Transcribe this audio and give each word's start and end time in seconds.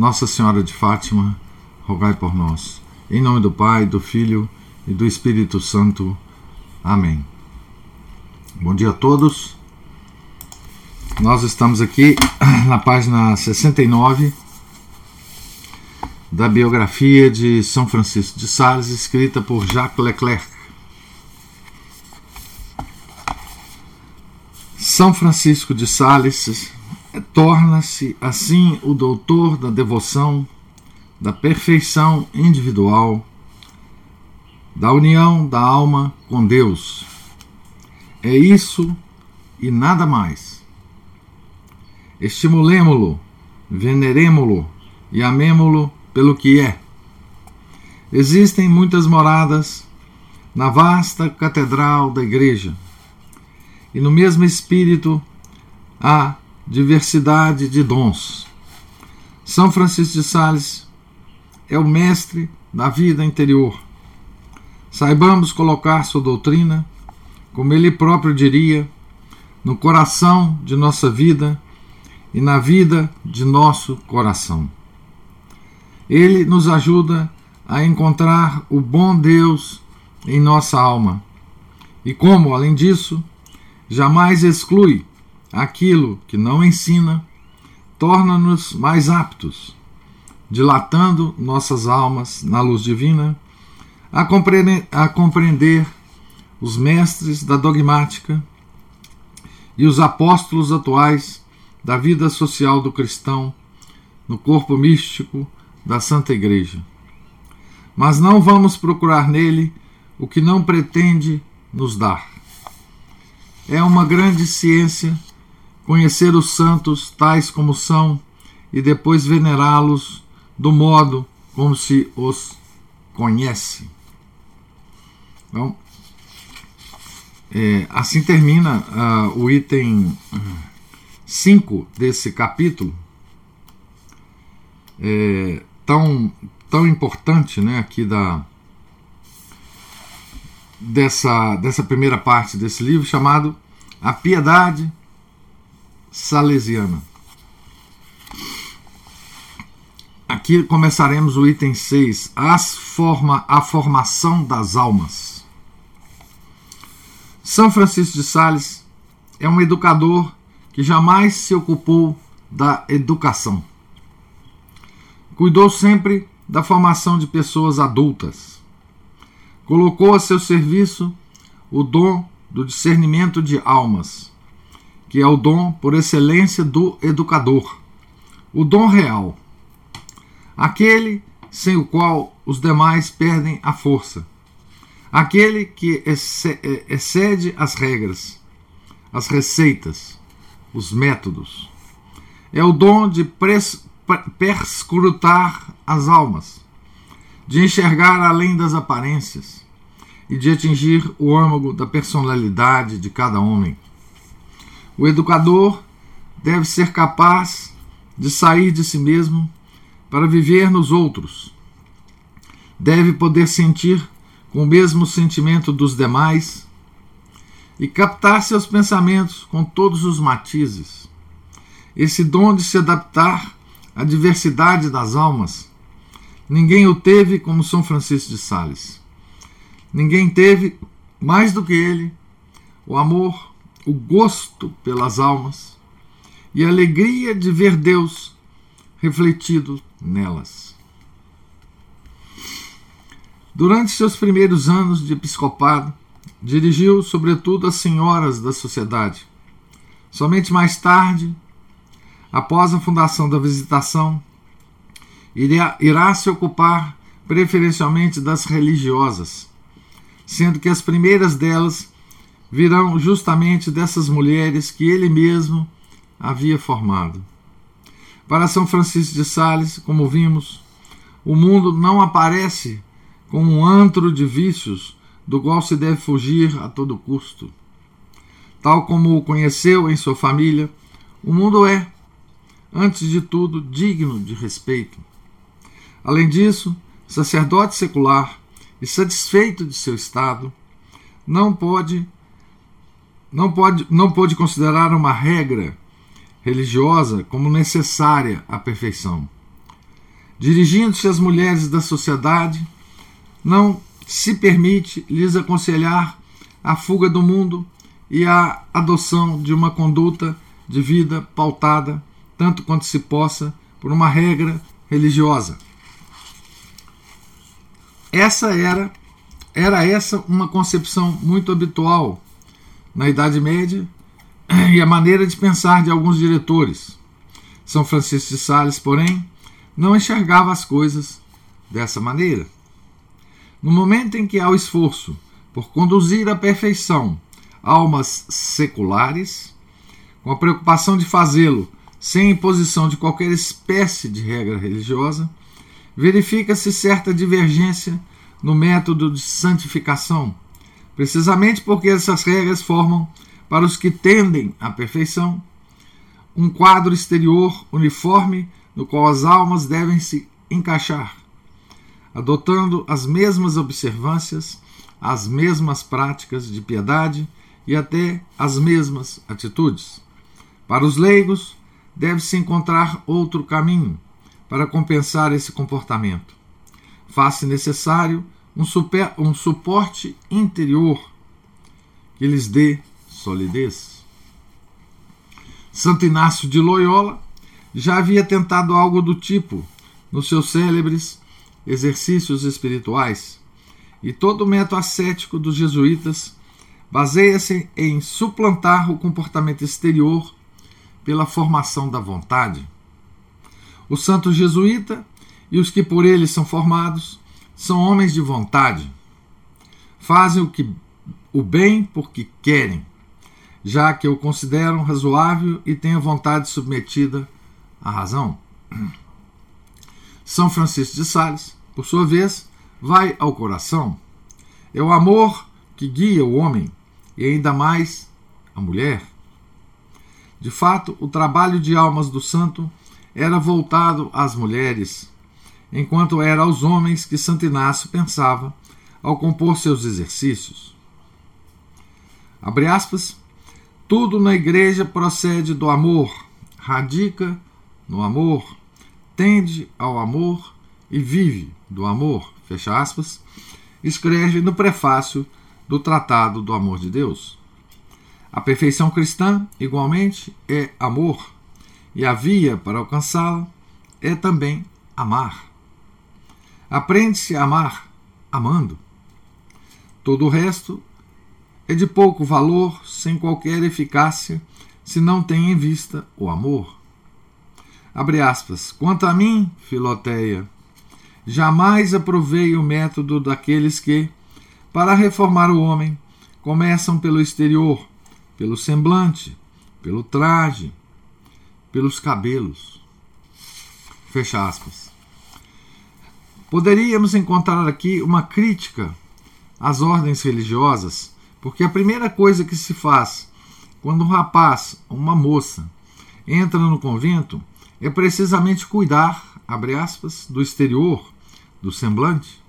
Nossa 0.00 0.26
Senhora 0.26 0.62
de 0.62 0.72
Fátima, 0.72 1.38
rogai 1.82 2.14
por 2.14 2.34
nós. 2.34 2.80
Em 3.10 3.20
nome 3.20 3.38
do 3.38 3.52
Pai, 3.52 3.84
do 3.84 4.00
Filho 4.00 4.48
e 4.88 4.94
do 4.94 5.04
Espírito 5.04 5.60
Santo. 5.60 6.16
Amém. 6.82 7.22
Bom 8.54 8.74
dia 8.74 8.88
a 8.88 8.92
todos. 8.94 9.58
Nós 11.20 11.42
estamos 11.42 11.82
aqui 11.82 12.16
na 12.66 12.78
página 12.78 13.36
69 13.36 14.32
da 16.32 16.48
biografia 16.48 17.30
de 17.30 17.62
São 17.62 17.86
Francisco 17.86 18.38
de 18.38 18.48
Sales, 18.48 18.88
escrita 18.88 19.42
por 19.42 19.66
Jacques 19.66 20.02
Leclerc. 20.02 20.42
São 24.78 25.12
Francisco 25.12 25.74
de 25.74 25.86
Sales 25.86 26.72
torna-se 27.32 28.16
assim 28.20 28.78
o 28.82 28.94
doutor 28.94 29.56
da 29.56 29.70
devoção, 29.70 30.46
da 31.20 31.32
perfeição 31.32 32.26
individual, 32.32 33.26
da 34.74 34.92
união 34.92 35.46
da 35.46 35.60
alma 35.60 36.14
com 36.28 36.46
Deus. 36.46 37.04
É 38.22 38.36
isso 38.36 38.96
e 39.58 39.70
nada 39.70 40.06
mais. 40.06 40.62
Estimulemo-lo, 42.20 43.18
veneremo-lo 43.70 44.68
e 45.10 45.22
amemo-lo 45.22 45.92
pelo 46.12 46.36
que 46.36 46.60
é. 46.60 46.78
Existem 48.12 48.68
muitas 48.68 49.06
moradas 49.06 49.86
na 50.54 50.68
vasta 50.68 51.30
catedral 51.30 52.10
da 52.10 52.22
Igreja, 52.22 52.74
e 53.94 54.00
no 54.00 54.10
mesmo 54.10 54.44
espírito 54.44 55.22
há 56.00 56.34
diversidade 56.70 57.68
de 57.68 57.82
dons. 57.82 58.46
São 59.44 59.72
Francisco 59.72 60.14
de 60.14 60.22
Sales 60.22 60.88
é 61.68 61.76
o 61.76 61.84
mestre 61.84 62.48
da 62.72 62.88
vida 62.88 63.24
interior. 63.24 63.76
Saibamos 64.88 65.52
colocar 65.52 66.04
sua 66.04 66.20
doutrina, 66.20 66.86
como 67.52 67.74
ele 67.74 67.90
próprio 67.90 68.32
diria, 68.32 68.88
no 69.64 69.76
coração 69.76 70.56
de 70.62 70.76
nossa 70.76 71.10
vida 71.10 71.60
e 72.32 72.40
na 72.40 72.60
vida 72.60 73.10
de 73.24 73.44
nosso 73.44 73.96
coração. 74.06 74.70
Ele 76.08 76.44
nos 76.44 76.68
ajuda 76.68 77.30
a 77.68 77.84
encontrar 77.84 78.64
o 78.70 78.80
bom 78.80 79.16
Deus 79.16 79.82
em 80.24 80.40
nossa 80.40 80.80
alma. 80.80 81.22
E 82.04 82.14
como, 82.14 82.54
além 82.54 82.74
disso, 82.76 83.22
jamais 83.88 84.44
exclui 84.44 85.04
aquilo 85.52 86.18
que 86.26 86.36
não 86.36 86.62
ensina, 86.62 87.24
torna-nos 87.98 88.72
mais 88.72 89.08
aptos, 89.08 89.76
dilatando 90.50 91.34
nossas 91.38 91.86
almas 91.86 92.42
na 92.42 92.60
luz 92.60 92.82
divina, 92.82 93.38
a 94.12 94.24
compreender, 94.24 94.86
a 94.90 95.08
compreender 95.08 95.86
os 96.60 96.76
mestres 96.76 97.42
da 97.42 97.56
dogmática 97.56 98.42
e 99.76 99.86
os 99.86 99.98
apóstolos 99.98 100.72
atuais 100.72 101.44
da 101.82 101.96
vida 101.96 102.28
social 102.28 102.80
do 102.80 102.92
cristão 102.92 103.54
no 104.28 104.36
corpo 104.36 104.76
místico 104.76 105.46
da 105.84 106.00
Santa 106.00 106.32
Igreja. 106.32 106.84
Mas 107.96 108.20
não 108.20 108.40
vamos 108.40 108.76
procurar 108.76 109.28
nele 109.28 109.72
o 110.18 110.26
que 110.26 110.40
não 110.40 110.62
pretende 110.62 111.42
nos 111.72 111.96
dar. 111.96 112.28
É 113.68 113.82
uma 113.82 114.04
grande 114.04 114.46
ciência 114.46 115.18
conhecer 115.90 116.36
os 116.36 116.50
santos 116.50 117.10
tais 117.10 117.50
como 117.50 117.74
são 117.74 118.20
e 118.72 118.80
depois 118.80 119.26
venerá-los 119.26 120.22
do 120.56 120.70
modo 120.70 121.26
como 121.52 121.74
se 121.74 122.08
os 122.14 122.56
conhece. 123.12 123.90
Então, 125.48 125.74
é, 127.50 127.88
assim 127.90 128.22
termina 128.22 128.84
uh, 129.34 129.36
o 129.36 129.50
item 129.50 130.16
5 131.26 131.88
desse 131.98 132.30
capítulo, 132.30 132.94
é, 135.00 135.60
tão, 135.84 136.32
tão 136.70 136.86
importante 136.86 137.60
né, 137.60 137.80
aqui 137.80 138.04
da, 138.04 138.46
dessa, 140.78 141.56
dessa 141.56 141.82
primeira 141.82 142.16
parte 142.16 142.56
desse 142.56 142.80
livro, 142.84 143.04
chamado 143.04 143.56
A 144.00 144.12
Piedade 144.12 144.92
salesiana. 146.10 147.02
Aqui 150.28 150.62
começaremos 150.62 151.36
o 151.36 151.46
item 151.46 151.74
6, 151.74 152.32
as 152.34 152.74
forma, 152.74 153.44
a 153.46 153.60
formação 153.60 154.44
das 154.44 154.76
almas. 154.76 155.44
São 157.42 157.70
Francisco 157.70 158.14
de 158.14 158.22
Sales 158.22 158.86
é 159.38 159.48
um 159.48 159.60
educador 159.60 160.32
que 160.72 160.82
jamais 160.82 161.34
se 161.34 161.54
ocupou 161.54 162.16
da 162.50 162.84
educação. 162.88 163.64
Cuidou 165.36 165.68
sempre 165.68 166.28
da 166.48 166.62
formação 166.62 167.18
de 167.18 167.26
pessoas 167.26 167.78
adultas. 167.78 168.60
Colocou 169.66 170.14
a 170.14 170.20
seu 170.20 170.38
serviço 170.38 171.14
o 171.70 171.82
dom 171.82 172.28
do 172.50 172.64
discernimento 172.64 173.40
de 173.42 173.60
almas 173.64 174.29
que 175.10 175.20
é 175.20 175.26
o 175.26 175.36
dom 175.36 175.72
por 175.72 175.92
excelência 175.92 176.64
do 176.64 176.96
educador, 177.02 177.78
o 178.54 178.64
dom 178.64 178.86
real, 178.86 179.36
aquele 180.56 181.22
sem 181.50 181.76
o 181.76 181.84
qual 181.84 182.34
os 182.46 182.60
demais 182.60 183.10
perdem 183.10 183.58
a 183.60 183.72
força, 183.72 184.24
aquele 185.10 185.64
que 185.64 186.02
excede 186.88 187.52
as 187.56 187.74
regras, 187.74 188.40
as 189.12 189.26
receitas, 189.26 190.16
os 190.72 190.92
métodos. 190.92 191.68
É 192.52 192.62
o 192.62 192.72
dom 192.72 193.08
de 193.08 193.28
perscrutar 194.38 195.74
as 195.84 196.06
almas, 196.08 196.64
de 197.48 197.64
enxergar 197.64 198.22
além 198.22 198.56
das 198.56 198.74
aparências 198.74 199.66
e 200.28 200.38
de 200.38 200.52
atingir 200.52 201.12
o 201.18 201.36
âmago 201.36 201.72
da 201.72 201.84
personalidade 201.84 202.96
de 202.96 203.10
cada 203.10 203.40
homem. 203.40 203.76
O 205.00 205.08
educador 205.08 205.82
deve 206.44 206.66
ser 206.66 206.92
capaz 206.92 207.72
de 208.18 208.28
sair 208.28 208.70
de 208.70 208.84
si 208.84 208.98
mesmo 208.98 209.50
para 210.10 210.26
viver 210.26 210.70
nos 210.70 210.92
outros. 210.92 211.54
Deve 212.78 213.14
poder 213.14 213.48
sentir 213.48 214.06
com 214.52 214.62
o 214.62 214.66
mesmo 214.66 215.06
sentimento 215.06 215.72
dos 215.72 215.96
demais 215.96 216.66
e 217.78 217.88
captar 217.88 218.42
seus 218.42 218.66
pensamentos 218.66 219.44
com 219.50 219.64
todos 219.64 220.04
os 220.04 220.20
matizes. 220.20 221.08
Esse 221.96 222.22
dom 222.22 222.54
de 222.54 222.62
se 222.62 222.76
adaptar 222.76 223.56
à 223.96 224.04
diversidade 224.04 224.90
das 224.90 225.16
almas, 225.16 225.66
ninguém 226.46 226.86
o 226.86 226.94
teve 226.94 227.38
como 227.38 227.64
São 227.64 227.82
Francisco 227.82 228.28
de 228.28 228.36
Sales. 228.36 229.00
Ninguém 229.94 230.28
teve 230.28 230.78
mais 231.18 231.54
do 231.54 231.64
que 231.64 231.72
ele 231.72 232.12
o 232.86 232.98
amor 232.98 233.49
o 233.86 233.92
gosto 233.92 234.70
pelas 234.84 235.18
almas 235.18 235.78
e 236.54 236.64
a 236.64 236.68
alegria 236.68 237.34
de 237.34 237.50
ver 237.50 237.76
Deus 237.76 238.36
refletido 238.98 239.80
nelas. 240.00 240.74
Durante 243.54 243.92
seus 243.92 244.16
primeiros 244.16 244.68
anos 244.68 245.04
de 245.06 245.12
episcopado, 245.12 245.92
dirigiu 246.42 247.02
sobretudo 247.02 247.66
as 247.66 247.74
senhoras 247.74 248.40
da 248.40 248.52
sociedade. 248.52 249.26
Somente 250.10 250.52
mais 250.52 250.76
tarde, 250.76 251.34
após 252.32 252.72
a 252.72 252.80
fundação 252.80 253.28
da 253.28 253.38
Visitação, 253.38 254.22
irá, 255.34 255.76
irá 255.80 256.14
se 256.14 256.30
ocupar 256.30 256.96
preferencialmente 257.26 258.20
das 258.20 258.44
religiosas, 258.44 259.48
sendo 260.26 260.58
que 260.58 260.68
as 260.68 260.80
primeiras 260.80 261.34
delas 261.34 261.89
virão 262.50 262.98
justamente 262.98 263.70
dessas 263.70 264.08
mulheres 264.08 264.70
que 264.70 264.84
ele 264.84 265.08
mesmo 265.08 265.68
havia 266.18 266.58
formado. 266.58 267.24
Para 268.26 268.48
São 268.48 268.66
Francisco 268.66 269.14
de 269.14 269.24
Sales, 269.24 269.78
como 269.78 270.08
vimos, 270.08 270.60
o 271.24 271.36
mundo 271.36 271.72
não 271.72 272.00
aparece 272.00 272.82
como 273.28 273.52
um 273.52 273.64
antro 273.64 274.12
de 274.12 274.24
vícios 274.24 274.96
do 275.26 275.40
qual 275.40 275.62
se 275.62 275.76
deve 275.76 275.96
fugir 275.96 276.58
a 276.60 276.68
todo 276.68 276.96
custo. 276.96 277.52
Tal 278.60 278.84
como 278.84 279.16
o 279.16 279.22
conheceu 279.22 279.90
em 279.90 279.96
sua 279.96 280.16
família, 280.16 280.70
o 281.22 281.32
mundo 281.32 281.64
é, 281.64 281.86
antes 282.72 283.08
de 283.08 283.20
tudo, 283.20 283.60
digno 283.60 284.18
de 284.18 284.34
respeito. 284.34 284.98
Além 286.02 286.28
disso, 286.28 286.74
sacerdote 287.06 287.74
secular 287.74 288.38
e 288.80 288.86
satisfeito 288.86 289.64
de 289.64 289.74
seu 289.74 289.94
estado, 289.94 290.52
não 291.26 291.52
pode 291.52 292.06
não 293.32 293.52
pode 293.52 293.86
não 293.90 294.10
pode 294.10 294.34
considerar 294.34 294.92
uma 294.92 295.12
regra 295.12 295.76
religiosa 296.42 297.24
como 297.24 297.50
necessária 297.50 298.44
à 298.48 298.58
perfeição. 298.58 299.28
Dirigindo-se 300.38 301.06
às 301.06 301.18
mulheres 301.18 301.68
da 301.68 301.80
sociedade, 301.80 302.66
não 303.44 303.80
se 304.06 304.34
permite 304.34 305.04
lhes 305.08 305.36
aconselhar 305.36 306.18
a 306.64 306.74
fuga 306.74 307.08
do 307.08 307.22
mundo 307.22 307.64
e 308.10 308.24
a 308.24 308.62
adoção 308.72 309.40
de 309.40 309.52
uma 309.52 309.70
conduta 309.70 310.36
de 310.66 310.80
vida 310.80 311.22
pautada, 311.34 312.02
tanto 312.36 312.62
quanto 312.62 312.84
se 312.84 312.98
possa, 312.98 313.54
por 313.80 313.92
uma 313.92 314.08
regra 314.08 314.60
religiosa. 314.90 315.58
Essa 318.10 318.54
era 318.54 318.90
era 319.54 319.84
essa 319.84 320.18
uma 320.28 320.48
concepção 320.48 321.12
muito 321.22 321.50
habitual 321.50 322.22
na 322.94 323.08
Idade 323.08 323.40
Média 323.40 323.86
e 324.72 324.80
a 324.80 324.86
maneira 324.86 325.26
de 325.26 325.36
pensar 325.36 325.82
de 325.82 325.90
alguns 325.90 326.18
diretores. 326.18 326.98
São 327.64 327.84
Francisco 327.84 328.30
de 328.30 328.38
Sales, 328.38 328.78
porém, 328.78 329.24
não 329.76 329.94
enxergava 329.94 330.50
as 330.50 330.64
coisas 330.64 331.20
dessa 331.70 332.00
maneira. 332.00 332.46
No 333.62 333.70
momento 333.70 334.16
em 334.16 334.26
que 334.26 334.40
há 334.40 334.48
o 334.48 334.54
esforço 334.54 335.16
por 335.52 335.70
conduzir 335.70 336.28
à 336.28 336.34
perfeição 336.34 337.20
almas 337.62 338.24
seculares, 338.28 339.54
com 340.22 340.30
a 340.30 340.36
preocupação 340.36 340.96
de 340.96 341.04
fazê-lo 341.04 341.70
sem 341.98 342.30
imposição 342.30 342.88
de 342.88 342.96
qualquer 342.96 343.30
espécie 343.30 344.08
de 344.08 344.22
regra 344.22 344.56
religiosa, 344.56 345.30
verifica-se 345.94 346.72
certa 346.72 347.12
divergência 347.12 348.00
no 348.42 348.54
método 348.54 349.10
de 349.10 349.20
santificação, 349.20 350.34
precisamente 351.00 351.62
porque 351.62 351.88
essas 351.88 352.24
regras 352.24 352.60
formam, 352.60 353.08
para 353.48 353.64
os 353.64 353.74
que 353.74 353.90
tendem 353.90 354.54
à 354.60 354.70
perfeição, 354.70 355.42
um 356.36 356.50
quadro 356.50 356.92
exterior 356.92 357.64
uniforme 357.72 358.46
no 358.76 358.84
qual 358.84 359.08
as 359.08 359.24
almas 359.24 359.64
devem 359.64 359.98
se 359.98 360.28
encaixar 360.50 361.16
adotando 362.14 362.84
as 362.86 363.06
mesmas 363.06 363.56
observâncias, 363.56 364.60
as 365.00 365.26
mesmas 365.26 365.82
práticas 365.82 366.46
de 366.46 366.60
piedade 366.60 367.26
e 367.66 367.74
até 367.74 368.22
as 368.38 368.58
mesmas 368.58 369.24
atitudes. 369.26 370.02
Para 370.68 370.84
os 370.84 370.98
leigos, 370.98 371.56
deve-se 371.96 372.36
encontrar 372.36 373.02
outro 373.06 373.42
caminho 373.42 373.98
para 374.50 374.66
compensar 374.66 375.32
esse 375.32 375.50
comportamento. 375.50 376.34
Faz-se 377.08 377.46
necessário 377.46 378.22
um, 378.60 378.64
super, 378.64 379.14
um 379.16 379.32
suporte 379.32 380.14
interior 380.30 381.00
que 382.18 382.26
lhes 382.26 382.46
dê 382.46 382.78
solidez. 383.08 384.04
Santo 385.72 386.04
Inácio 386.04 386.46
de 386.46 386.60
Loyola 386.60 387.22
já 387.74 387.96
havia 387.96 388.22
tentado 388.22 388.74
algo 388.74 389.00
do 389.00 389.14
tipo 389.14 389.64
nos 390.12 390.28
seus 390.28 390.50
célebres 390.50 391.18
exercícios 391.66 392.44
espirituais, 392.44 393.40
e 394.02 394.12
todo 394.12 394.42
o 394.42 394.46
método 394.46 394.76
ascético 394.76 395.38
dos 395.38 395.54
jesuítas 395.54 396.36
baseia-se 396.90 397.68
em 397.76 398.00
suplantar 398.00 398.90
o 398.90 398.98
comportamento 398.98 399.62
exterior 399.62 400.34
pela 401.04 401.24
formação 401.24 401.88
da 401.88 402.00
vontade. 402.00 402.66
O 403.88 403.96
santo 403.96 404.32
jesuíta 404.32 405.06
e 405.50 405.58
os 405.58 405.70
que 405.70 405.82
por 405.82 406.04
ele 406.04 406.26
são 406.26 406.44
formados 406.44 407.19
são 407.60 407.78
homens 407.78 408.14
de 408.14 408.22
vontade. 408.22 408.90
Fazem 409.98 410.42
o 410.42 410.48
que 410.48 410.74
o 411.30 411.42
bem 411.42 411.84
porque 411.84 412.26
querem, 412.40 412.86
já 413.62 413.92
que 413.92 414.08
o 414.08 414.16
consideram 414.16 414.82
razoável 414.82 415.60
e 415.66 415.74
têm 415.74 415.94
a 415.94 415.98
vontade 415.98 416.48
submetida 416.48 417.28
à 417.78 417.90
razão. 417.90 418.38
São 420.24 420.48
Francisco 420.48 420.96
de 420.96 421.04
Sales, 421.04 421.54
por 421.74 421.84
sua 421.84 422.06
vez, 422.06 422.48
vai 422.80 423.14
ao 423.18 423.34
coração. 423.34 423.98
É 424.72 424.82
o 424.82 424.90
amor 424.90 425.46
que 425.76 425.86
guia 425.86 426.24
o 426.24 426.36
homem 426.36 426.72
e 427.14 427.26
ainda 427.26 427.52
mais 427.52 428.10
a 428.56 428.60
mulher. 428.62 429.02
De 430.40 430.50
fato, 430.50 430.96
o 430.98 431.06
trabalho 431.08 431.60
de 431.60 431.76
almas 431.76 432.08
do 432.08 432.22
santo 432.22 432.70
era 433.14 433.38
voltado 433.38 434.08
às 434.14 434.34
mulheres, 434.34 435.09
enquanto 435.72 436.20
era 436.20 436.42
aos 436.42 436.62
homens 436.62 437.04
que 437.04 437.16
Santo 437.16 437.46
Inácio 437.46 437.88
pensava 437.88 438.54
ao 439.02 439.16
compor 439.16 439.56
seus 439.56 439.84
exercícios. 439.84 440.74
Abre 442.42 442.66
aspas, 442.66 443.16
tudo 443.86 444.20
na 444.20 444.34
igreja 444.34 444.84
procede 444.84 445.52
do 445.54 445.68
amor, 445.68 446.12
radica 446.56 447.38
no 447.88 448.02
amor, 448.02 448.56
tende 449.16 449.68
ao 449.78 449.98
amor 449.98 450.54
e 450.90 450.98
vive 450.98 451.52
do 451.68 451.84
amor, 451.84 452.32
fecha 452.46 452.78
aspas, 452.78 453.20
escreve 453.82 454.40
no 454.40 454.54
prefácio 454.54 455.26
do 455.68 455.78
Tratado 455.78 456.42
do 456.42 456.52
Amor 456.52 456.78
de 456.78 456.90
Deus. 456.90 457.38
A 458.32 458.40
perfeição 458.40 458.90
cristã, 458.90 459.46
igualmente, 459.58 460.34
é 460.48 460.70
amor, 460.78 461.32
e 461.94 462.06
a 462.06 462.14
via 462.14 462.56
para 462.56 462.78
alcançá-la 462.78 463.46
é 464.00 464.14
também 464.14 464.64
amar. 464.96 465.49
Aprende-se 466.70 467.34
a 467.34 467.42
amar 467.42 467.90
amando. 468.30 468.78
Todo 470.04 470.26
o 470.26 470.28
resto 470.28 470.80
é 471.66 471.74
de 471.74 471.86
pouco 471.86 472.24
valor, 472.24 472.80
sem 472.86 473.18
qualquer 473.18 473.62
eficácia, 473.64 474.40
se 474.84 475.00
não 475.00 475.22
tem 475.22 475.50
em 475.50 475.56
vista 475.56 476.06
o 476.16 476.30
amor. 476.30 476.76
Abre 477.94 478.20
aspas. 478.20 478.70
Quanto 478.72 479.04
a 479.04 479.12
mim, 479.12 479.50
Filoteia, 479.68 480.48
jamais 481.26 481.92
aprovei 481.92 482.56
o 482.56 482.62
método 482.62 483.18
daqueles 483.18 483.80
que, 483.80 484.08
para 484.72 484.94
reformar 484.94 485.50
o 485.50 485.60
homem, 485.60 485.98
começam 486.40 486.98
pelo 486.98 487.20
exterior, 487.20 487.84
pelo 488.36 488.56
semblante, 488.56 489.36
pelo 489.82 490.02
traje, 490.02 490.72
pelos 491.72 491.98
cabelos. 491.98 492.80
Fecha 494.10 494.48
aspas. 494.48 494.90
Poderíamos 496.50 497.14
encontrar 497.14 497.68
aqui 497.68 498.02
uma 498.02 498.22
crítica 498.22 498.92
às 499.58 499.80
ordens 499.80 500.20
religiosas, 500.22 501.14
porque 501.40 501.62
a 501.62 501.68
primeira 501.68 502.10
coisa 502.10 502.44
que 502.44 502.56
se 502.56 502.74
faz 502.74 503.30
quando 503.80 504.02
um 504.02 504.08
rapaz 504.08 504.76
ou 504.88 504.96
uma 504.96 505.14
moça 505.14 505.70
entra 506.26 506.58
no 506.58 506.80
convento 506.80 507.40
é 507.80 507.88
precisamente 507.88 508.66
cuidar, 508.66 509.40
abre 509.46 509.76
aspas, 509.76 510.26
do 510.28 510.42
exterior, 510.42 511.12
do 511.62 511.70
semblante, 511.70 512.42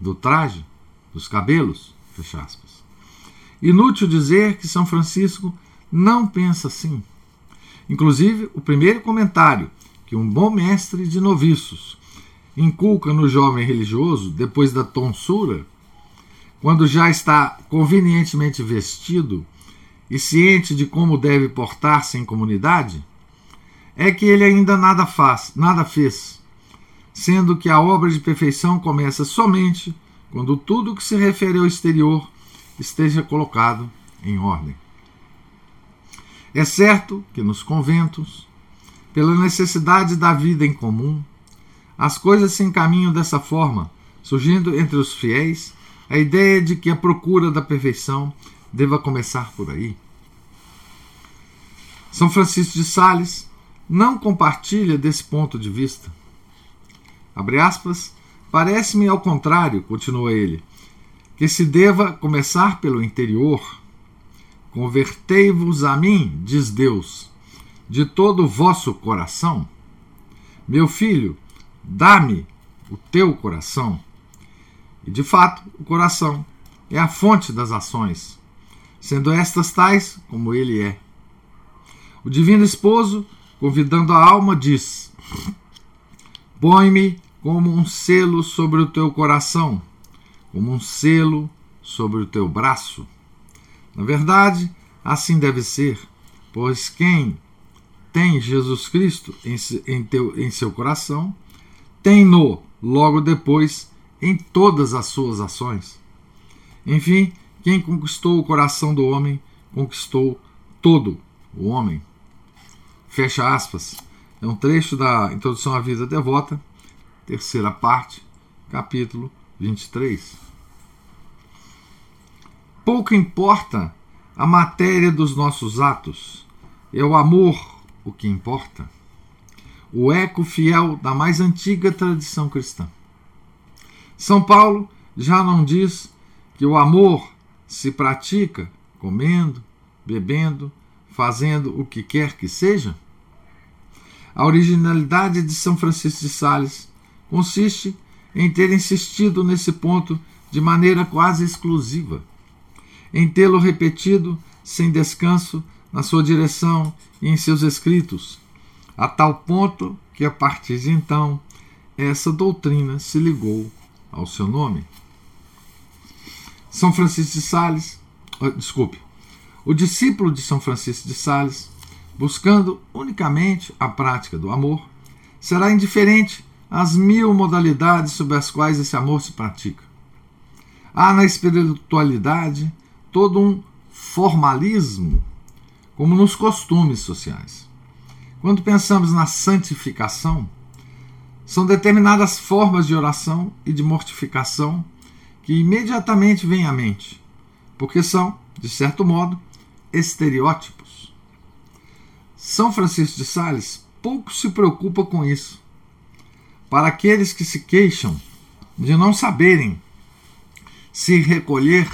do 0.00 0.16
traje, 0.16 0.66
dos 1.12 1.28
cabelos, 1.28 1.94
fecha 2.12 2.40
aspas. 2.40 2.82
Inútil 3.62 4.08
dizer 4.08 4.56
que 4.56 4.66
São 4.66 4.84
Francisco 4.84 5.54
não 5.92 6.26
pensa 6.26 6.66
assim. 6.66 7.00
Inclusive, 7.88 8.50
o 8.52 8.60
primeiro 8.60 9.00
comentário 9.00 9.70
que 10.06 10.16
um 10.16 10.28
bom 10.28 10.50
mestre 10.50 11.06
de 11.06 11.20
noviços 11.20 11.96
inculca 12.56 13.12
no 13.12 13.28
jovem 13.28 13.66
religioso, 13.66 14.30
depois 14.30 14.72
da 14.72 14.84
tonsura, 14.84 15.66
quando 16.60 16.86
já 16.86 17.10
está 17.10 17.58
convenientemente 17.68 18.62
vestido 18.62 19.44
e 20.10 20.18
ciente 20.18 20.74
de 20.74 20.86
como 20.86 21.18
deve 21.18 21.48
portar-se 21.48 22.16
em 22.16 22.24
comunidade, 22.24 23.04
é 23.96 24.10
que 24.10 24.24
ele 24.24 24.44
ainda 24.44 24.76
nada 24.76 25.06
faz, 25.06 25.52
nada 25.54 25.84
fez, 25.84 26.40
sendo 27.12 27.56
que 27.56 27.68
a 27.68 27.80
obra 27.80 28.10
de 28.10 28.18
perfeição 28.18 28.78
começa 28.78 29.24
somente 29.24 29.94
quando 30.30 30.56
tudo 30.56 30.94
que 30.94 31.04
se 31.04 31.16
refere 31.16 31.58
ao 31.58 31.66
exterior 31.66 32.28
esteja 32.78 33.22
colocado 33.22 33.90
em 34.22 34.38
ordem. 34.38 34.74
É 36.54 36.64
certo 36.64 37.24
que 37.32 37.42
nos 37.42 37.62
conventos, 37.62 38.46
pela 39.12 39.34
necessidade 39.36 40.16
da 40.16 40.32
vida 40.32 40.64
em 40.64 40.72
comum, 40.72 41.22
as 41.96 42.18
coisas 42.18 42.52
se 42.52 42.62
encaminham 42.62 43.12
dessa 43.12 43.38
forma, 43.38 43.90
surgindo 44.22 44.78
entre 44.78 44.96
os 44.96 45.12
fiéis 45.12 45.72
a 46.08 46.18
ideia 46.18 46.60
de 46.60 46.76
que 46.76 46.90
a 46.90 46.96
procura 46.96 47.50
da 47.50 47.62
perfeição 47.62 48.32
deva 48.72 48.98
começar 48.98 49.52
por 49.52 49.70
aí. 49.70 49.96
São 52.10 52.30
Francisco 52.30 52.74
de 52.74 52.84
Sales 52.84 53.48
não 53.88 54.18
compartilha 54.18 54.96
desse 54.96 55.24
ponto 55.24 55.58
de 55.58 55.68
vista. 55.70 56.12
parece-me 58.50 59.08
ao 59.08 59.20
contrário, 59.20 59.82
continua 59.82 60.32
ele, 60.32 60.62
que 61.36 61.48
se 61.48 61.64
deva 61.64 62.12
começar 62.12 62.80
pelo 62.80 63.02
interior. 63.02 63.60
Convertei-vos 64.70 65.84
a 65.84 65.96
mim, 65.96 66.40
diz 66.44 66.70
Deus, 66.70 67.30
de 67.88 68.04
todo 68.04 68.44
o 68.44 68.48
vosso 68.48 68.94
coração. 68.94 69.68
Meu 70.66 70.88
filho, 70.88 71.36
dá-me 71.84 72.46
o 72.90 72.96
teu 72.96 73.34
coração. 73.36 74.00
E 75.06 75.10
de 75.10 75.22
fato, 75.22 75.62
o 75.78 75.84
coração 75.84 76.44
é 76.90 76.98
a 76.98 77.08
fonte 77.08 77.52
das 77.52 77.72
ações, 77.72 78.38
sendo 79.00 79.30
estas 79.30 79.72
tais 79.72 80.18
como 80.28 80.54
ele 80.54 80.80
é. 80.80 80.98
O 82.24 82.30
divino 82.30 82.64
esposo, 82.64 83.26
convidando 83.60 84.12
a 84.12 84.24
alma, 84.30 84.56
diz: 84.56 85.12
Põe-me 86.60 87.20
como 87.42 87.70
um 87.70 87.84
selo 87.84 88.42
sobre 88.42 88.80
o 88.80 88.86
teu 88.86 89.10
coração, 89.10 89.82
como 90.50 90.72
um 90.72 90.80
selo 90.80 91.50
sobre 91.82 92.22
o 92.22 92.26
teu 92.26 92.48
braço. 92.48 93.06
Na 93.94 94.02
verdade, 94.02 94.74
assim 95.04 95.38
deve 95.38 95.62
ser, 95.62 96.00
pois 96.52 96.88
quem 96.88 97.36
tem 98.12 98.40
Jesus 98.40 98.88
Cristo 98.88 99.34
em, 99.44 99.56
em, 99.86 100.02
teu, 100.02 100.38
em 100.40 100.50
seu 100.50 100.70
coração, 100.70 101.34
tem-no 102.04 102.62
logo 102.82 103.22
depois 103.22 103.90
em 104.20 104.36
todas 104.36 104.92
as 104.92 105.06
suas 105.06 105.40
ações. 105.40 105.98
Enfim, 106.86 107.32
quem 107.62 107.80
conquistou 107.80 108.38
o 108.38 108.44
coração 108.44 108.94
do 108.94 109.06
homem, 109.06 109.40
conquistou 109.72 110.38
todo 110.82 111.18
o 111.56 111.68
homem. 111.68 112.02
Fecha 113.08 113.54
aspas. 113.54 113.96
É 114.42 114.46
um 114.46 114.54
trecho 114.54 114.98
da 114.98 115.32
Introdução 115.32 115.74
à 115.74 115.80
Vida 115.80 116.06
Devota, 116.06 116.60
terceira 117.24 117.70
parte, 117.70 118.22
capítulo 118.70 119.32
23. 119.58 120.36
Pouco 122.84 123.14
importa 123.14 123.94
a 124.36 124.46
matéria 124.46 125.10
dos 125.10 125.34
nossos 125.34 125.80
atos, 125.80 126.46
é 126.92 127.02
o 127.02 127.14
amor 127.14 127.58
o 128.04 128.12
que 128.12 128.28
importa. 128.28 128.86
O 129.94 130.12
eco 130.12 130.44
fiel 130.44 130.96
da 130.96 131.14
mais 131.14 131.40
antiga 131.40 131.92
tradição 131.92 132.48
cristã. 132.48 132.88
São 134.16 134.42
Paulo 134.42 134.88
já 135.16 135.42
não 135.42 135.64
diz 135.64 136.12
que 136.58 136.66
o 136.66 136.76
amor 136.76 137.30
se 137.66 137.92
pratica 137.92 138.68
comendo, 138.98 139.62
bebendo, 140.04 140.70
fazendo 141.10 141.78
o 141.80 141.86
que 141.86 142.02
quer 142.02 142.36
que 142.36 142.48
seja? 142.48 142.94
A 144.34 144.44
originalidade 144.44 145.40
de 145.40 145.54
São 145.54 145.76
Francisco 145.76 146.22
de 146.22 146.28
Sales 146.28 146.88
consiste 147.30 147.96
em 148.34 148.50
ter 148.50 148.72
insistido 148.72 149.44
nesse 149.44 149.70
ponto 149.70 150.18
de 150.50 150.60
maneira 150.60 151.04
quase 151.04 151.44
exclusiva 151.44 152.20
em 153.14 153.28
tê-lo 153.28 153.58
repetido 153.58 154.36
sem 154.64 154.90
descanso 154.90 155.62
na 155.92 156.02
sua 156.02 156.20
direção 156.20 156.92
e 157.22 157.28
em 157.28 157.36
seus 157.36 157.62
escritos, 157.62 158.40
a 158.96 159.08
tal 159.08 159.34
ponto 159.34 159.98
que 160.14 160.24
a 160.24 160.30
partir 160.30 160.78
de 160.78 160.90
então 160.90 161.40
essa 161.96 162.32
doutrina 162.32 162.98
se 162.98 163.18
ligou 163.18 163.70
ao 164.10 164.26
seu 164.26 164.46
nome. 164.46 164.84
São 166.70 166.92
Francisco 166.92 167.34
de 167.34 167.42
Sales, 167.42 168.00
desculpe, 168.56 169.00
o 169.64 169.72
discípulo 169.72 170.32
de 170.32 170.42
São 170.42 170.60
Francisco 170.60 171.08
de 171.08 171.14
Sales, 171.14 171.70
buscando 172.18 172.80
unicamente 172.92 173.74
a 173.78 173.88
prática 173.88 174.38
do 174.38 174.50
amor, 174.50 174.82
será 175.40 175.70
indiferente 175.70 176.44
às 176.70 176.96
mil 176.96 177.32
modalidades 177.32 178.12
sob 178.12 178.34
as 178.34 178.50
quais 178.50 178.78
esse 178.78 178.96
amor 178.96 179.20
se 179.20 179.32
pratica. 179.32 179.82
Há 180.92 181.12
na 181.12 181.24
espiritualidade 181.24 182.72
todo 183.10 183.40
um 183.40 183.62
formalismo, 183.90 185.22
como 185.96 186.14
nos 186.14 186.34
costumes 186.34 187.00
sociais. 187.00 187.63
Quando 188.44 188.60
pensamos 188.60 189.10
na 189.10 189.24
santificação, 189.24 190.46
são 191.46 191.64
determinadas 191.64 192.38
formas 192.38 192.86
de 192.86 192.94
oração 192.94 193.50
e 193.64 193.72
de 193.72 193.82
mortificação 193.82 194.84
que 195.42 195.54
imediatamente 195.54 196.46
vêm 196.46 196.66
à 196.66 196.70
mente, 196.70 197.24
porque 197.78 198.02
são, 198.02 198.38
de 198.60 198.68
certo 198.68 199.02
modo, 199.02 199.40
estereótipos. 199.90 201.10
São 202.36 202.70
Francisco 202.70 203.16
de 203.16 203.24
Sales 203.24 203.82
pouco 204.02 204.30
se 204.30 204.50
preocupa 204.50 205.06
com 205.06 205.24
isso. 205.24 205.58
Para 206.68 206.88
aqueles 206.88 207.32
que 207.32 207.46
se 207.46 207.60
queixam 207.60 208.20
de 208.76 208.94
não 208.94 209.14
saberem 209.14 209.80
se 210.92 211.18
recolher 211.18 211.90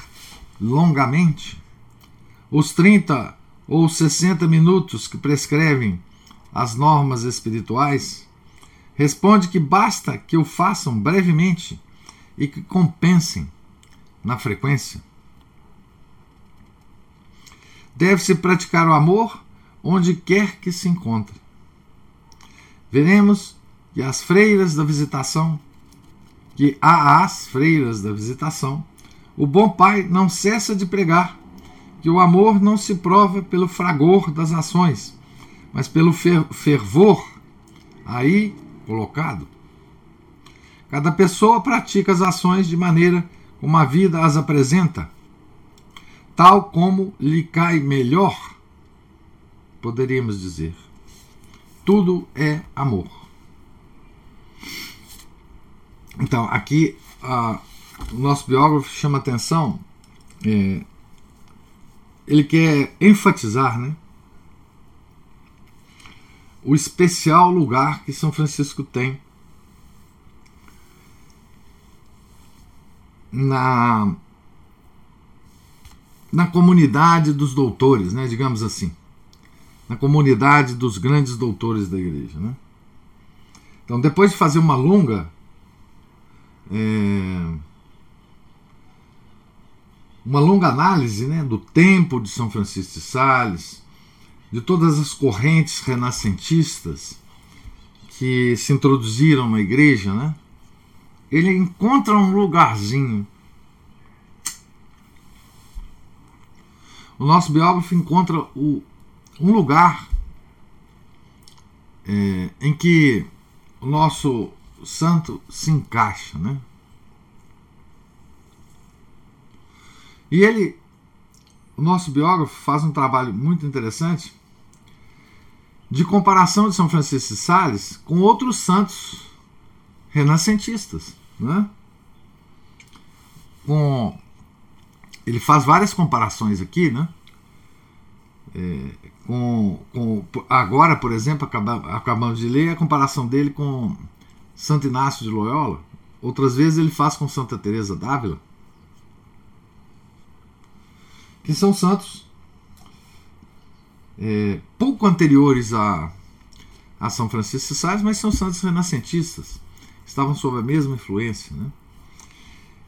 longamente. 0.60 1.62
Os 2.50 2.72
30 2.72 3.38
ou 3.68 3.88
60 3.88 4.48
minutos 4.48 5.06
que 5.06 5.16
prescrevem 5.16 6.02
as 6.52 6.74
normas 6.74 7.22
espirituais, 7.22 8.26
responde 8.94 9.48
que 9.48 9.58
basta 9.58 10.18
que 10.18 10.36
o 10.36 10.44
façam 10.44 10.98
brevemente 10.98 11.80
e 12.36 12.46
que 12.46 12.62
compensem 12.62 13.50
na 14.22 14.38
frequência. 14.38 15.00
Deve-se 17.94 18.34
praticar 18.34 18.88
o 18.88 18.92
amor 18.92 19.42
onde 19.82 20.14
quer 20.14 20.56
que 20.56 20.72
se 20.72 20.88
encontre. 20.88 21.34
Veremos 22.90 23.56
que 23.94 24.02
as 24.02 24.22
freiras 24.22 24.74
da 24.74 24.84
visitação, 24.84 25.58
que 26.56 26.76
há 26.80 27.22
as 27.22 27.46
freiras 27.46 28.02
da 28.02 28.12
visitação, 28.12 28.84
o 29.36 29.46
bom 29.46 29.70
pai 29.70 30.02
não 30.02 30.28
cessa 30.28 30.74
de 30.74 30.84
pregar 30.84 31.38
que 32.02 32.10
o 32.10 32.18
amor 32.18 32.60
não 32.60 32.76
se 32.76 32.96
prova 32.96 33.42
pelo 33.42 33.68
fragor 33.68 34.30
das 34.30 34.52
ações, 34.52 35.18
mas 35.72 35.88
pelo 35.88 36.12
fervor 36.12 37.26
aí 38.04 38.54
colocado. 38.86 39.46
Cada 40.90 41.12
pessoa 41.12 41.60
pratica 41.60 42.12
as 42.12 42.20
ações 42.20 42.66
de 42.66 42.76
maneira 42.76 43.28
como 43.60 43.76
a 43.76 43.84
vida 43.84 44.24
as 44.24 44.36
apresenta, 44.36 45.08
tal 46.34 46.64
como 46.64 47.14
lhe 47.20 47.44
cai 47.44 47.78
melhor, 47.78 48.54
poderíamos 49.80 50.40
dizer. 50.40 50.74
Tudo 51.84 52.26
é 52.34 52.60
amor. 52.74 53.08
Então, 56.18 56.44
aqui 56.46 56.96
a 57.22 57.60
o 58.12 58.18
nosso 58.18 58.46
biógrafo 58.46 58.88
chama 58.90 59.18
atenção, 59.18 59.78
é, 60.44 60.82
ele 62.26 62.44
quer 62.44 62.94
enfatizar 63.00 63.78
né, 63.78 63.94
o 66.62 66.74
especial 66.74 67.50
lugar 67.50 68.04
que 68.04 68.12
São 68.12 68.30
Francisco 68.30 68.82
tem 68.82 69.18
na, 73.32 74.14
na 76.32 76.46
comunidade 76.46 77.32
dos 77.32 77.54
doutores, 77.54 78.12
né, 78.12 78.26
digamos 78.26 78.62
assim, 78.62 78.92
na 79.88 79.96
comunidade 79.96 80.74
dos 80.74 80.98
grandes 80.98 81.36
doutores 81.36 81.88
da 81.88 81.98
igreja. 81.98 82.38
Né? 82.38 82.54
Então, 83.84 84.00
depois 84.00 84.30
de 84.30 84.36
fazer 84.36 84.58
uma 84.58 84.76
longa. 84.76 85.28
É, 86.70 87.70
uma 90.24 90.38
longa 90.38 90.68
análise 90.68 91.26
né, 91.26 91.42
do 91.42 91.58
tempo 91.58 92.20
de 92.20 92.28
São 92.28 92.50
Francisco 92.50 92.94
de 92.94 93.00
Sales, 93.00 93.79
de 94.52 94.60
todas 94.60 94.98
as 94.98 95.14
correntes 95.14 95.80
renascentistas 95.80 97.18
que 98.10 98.56
se 98.56 98.72
introduziram 98.72 99.48
na 99.48 99.60
igreja, 99.60 100.12
né, 100.12 100.34
ele 101.30 101.50
encontra 101.56 102.16
um 102.16 102.32
lugarzinho. 102.32 103.26
O 107.18 107.24
nosso 107.24 107.52
biógrafo 107.52 107.94
encontra 107.94 108.40
o, 108.56 108.82
um 109.40 109.52
lugar 109.52 110.08
é, 112.06 112.50
em 112.60 112.74
que 112.74 113.24
o 113.80 113.86
nosso 113.86 114.50
santo 114.84 115.40
se 115.48 115.70
encaixa, 115.70 116.38
né? 116.38 116.60
E 120.30 120.42
ele, 120.42 120.76
o 121.76 121.82
nosso 121.82 122.10
biógrafo, 122.10 122.54
faz 122.62 122.84
um 122.84 122.92
trabalho 122.92 123.34
muito 123.34 123.66
interessante 123.66 124.32
de 125.90 126.04
comparação 126.04 126.68
de 126.68 126.76
São 126.76 126.88
Francisco 126.88 127.34
de 127.34 127.40
Sales 127.40 128.00
com 128.04 128.20
outros 128.20 128.58
santos 128.58 129.26
renascentistas. 130.10 131.14
Né? 131.38 131.68
Com, 133.66 134.16
ele 135.26 135.40
faz 135.40 135.64
várias 135.64 135.92
comparações 135.92 136.60
aqui, 136.60 136.90
né? 136.90 137.08
É, 138.54 138.90
com, 139.26 139.80
com, 139.92 140.24
agora, 140.48 140.96
por 140.96 141.12
exemplo, 141.12 141.48
acabamos 141.92 142.38
de 142.38 142.48
ler 142.48 142.70
a 142.70 142.76
comparação 142.76 143.26
dele 143.26 143.50
com 143.50 143.96
Santo 144.56 144.88
Inácio 144.88 145.24
de 145.24 145.30
Loyola, 145.30 145.80
outras 146.20 146.56
vezes 146.56 146.78
ele 146.78 146.90
faz 146.90 147.16
com 147.16 147.28
Santa 147.28 147.56
Teresa 147.56 147.94
d'Ávila, 147.94 148.40
que 151.44 151.54
são 151.54 151.72
santos 151.72 152.26
é, 154.20 154.60
pouco 154.78 155.06
anteriores 155.06 155.72
a, 155.72 156.12
a 157.00 157.08
São 157.08 157.28
Francisco 157.28 157.72
de 157.72 157.80
Sales, 157.80 158.02
mas 158.02 158.18
são 158.18 158.30
santos 158.30 158.60
renascentistas, 158.60 159.60
estavam 160.06 160.34
sob 160.34 160.58
a 160.58 160.62
mesma 160.62 160.94
influência. 160.94 161.56
Né? 161.56 161.72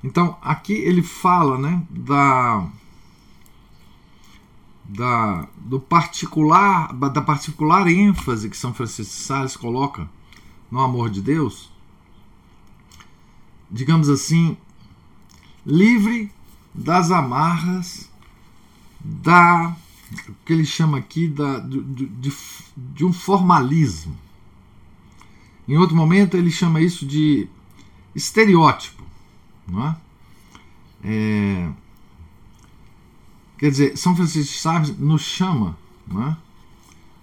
Então, 0.05 0.37
aqui 0.43 0.75
ele 0.75 1.03
fala 1.03 1.57
né, 1.57 1.83
da, 1.89 2.67
da, 4.85 5.49
do 5.57 5.81
particular, 5.81 6.93
da 6.93 7.23
particular 7.23 7.89
ênfase 7.89 8.51
que 8.51 8.57
São 8.57 8.75
Francisco 8.75 9.15
de 9.15 9.23
Sales 9.23 9.57
coloca 9.57 10.09
no 10.71 10.81
amor 10.81 11.09
de 11.09 11.23
Deus, 11.23 11.71
digamos 13.71 14.09
assim, 14.09 14.57
livre 15.65 16.31
das 16.75 17.11
amarras 17.11 18.11
da 19.01 19.77
o 20.29 20.35
que 20.45 20.53
ele 20.53 20.65
chama 20.65 20.99
aqui 20.99 21.29
da, 21.29 21.59
de, 21.59 21.83
de, 22.07 22.33
de 22.77 23.05
um 23.05 23.13
formalismo. 23.13 24.17
Em 25.67 25.77
outro 25.77 25.97
momento 25.97 26.37
ele 26.37 26.51
chama 26.51 26.81
isso 26.81 27.07
de 27.07 27.49
estereótipo. 28.15 29.03
Não 29.67 29.89
é? 29.89 29.97
É, 31.05 31.69
quer 33.59 33.71
dizer, 33.71 33.97
São 33.97 34.15
Francisco 34.15 34.53
de 34.53 34.59
Sales 34.59 34.99
nos 34.99 35.23
chama 35.23 35.77
é? 36.11 36.37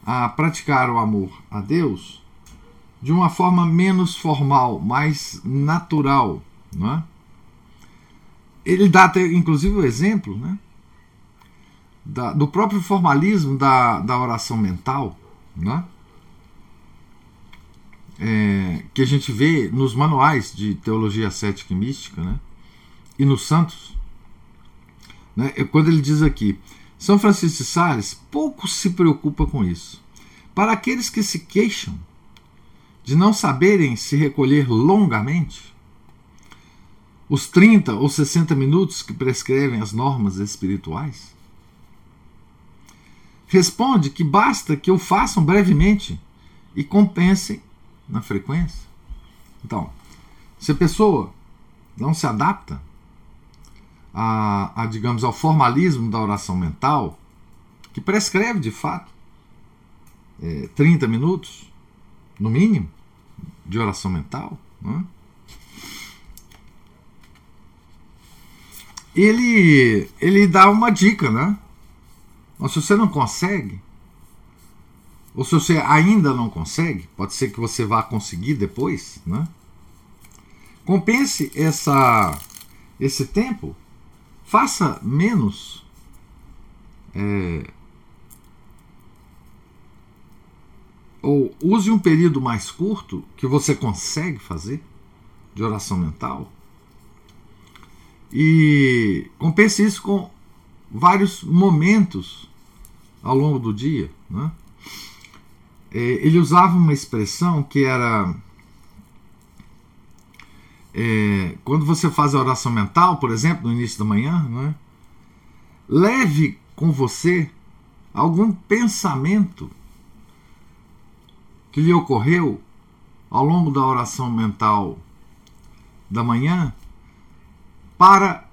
a 0.05 0.29
praticar 0.29 0.89
o 0.89 0.98
amor 0.98 1.31
a 1.50 1.62
Deus 1.62 2.22
de 3.01 3.12
uma 3.12 3.29
forma 3.29 3.65
menos 3.65 4.15
formal, 4.15 4.79
mais 4.79 5.41
natural. 5.43 6.41
É? 6.75 7.03
Ele 8.65 8.89
dá 8.89 9.05
até, 9.05 9.25
inclusive, 9.25 9.75
o 9.75 9.86
exemplo 9.86 10.38
né, 10.38 10.58
da, 12.09 12.33
do 12.33 12.47
próprio 12.47 12.81
formalismo 12.81 13.57
da, 13.57 13.99
da 13.99 14.17
oração 14.17 14.57
mental, 14.57 15.17
né? 15.55 15.83
É, 18.21 18.83
que 18.93 19.01
a 19.01 19.05
gente 19.05 19.31
vê 19.31 19.69
nos 19.71 19.95
manuais 19.95 20.53
de 20.53 20.75
teologia 20.75 21.31
cética 21.31 21.73
e 21.73 21.75
mística, 21.75 22.21
né? 22.21 22.37
e 23.17 23.23
nos 23.23 23.45
santos. 23.45 23.95
Né? 25.35 25.53
É 25.55 25.63
quando 25.63 25.87
ele 25.87 26.01
diz 26.01 26.21
aqui: 26.21 26.59
São 26.97 27.17
Francisco 27.17 27.59
de 27.59 27.69
Sales 27.69 28.19
pouco 28.29 28.67
se 28.67 28.89
preocupa 28.89 29.45
com 29.45 29.63
isso. 29.63 30.03
Para 30.53 30.73
aqueles 30.73 31.09
que 31.09 31.23
se 31.23 31.39
queixam 31.39 31.97
de 33.05 33.15
não 33.15 33.31
saberem 33.31 33.95
se 33.95 34.17
recolher 34.17 34.67
longamente, 34.69 35.73
os 37.29 37.47
30 37.47 37.93
ou 37.93 38.09
60 38.09 38.53
minutos 38.53 39.01
que 39.01 39.13
prescrevem 39.13 39.81
as 39.81 39.93
normas 39.93 40.37
espirituais, 40.37 41.33
responde 43.49 44.11
que 44.11 44.23
basta 44.23 44.77
que 44.77 44.91
o 44.91 44.97
façam 44.97 45.43
brevemente 45.43 46.19
e 46.75 46.83
compensem 46.83 47.61
na 48.07 48.21
frequência. 48.21 48.87
Então, 49.65 49.89
se 50.59 50.71
a 50.71 50.75
pessoa 50.75 51.33
não 51.97 52.13
se 52.13 52.25
adapta 52.25 52.81
a, 54.13 54.83
a, 54.83 54.85
digamos, 54.85 55.23
ao 55.23 55.33
formalismo 55.33 56.09
da 56.09 56.19
oração 56.19 56.55
mental, 56.55 57.19
que 57.91 57.99
prescreve 57.99 58.59
de 58.59 58.71
fato 58.71 59.11
é, 60.41 60.69
30 60.75 61.07
minutos, 61.07 61.69
no 62.39 62.49
mínimo, 62.49 62.89
de 63.65 63.79
oração 63.79 64.11
mental, 64.11 64.57
né? 64.81 65.03
ele, 69.15 70.09
ele 70.21 70.47
dá 70.47 70.69
uma 70.69 70.89
dica, 70.89 71.29
né? 71.31 71.57
Mas 72.60 72.74
se 72.74 72.82
você 72.82 72.95
não 72.95 73.08
consegue, 73.08 73.82
ou 75.34 75.45
se 75.45 75.52
você 75.52 75.78
ainda 75.78 76.34
não 76.34 76.50
consegue, 76.50 77.08
pode 77.15 77.34
ser 77.34 77.52
que 77.52 77.60
você 77.60 77.86
vá 77.86 78.04
conseguir 78.04 78.56
depois, 78.56 79.22
né? 79.26 79.48
Compense 80.86 81.52
essa, 81.56 82.38
esse 83.00 83.28
tempo, 83.28 83.74
faça 84.43 85.00
menos. 85.02 85.86
É, 87.15 87.72
ou 91.22 91.56
use 91.62 91.89
um 91.89 92.00
período 92.00 92.41
mais 92.41 92.69
curto 92.69 93.24
que 93.38 93.48
você 93.48 93.76
consegue 93.76 94.39
fazer 94.39 94.84
de 95.54 95.63
oração 95.63 95.98
mental 95.98 96.52
e 98.32 99.30
compense 99.38 99.84
isso 99.84 100.02
com 100.02 100.30
vários 100.89 101.43
momentos 101.43 102.48
ao 103.23 103.36
longo 103.36 103.60
do 103.60 103.73
dia. 103.73 104.12
Né? 104.29 104.51
É, 105.91 105.99
ele 105.99 106.39
usava 106.39 106.75
uma 106.75 106.93
expressão 106.93 107.63
que 107.63 107.84
era. 107.84 108.34
É, 110.93 111.55
quando 111.63 111.86
você 111.86 112.10
faz 112.10 112.34
a 112.34 112.39
oração 112.39 112.71
mental, 112.71 113.17
por 113.17 113.32
exemplo, 113.32 113.67
no 113.67 113.73
início 113.73 113.99
da 113.99 114.05
manhã, 114.05 114.43
né? 114.49 114.75
leve 115.88 116.58
com 116.75 116.91
você 116.91 117.49
algum 118.13 118.51
pensamento 118.51 119.69
que 121.71 121.82
lhe 121.82 121.93
ocorreu 121.93 122.60
ao 123.29 123.45
longo 123.45 123.69
da 123.71 123.86
oração 123.86 124.29
mental 124.32 124.97
da 126.10 126.23
manhã 126.23 126.73
para 127.97 128.45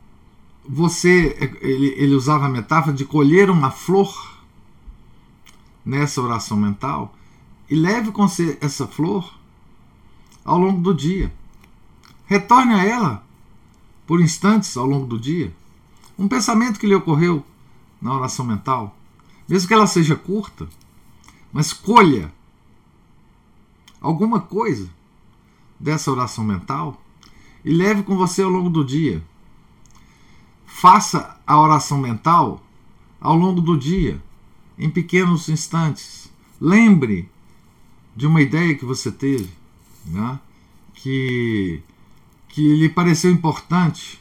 você. 0.69 1.37
Ele, 1.63 1.95
ele 1.97 2.15
usava 2.15 2.47
a 2.47 2.51
metáfora 2.51 2.95
de 2.95 3.05
colher 3.05 3.49
uma 3.51 3.71
flor 3.71 4.36
nessa 5.87 6.21
oração 6.21 6.57
mental 6.57 7.15
e 7.71 7.77
leve 7.77 8.11
com 8.11 8.27
você 8.27 8.59
essa 8.61 8.89
flor 8.89 9.33
ao 10.45 10.59
longo 10.59 10.81
do 10.81 10.93
dia. 10.93 11.33
Retorne 12.27 12.75
a 12.75 12.85
ela 12.85 13.25
por 14.05 14.21
instantes 14.21 14.77
ao 14.77 14.85
longo 14.85 15.07
do 15.07 15.19
dia. 15.19 15.55
Um 16.19 16.27
pensamento 16.27 16.81
que 16.81 16.87
lhe 16.89 16.95
ocorreu 16.95 17.45
na 18.03 18.15
oração 18.15 18.45
mental, 18.45 18.97
mesmo 19.49 19.69
que 19.69 19.75
ela 19.75 19.87
seja 19.87 20.17
curta, 20.17 20.69
mas 21.53 21.73
colha 21.73 22.33
alguma 24.01 24.41
coisa 24.41 24.91
dessa 25.79 26.11
oração 26.11 26.43
mental 26.43 27.01
e 27.65 27.71
leve 27.73 28.03
com 28.03 28.17
você 28.17 28.43
ao 28.43 28.51
longo 28.51 28.71
do 28.71 28.85
dia. 28.85 29.23
Faça 30.67 31.41
a 31.47 31.61
oração 31.61 31.99
mental 31.99 32.61
ao 33.21 33.37
longo 33.37 33.61
do 33.61 33.77
dia 33.77 34.21
em 34.79 34.91
pequenos 34.91 35.49
instantes. 35.49 36.31
Lembre 36.61 37.29
de 38.15 38.27
uma 38.27 38.41
ideia 38.41 38.75
que 38.75 38.85
você 38.85 39.11
teve, 39.11 39.51
né? 40.07 40.39
que, 40.95 41.83
que 42.49 42.77
lhe 42.77 42.89
pareceu 42.89 43.31
importante 43.31 44.21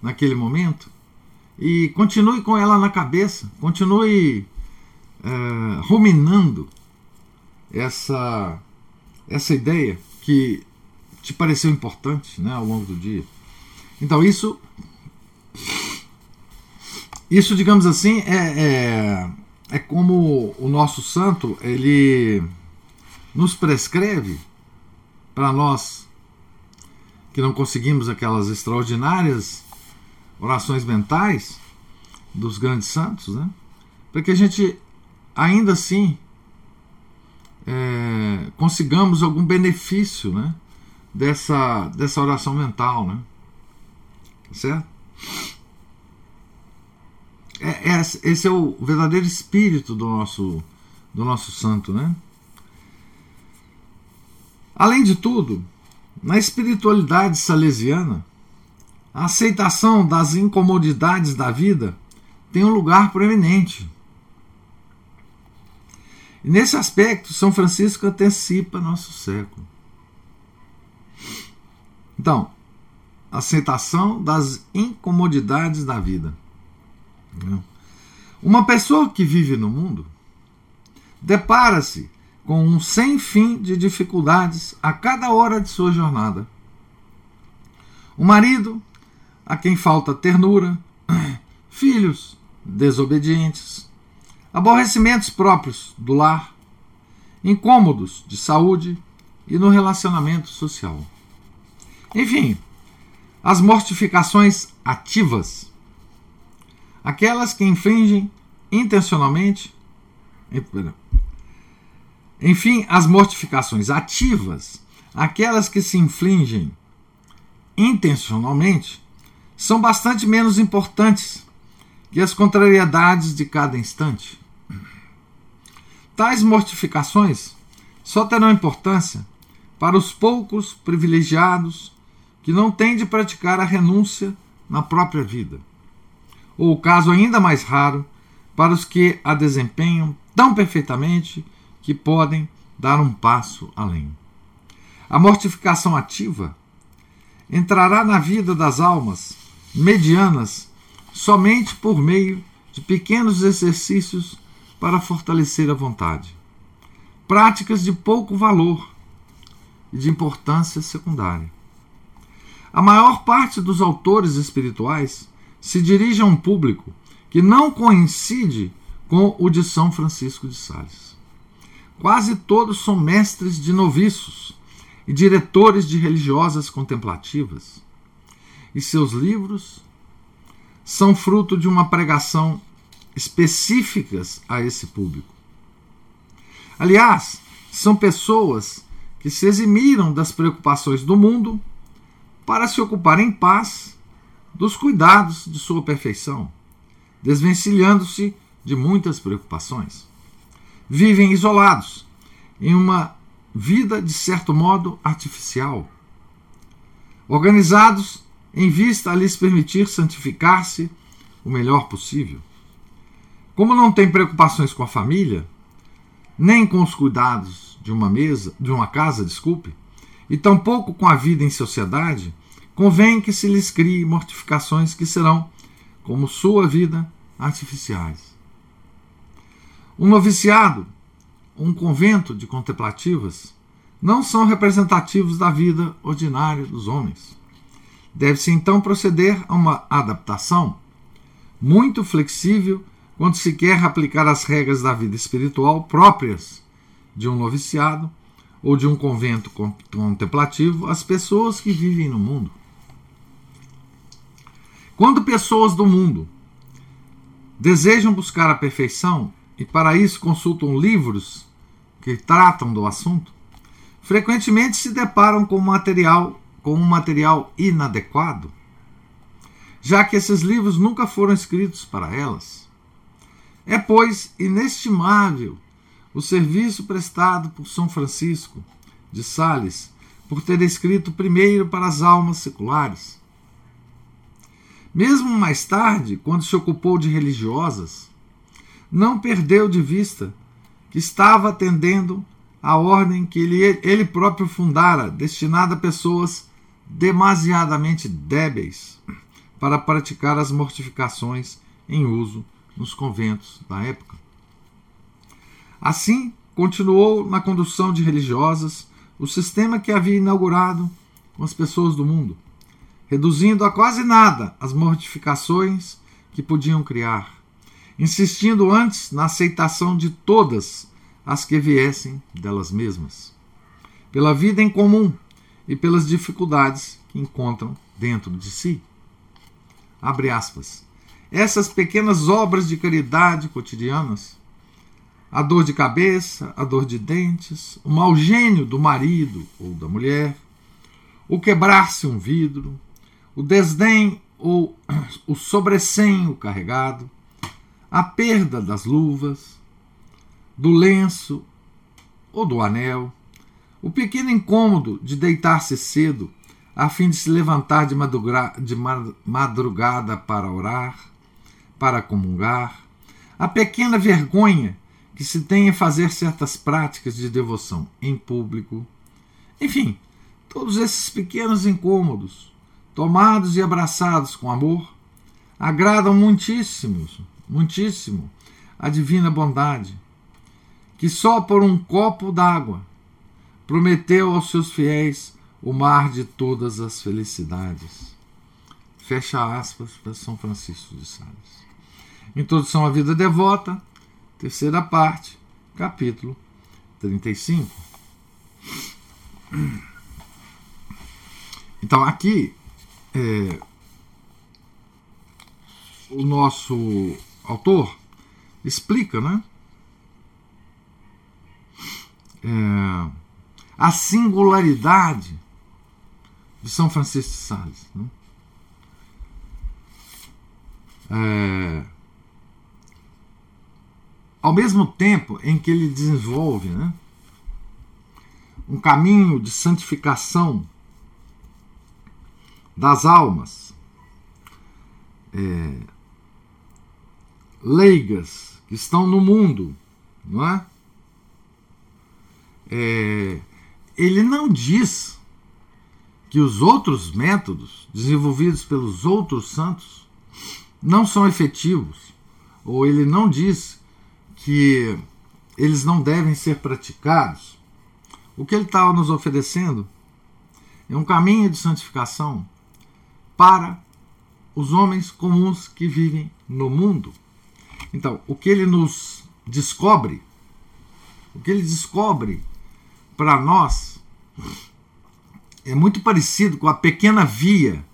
naquele 0.00 0.34
momento, 0.34 0.90
e 1.58 1.90
continue 1.90 2.42
com 2.42 2.56
ela 2.56 2.78
na 2.78 2.88
cabeça, 2.88 3.48
continue 3.60 4.44
é, 5.22 5.80
ruminando 5.86 6.68
essa, 7.72 8.58
essa 9.28 9.54
ideia 9.54 9.98
que 10.22 10.62
te 11.22 11.32
pareceu 11.32 11.70
importante 11.70 12.40
né, 12.40 12.52
ao 12.52 12.64
longo 12.64 12.86
do 12.86 12.96
dia. 12.96 13.22
Então, 14.00 14.24
isso, 14.24 14.58
isso 17.30 17.54
digamos 17.54 17.86
assim, 17.86 18.20
é, 18.20 18.34
é 18.58 19.30
é 19.72 19.78
como 19.78 20.54
o 20.58 20.68
nosso 20.68 21.00
santo 21.00 21.56
ele 21.62 22.42
nos 23.34 23.54
prescreve 23.54 24.38
para 25.34 25.50
nós 25.50 26.06
que 27.32 27.40
não 27.40 27.54
conseguimos 27.54 28.06
aquelas 28.06 28.48
extraordinárias 28.48 29.64
orações 30.38 30.84
mentais 30.84 31.58
dos 32.34 32.58
grandes 32.58 32.88
santos, 32.88 33.34
né? 33.34 33.48
Para 34.12 34.20
que 34.20 34.30
a 34.30 34.34
gente 34.34 34.78
ainda 35.34 35.72
assim 35.72 36.18
é, 37.66 38.50
consigamos 38.58 39.22
algum 39.22 39.42
benefício, 39.42 40.34
né? 40.34 40.54
Dessa, 41.14 41.88
dessa 41.96 42.20
oração 42.20 42.52
mental, 42.52 43.06
né? 43.06 43.18
Certo? 44.52 44.86
É, 47.62 47.90
é, 47.90 48.00
esse 48.00 48.48
é 48.48 48.50
o 48.50 48.76
verdadeiro 48.80 49.24
espírito 49.24 49.94
do 49.94 50.04
nosso, 50.04 50.60
do 51.14 51.24
nosso 51.24 51.52
santo, 51.52 51.92
né? 51.92 52.12
Além 54.74 55.04
de 55.04 55.14
tudo, 55.14 55.64
na 56.20 56.36
espiritualidade 56.36 57.38
salesiana, 57.38 58.26
a 59.14 59.26
aceitação 59.26 60.04
das 60.04 60.34
incomodidades 60.34 61.36
da 61.36 61.52
vida 61.52 61.96
tem 62.50 62.64
um 62.64 62.70
lugar 62.70 63.12
proeminente. 63.12 63.88
E 66.42 66.50
nesse 66.50 66.76
aspecto, 66.76 67.32
São 67.32 67.52
Francisco 67.52 68.08
antecipa 68.08 68.80
nosso 68.80 69.12
século. 69.12 69.64
Então, 72.18 72.50
aceitação 73.30 74.20
das 74.20 74.64
incomodidades 74.74 75.84
da 75.84 76.00
vida. 76.00 76.41
Uma 78.42 78.66
pessoa 78.66 79.10
que 79.10 79.24
vive 79.24 79.56
no 79.56 79.70
mundo 79.70 80.06
depara-se 81.20 82.10
com 82.44 82.66
um 82.66 82.80
sem 82.80 83.18
fim 83.18 83.56
de 83.56 83.76
dificuldades 83.76 84.74
a 84.82 84.92
cada 84.92 85.30
hora 85.30 85.60
de 85.60 85.68
sua 85.68 85.92
jornada. 85.92 86.46
O 88.16 88.24
marido, 88.24 88.82
a 89.46 89.56
quem 89.56 89.76
falta 89.76 90.12
ternura, 90.12 90.76
filhos 91.70 92.36
desobedientes, 92.64 93.88
aborrecimentos 94.52 95.30
próprios 95.30 95.94
do 95.96 96.14
lar, 96.14 96.52
incômodos 97.42 98.24
de 98.26 98.36
saúde 98.36 98.98
e 99.46 99.58
no 99.58 99.68
relacionamento 99.68 100.48
social. 100.48 101.04
Enfim, 102.14 102.58
as 103.42 103.60
mortificações 103.60 104.68
ativas, 104.84 105.71
aquelas 107.02 107.52
que 107.52 107.64
infringem 107.64 108.30
intencionalmente. 108.70 109.74
Enfim, 112.40 112.84
as 112.88 113.06
mortificações 113.06 113.90
ativas, 113.90 114.82
aquelas 115.14 115.68
que 115.68 115.80
se 115.80 115.98
infligem 115.98 116.70
intencionalmente, 117.76 119.02
são 119.56 119.80
bastante 119.80 120.26
menos 120.26 120.58
importantes 120.58 121.46
que 122.10 122.20
as 122.20 122.34
contrariedades 122.34 123.34
de 123.34 123.46
cada 123.46 123.78
instante. 123.78 124.40
Tais 126.14 126.42
mortificações 126.42 127.56
só 128.04 128.26
terão 128.26 128.50
importância 128.50 129.24
para 129.78 129.96
os 129.96 130.12
poucos 130.12 130.74
privilegiados 130.74 131.92
que 132.42 132.52
não 132.52 132.70
têm 132.70 132.96
de 132.96 133.06
praticar 133.06 133.60
a 133.60 133.64
renúncia 133.64 134.36
na 134.68 134.82
própria 134.82 135.22
vida, 135.22 135.60
ou 136.56 136.72
o 136.72 136.80
caso 136.80 137.10
ainda 137.10 137.40
mais 137.40 137.62
raro, 137.62 138.04
para 138.54 138.72
os 138.72 138.84
que 138.84 139.18
a 139.24 139.34
desempenham 139.34 140.14
tão 140.34 140.54
perfeitamente 140.54 141.44
que 141.80 141.94
podem 141.94 142.48
dar 142.78 143.00
um 143.00 143.12
passo 143.12 143.72
além. 143.74 144.14
A 145.08 145.18
mortificação 145.18 145.96
ativa 145.96 146.56
entrará 147.50 148.04
na 148.04 148.18
vida 148.18 148.54
das 148.54 148.80
almas 148.80 149.36
medianas 149.74 150.70
somente 151.12 151.74
por 151.76 151.98
meio 151.98 152.42
de 152.72 152.80
pequenos 152.80 153.42
exercícios 153.42 154.38
para 154.80 155.00
fortalecer 155.00 155.70
a 155.70 155.74
vontade. 155.74 156.34
Práticas 157.28 157.82
de 157.84 157.92
pouco 157.92 158.36
valor 158.36 158.88
e 159.92 159.98
de 159.98 160.08
importância 160.08 160.80
secundária. 160.80 161.50
A 162.72 162.80
maior 162.80 163.22
parte 163.24 163.60
dos 163.60 163.82
autores 163.82 164.36
espirituais 164.36 165.28
se 165.62 165.80
dirige 165.80 166.20
a 166.20 166.24
um 166.26 166.34
público 166.34 166.92
que 167.30 167.40
não 167.40 167.70
coincide 167.70 168.72
com 169.08 169.36
o 169.38 169.48
de 169.48 169.62
São 169.62 169.92
Francisco 169.92 170.48
de 170.48 170.56
Sales. 170.56 171.16
Quase 172.00 172.34
todos 172.34 172.84
são 172.84 172.98
mestres 172.98 173.62
de 173.62 173.72
noviços 173.72 174.58
e 175.06 175.12
diretores 175.12 175.88
de 175.88 175.98
religiosas 175.98 176.68
contemplativas. 176.68 177.80
E 178.74 178.80
seus 178.80 179.12
livros 179.12 179.80
são 180.84 181.14
fruto 181.14 181.56
de 181.56 181.68
uma 181.68 181.88
pregação 181.88 182.60
específicas 183.14 184.42
a 184.48 184.60
esse 184.60 184.88
público. 184.88 185.32
Aliás, 186.76 187.40
são 187.70 187.94
pessoas 187.94 188.84
que 189.20 189.30
se 189.30 189.46
eximiram 189.46 190.12
das 190.12 190.32
preocupações 190.32 191.04
do 191.04 191.16
mundo 191.16 191.60
para 192.44 192.66
se 192.66 192.80
ocupar 192.80 193.20
em 193.20 193.30
paz 193.30 193.96
dos 194.54 194.76
cuidados 194.76 195.44
de 195.46 195.58
sua 195.58 195.82
perfeição, 195.82 196.50
desvencilhando-se 197.22 198.34
de 198.64 198.76
muitas 198.76 199.18
preocupações. 199.18 200.06
Vivem 200.88 201.32
isolados, 201.32 202.06
em 202.60 202.74
uma 202.74 203.16
vida 203.54 204.00
de 204.00 204.12
certo 204.12 204.54
modo 204.54 204.98
artificial, 205.02 205.90
organizados 207.28 208.22
em 208.54 208.70
vista 208.70 209.10
a 209.10 209.14
lhes 209.14 209.36
permitir 209.36 209.88
santificar-se 209.88 210.90
o 211.44 211.50
melhor 211.50 211.88
possível. 211.88 212.40
Como 213.54 213.74
não 213.74 213.90
tem 213.90 214.10
preocupações 214.10 214.72
com 214.72 214.82
a 214.82 214.86
família, 214.86 215.46
nem 216.38 216.66
com 216.66 216.82
os 216.82 216.94
cuidados 216.94 217.78
de 217.82 217.92
uma 217.92 218.08
mesa, 218.08 218.54
de 218.58 218.70
uma 218.70 218.86
casa, 218.86 219.24
desculpe, 219.24 219.74
e 220.28 220.36
tampouco 220.36 220.94
com 220.94 221.06
a 221.06 221.14
vida 221.14 221.44
em 221.44 221.50
sociedade, 221.50 222.34
convém 222.74 223.20
que 223.20 223.32
se 223.32 223.48
lhes 223.48 223.70
crie 223.70 224.04
mortificações 224.04 224.94
que 224.94 225.06
serão, 225.06 225.48
como 226.02 226.26
sua 226.26 226.66
vida, 226.66 227.10
artificiais. 227.38 228.34
Um 229.98 230.08
noviciado, 230.08 230.86
um 231.56 231.72
convento 231.72 232.34
de 232.34 232.46
contemplativas, 232.46 233.54
não 234.00 234.22
são 234.22 234.46
representativos 234.46 235.38
da 235.38 235.50
vida 235.50 235.94
ordinária 236.02 236.66
dos 236.66 236.88
homens. 236.88 237.38
Deve-se 238.14 238.50
então 238.50 238.80
proceder 238.80 239.42
a 239.48 239.54
uma 239.54 239.86
adaptação 239.88 240.76
muito 241.60 242.02
flexível 242.02 242.82
quando 243.16 243.36
se 243.36 243.52
quer 243.52 243.84
aplicar 243.84 244.26
as 244.26 244.44
regras 244.44 244.82
da 244.82 244.92
vida 244.92 245.14
espiritual 245.14 245.84
próprias 245.84 246.62
de 247.14 247.28
um 247.28 247.36
noviciado 247.36 248.10
ou 248.62 248.76
de 248.76 248.86
um 248.86 248.96
convento 248.96 249.50
contemplativo 249.90 250.88
às 250.88 251.02
pessoas 251.02 251.60
que 251.60 251.72
vivem 251.72 252.08
no 252.08 252.18
mundo. 252.18 252.50
Quando 255.02 255.24
pessoas 255.24 255.74
do 255.74 255.84
mundo 255.84 256.28
desejam 257.58 258.14
buscar 258.14 258.48
a 258.48 258.54
perfeição 258.54 259.34
e 259.58 259.64
para 259.64 259.96
isso 259.96 260.20
consultam 260.20 260.78
livros 260.78 261.44
que 262.00 262.16
tratam 262.16 262.72
do 262.72 262.86
assunto, 262.86 263.34
frequentemente 264.00 264.76
se 264.76 264.90
deparam 264.94 265.44
com 265.44 265.58
material 265.58 266.40
com 266.62 266.74
um 266.74 266.84
material 266.84 267.52
inadequado, 267.58 268.48
já 269.80 270.04
que 270.04 270.14
esses 270.14 270.42
livros 270.42 270.78
nunca 270.78 271.04
foram 271.04 271.34
escritos 271.34 271.84
para 271.84 272.14
elas. 272.14 272.68
É, 273.66 273.78
pois, 273.78 274.32
inestimável 274.38 275.58
o 276.14 276.22
serviço 276.22 276.84
prestado 276.84 277.50
por 277.50 277.66
São 277.66 277.88
Francisco 277.88 278.62
de 279.10 279.24
Sales 279.24 279.92
por 280.28 280.40
ter 280.42 280.62
escrito 280.62 281.10
primeiro 281.10 281.66
para 281.66 281.88
as 281.88 282.02
almas 282.02 282.36
seculares. 282.36 283.20
Mesmo 284.94 285.30
mais 285.30 285.64
tarde, 285.64 286.16
quando 286.16 286.44
se 286.44 286.54
ocupou 286.54 286.98
de 286.98 287.08
religiosas, 287.08 288.10
não 288.90 289.18
perdeu 289.18 289.68
de 289.68 289.80
vista 289.80 290.34
que 290.90 290.98
estava 290.98 291.48
atendendo 291.48 292.22
à 292.62 292.76
ordem 292.76 293.24
que 293.24 293.38
ele, 293.38 293.80
ele 293.82 294.04
próprio 294.04 294.46
fundara, 294.46 295.10
destinada 295.10 295.74
a 295.74 295.78
pessoas 295.78 296.46
demasiadamente 296.86 298.06
débeis 298.06 299.00
para 299.58 299.78
praticar 299.78 300.38
as 300.38 300.52
mortificações 300.52 301.58
em 301.88 302.04
uso 302.04 302.44
nos 302.76 302.92
conventos 302.92 303.60
da 303.68 303.82
época. 303.82 304.16
Assim, 305.80 306.32
continuou 306.54 307.28
na 307.28 307.40
condução 307.40 307.92
de 307.92 308.02
religiosas 308.02 308.86
o 309.18 309.26
sistema 309.26 309.78
que 309.78 309.90
havia 309.90 310.16
inaugurado 310.16 310.90
com 311.34 311.44
as 311.44 311.54
pessoas 311.54 311.96
do 311.96 312.04
mundo, 312.04 312.36
reduzindo 313.12 313.62
a 313.62 313.70
quase 313.70 314.02
nada 314.02 314.56
as 314.58 314.72
mortificações 314.72 315.98
que 316.32 316.42
podiam 316.42 316.82
criar, 316.82 317.34
insistindo 317.98 318.70
antes 318.72 319.12
na 319.12 319.26
aceitação 319.26 319.94
de 319.94 320.08
todas 320.08 320.88
as 321.26 321.44
que 321.44 321.60
viessem 321.60 322.22
delas 322.32 322.72
mesmas, 322.72 323.30
pela 324.10 324.32
vida 324.32 324.62
em 324.62 324.70
comum 324.70 325.12
e 325.68 325.76
pelas 325.76 326.08
dificuldades 326.08 326.98
que 327.10 327.18
encontram 327.18 327.76
dentro 327.98 328.30
de 328.30 328.50
si. 328.50 328.80
Abre 330.00 330.30
aspas. 330.30 330.82
Essas 331.30 331.68
pequenas 331.68 332.30
obras 332.30 332.66
de 332.66 332.78
caridade 332.78 333.50
cotidianas 333.50 334.38
a 335.30 335.42
dor 335.42 335.64
de 335.64 335.74
cabeça, 335.74 336.54
a 336.56 336.64
dor 336.64 336.86
de 336.86 336.98
dentes, 336.98 337.78
o 337.84 337.90
mau 337.90 338.16
gênio 338.16 338.64
do 338.64 338.78
marido 338.78 339.46
ou 339.60 339.74
da 339.74 339.86
mulher, 339.86 340.34
o 341.28 341.38
quebrar-se 341.38 342.06
um 342.06 342.18
vidro, 342.18 342.78
o 343.34 343.42
desdém 343.42 344.20
ou 344.38 344.76
o 345.26 345.34
sobressenho 345.34 346.34
carregado, 346.34 347.10
a 347.90 348.02
perda 348.02 348.60
das 348.60 348.84
luvas, 348.84 349.60
do 350.56 350.70
lenço 350.70 351.44
ou 352.32 352.46
do 352.46 352.60
anel, 352.60 353.12
o 353.80 353.90
pequeno 353.90 354.30
incômodo 354.30 355.00
de 355.02 355.16
deitar-se 355.16 355.76
cedo 355.76 356.30
a 356.74 356.88
fim 356.88 357.10
de 357.10 357.16
se 357.16 357.28
levantar 357.28 357.86
de 357.86 358.76
madrugada 359.26 360.16
para 360.16 360.50
orar, 360.50 360.98
para 361.78 362.00
comungar, 362.00 362.82
a 363.38 363.46
pequena 363.46 363.98
vergonha 363.98 364.76
que 365.14 365.24
se 365.24 365.42
tem 365.42 365.68
em 365.68 365.72
fazer 365.72 366.10
certas 366.10 366.56
práticas 366.56 367.14
de 367.14 367.28
devoção 367.28 367.86
em 368.00 368.16
público. 368.16 368.86
Enfim, 369.60 369.98
Todos 370.52 370.76
esses 370.76 371.08
pequenos 371.08 371.64
incômodos, 371.64 372.51
tomados 372.94 373.56
e 373.56 373.62
abraçados 373.62 374.36
com 374.36 374.50
amor, 374.50 374.92
agradam 375.58 376.14
muitíssimo, 376.14 377.08
muitíssimo 377.48 378.30
a 378.78 378.88
divina 378.88 379.30
bondade, 379.30 379.96
que 380.98 381.08
só 381.08 381.40
por 381.40 381.62
um 381.62 381.78
copo 381.78 382.32
d'água 382.32 382.80
prometeu 383.66 384.34
aos 384.34 384.50
seus 384.50 384.72
fiéis 384.72 385.34
o 385.62 385.72
mar 385.72 386.10
de 386.10 386.24
todas 386.24 386.80
as 386.80 387.00
felicidades. 387.00 388.12
Fecha 388.98 389.58
aspas 389.58 389.92
para 390.02 390.14
São 390.14 390.36
Francisco 390.36 390.94
de 390.96 391.06
Sales. 391.06 391.62
Introdução 392.34 392.84
à 392.84 392.90
vida 392.90 393.14
devota, 393.14 393.80
terceira 394.38 394.82
parte, 394.82 395.38
capítulo 395.76 396.36
35. 397.00 397.70
Então, 401.82 402.02
aqui, 402.04 402.54
é, 403.14 403.60
o 406.10 406.22
nosso 406.22 407.16
autor 407.44 407.96
explica, 408.64 409.20
né? 409.20 409.42
É, 412.44 413.10
a 413.78 413.90
singularidade 413.90 415.38
de 416.62 416.70
São 416.70 416.88
Francisco 416.88 417.32
de 417.32 417.36
Sales. 417.38 417.90
Né? 417.94 418.06
É, 421.10 421.84
ao 424.40 424.52
mesmo 424.52 424.86
tempo 424.86 425.38
em 425.42 425.58
que 425.58 425.70
ele 425.70 425.88
desenvolve 425.88 426.68
né, 426.68 426.92
um 428.68 428.80
caminho 428.80 429.38
de 429.38 429.50
santificação 429.50 430.66
das 432.82 433.04
almas 433.04 433.72
é, 435.32 435.78
leigas 437.62 438.60
que 438.66 438.74
estão 438.74 439.06
no 439.06 439.20
mundo, 439.20 439.72
não 440.24 440.44
é? 440.44 440.66
é? 442.68 443.40
Ele 443.96 444.24
não 444.24 444.48
diz 444.48 445.16
que 446.28 446.40
os 446.40 446.60
outros 446.60 447.12
métodos 447.12 447.88
desenvolvidos 447.94 448.64
pelos 448.64 449.04
outros 449.04 449.52
santos 449.52 450.04
não 450.82 451.06
são 451.06 451.28
efetivos, 451.28 452.12
ou 452.64 452.84
ele 452.84 453.06
não 453.06 453.30
diz 453.30 453.80
que 454.34 454.98
eles 455.56 455.84
não 455.84 456.02
devem 456.02 456.34
ser 456.34 456.56
praticados. 456.56 457.56
O 458.36 458.44
que 458.44 458.56
ele 458.56 458.64
estava 458.64 458.92
nos 458.92 459.08
oferecendo 459.08 459.86
é 460.90 460.96
um 460.96 461.04
caminho 461.04 461.48
de 461.48 461.56
santificação 461.56 462.44
para 463.36 463.82
os 464.54 464.72
homens 464.72 465.10
comuns 465.10 465.68
que 465.68 465.86
vivem 465.86 466.30
no 466.48 466.68
mundo. 466.68 467.12
Então, 467.92 468.20
o 468.26 468.34
que 468.34 468.48
ele 468.48 468.66
nos 468.66 469.24
descobre, 469.46 470.22
o 471.34 471.40
que 471.40 471.50
ele 471.50 471.62
descobre 471.62 472.42
para 473.16 473.40
nós 473.40 474.00
é 475.64 475.74
muito 475.74 476.00
parecido 476.00 476.58
com 476.58 476.68
a 476.68 476.74
pequena 476.74 477.24
via 477.24 477.84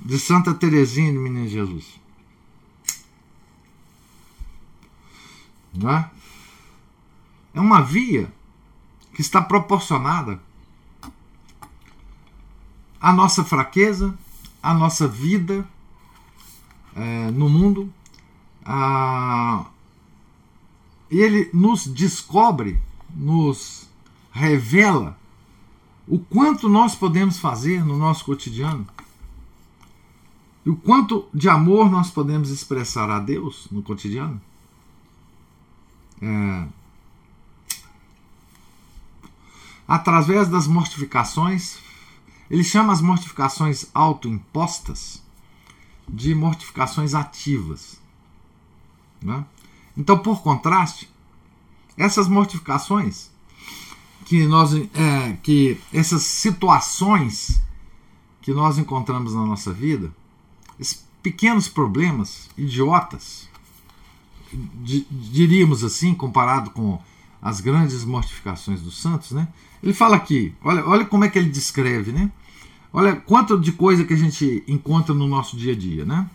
de 0.00 0.18
Santa 0.18 0.54
Teresinha 0.54 1.12
de 1.12 1.18
Menino 1.18 1.48
Jesus. 1.48 1.98
Não 5.74 5.90
é? 5.90 6.10
é 7.54 7.60
uma 7.60 7.80
via 7.82 8.32
que 9.12 9.20
está 9.20 9.42
proporcionada 9.42 10.40
à 13.00 13.12
nossa 13.12 13.44
fraqueza, 13.44 14.16
à 14.62 14.74
nossa 14.74 15.06
vida 15.06 15.66
é, 16.94 17.30
no 17.30 17.48
mundo. 17.48 17.92
A... 18.64 19.66
Ele 21.10 21.48
nos 21.54 21.86
descobre, 21.86 22.80
nos 23.14 23.88
revela 24.30 25.18
o 26.06 26.18
quanto 26.18 26.68
nós 26.68 26.94
podemos 26.94 27.38
fazer 27.38 27.84
no 27.84 27.96
nosso 27.96 28.24
cotidiano 28.24 28.86
e 30.68 30.70
o 30.70 30.76
quanto 30.76 31.26
de 31.32 31.48
amor 31.48 31.90
nós 31.90 32.10
podemos 32.10 32.50
expressar 32.50 33.08
a 33.10 33.18
Deus 33.18 33.68
no 33.70 33.82
cotidiano. 33.82 34.38
É, 36.20 36.66
através 39.86 40.46
das 40.48 40.66
mortificações, 40.66 41.78
ele 42.50 42.64
chama 42.64 42.92
as 42.92 43.00
mortificações 43.00 43.86
autoimpostas 43.94 45.22
de 46.08 46.34
mortificações 46.34 47.14
ativas. 47.14 48.00
Né? 49.20 49.44
Então, 49.96 50.18
por 50.18 50.42
contraste, 50.42 51.10
essas 51.96 52.28
mortificações 52.28 53.30
que 54.24 54.46
nós 54.46 54.74
é, 54.74 55.36
que 55.42 55.80
essas 55.92 56.22
situações 56.22 57.60
que 58.40 58.52
nós 58.52 58.78
encontramos 58.78 59.34
na 59.34 59.44
nossa 59.44 59.72
vida, 59.72 60.12
esses 60.78 61.04
pequenos 61.22 61.68
problemas 61.68 62.48
idiotas, 62.56 63.48
diríamos 65.10 65.84
assim, 65.84 66.14
comparado 66.14 66.70
com 66.70 67.00
as 67.42 67.60
grandes 67.60 68.04
mortificações 68.04 68.80
dos 68.80 68.98
santos, 68.98 69.32
né? 69.32 69.48
Ele 69.82 69.92
fala 69.92 70.16
aqui, 70.16 70.54
olha, 70.62 70.84
olha 70.86 71.04
como 71.04 71.24
é 71.24 71.28
que 71.28 71.38
ele 71.38 71.50
descreve, 71.50 72.12
né? 72.12 72.30
Olha 72.92 73.16
quanto 73.16 73.58
de 73.58 73.72
coisa 73.72 74.04
que 74.04 74.14
a 74.14 74.16
gente 74.16 74.64
encontra 74.66 75.14
no 75.14 75.26
nosso 75.26 75.56
dia 75.56 75.72
a 75.72 75.76
dia, 75.76 76.04
né? 76.04 76.28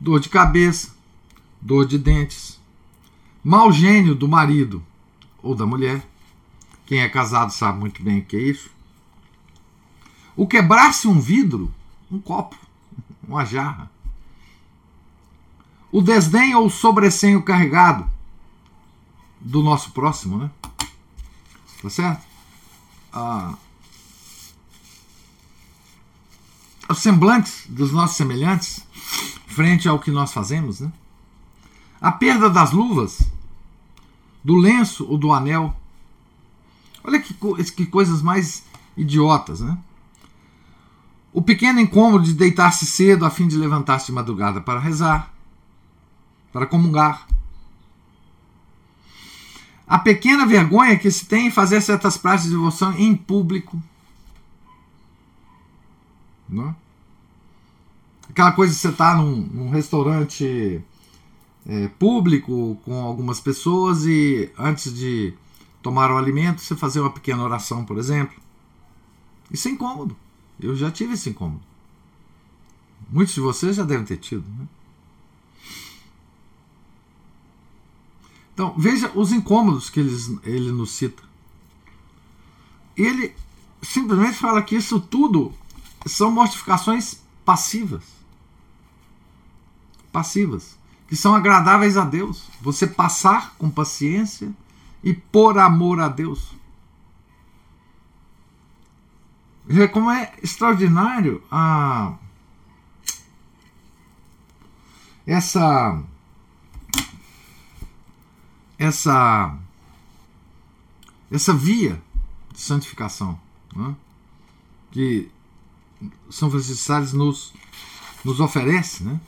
Dor 0.00 0.20
de 0.20 0.28
cabeça, 0.28 0.94
dor 1.60 1.86
de 1.86 1.98
dentes, 1.98 2.56
Mau 3.48 3.70
gênio 3.70 4.12
do 4.12 4.26
marido 4.26 4.82
ou 5.40 5.54
da 5.54 5.64
mulher. 5.64 6.04
Quem 6.84 6.98
é 6.98 7.08
casado 7.08 7.52
sabe 7.52 7.78
muito 7.78 8.02
bem 8.02 8.18
o 8.18 8.24
que 8.24 8.36
é 8.36 8.40
isso. 8.40 8.68
O 10.34 10.48
quebrar-se 10.48 11.06
um 11.06 11.20
vidro, 11.20 11.72
um 12.10 12.18
copo, 12.18 12.56
uma 13.22 13.44
jarra. 13.44 13.88
O 15.92 16.02
desdém 16.02 16.56
ou 16.56 16.66
o 16.66 16.70
sobressenho 16.70 17.40
carregado 17.40 18.10
do 19.46 19.62
nosso 19.62 19.92
próximo, 19.92 20.38
né? 20.38 20.50
Tá 21.80 21.88
certo? 21.88 22.24
Ah, 23.12 23.54
os 26.88 26.98
semblantes 26.98 27.64
dos 27.68 27.92
nossos 27.92 28.16
semelhantes 28.16 28.84
frente 29.46 29.88
ao 29.88 30.00
que 30.00 30.10
nós 30.10 30.32
fazemos, 30.32 30.80
né? 30.80 30.92
A 32.00 32.10
perda 32.10 32.50
das 32.50 32.72
luvas 32.72 33.20
do 34.44 34.56
lenço 34.56 35.06
ou 35.08 35.16
do 35.16 35.32
anel. 35.32 35.74
Olha 37.04 37.20
que, 37.20 37.32
que 37.72 37.86
coisas 37.86 38.20
mais 38.20 38.64
idiotas, 38.96 39.60
né? 39.60 39.78
O 41.32 41.40
pequeno 41.40 41.78
incômodo 41.78 42.24
de 42.24 42.34
deitar-se 42.34 42.84
cedo 42.84 43.24
a 43.24 43.30
fim 43.30 43.46
de 43.46 43.56
levantar-se 43.56 44.06
de 44.06 44.12
madrugada 44.12 44.60
para 44.60 44.80
rezar, 44.80 45.32
para 46.52 46.66
comungar. 46.66 47.26
A 49.86 49.98
pequena 49.98 50.46
vergonha 50.46 50.98
que 50.98 51.10
se 51.10 51.26
tem 51.26 51.46
em 51.46 51.50
fazer 51.50 51.80
certas 51.80 52.16
práticas 52.16 52.50
de 52.50 52.56
devoção 52.56 52.92
em 52.98 53.14
público. 53.14 53.80
Não? 56.48 56.70
É? 56.70 56.74
Aquela 58.28 58.52
coisa 58.52 58.72
de 58.72 58.78
você 58.78 58.88
estar 58.88 59.12
tá 59.12 59.22
num, 59.22 59.36
num 59.36 59.70
restaurante 59.70 60.82
é, 61.66 61.88
público 61.98 62.76
com 62.84 63.00
algumas 63.02 63.40
pessoas 63.40 64.04
e 64.04 64.50
antes 64.58 64.92
de 64.92 65.32
tomar 65.82 66.10
o 66.10 66.18
alimento 66.18 66.60
você 66.60 66.74
fazer 66.74 67.00
uma 67.00 67.10
pequena 67.10 67.44
oração, 67.44 67.84
por 67.84 67.96
exemplo. 67.96 68.36
Isso 69.50 69.68
é 69.68 69.70
incômodo. 69.70 70.16
Eu 70.60 70.74
já 70.74 70.90
tive 70.90 71.14
esse 71.14 71.30
incômodo. 71.30 71.62
Muitos 73.08 73.34
de 73.34 73.40
vocês 73.40 73.76
já 73.76 73.84
devem 73.84 74.04
ter 74.04 74.16
tido. 74.16 74.44
Né? 74.48 74.66
Então, 78.56 78.74
veja 78.74 79.12
os 79.14 79.32
incômodos 79.32 79.90
que 79.90 80.00
ele, 80.00 80.40
ele 80.42 80.72
nos 80.72 80.92
cita. 80.92 81.22
Ele 82.96 83.36
simplesmente 83.82 84.38
fala 84.38 84.62
que 84.62 84.74
isso 84.74 84.98
tudo 84.98 85.52
são 86.06 86.30
mortificações 86.30 87.20
passivas. 87.44 88.02
Passivas 90.10 90.78
que 91.06 91.14
são 91.14 91.34
agradáveis 91.34 91.98
a 91.98 92.04
Deus. 92.06 92.48
Você 92.62 92.86
passar 92.86 93.54
com 93.58 93.68
paciência 93.68 94.50
e 95.04 95.12
por 95.12 95.58
amor 95.58 96.00
a 96.00 96.08
Deus. 96.08 96.56
Veja 99.66 99.86
como 99.86 100.10
é 100.10 100.32
extraordinário 100.42 101.42
a 101.50 102.14
essa 105.26 106.02
essa 108.78 109.56
essa 111.30 111.52
via 111.52 112.00
de 112.52 112.60
santificação 112.60 113.38
né? 113.74 113.94
que 114.90 115.28
São 116.30 116.50
Francisco 116.50 116.74
de 116.74 116.80
Sales 116.80 117.12
nos, 117.12 117.52
nos 118.24 118.40
oferece. 118.40 119.02
Né? 119.02 119.20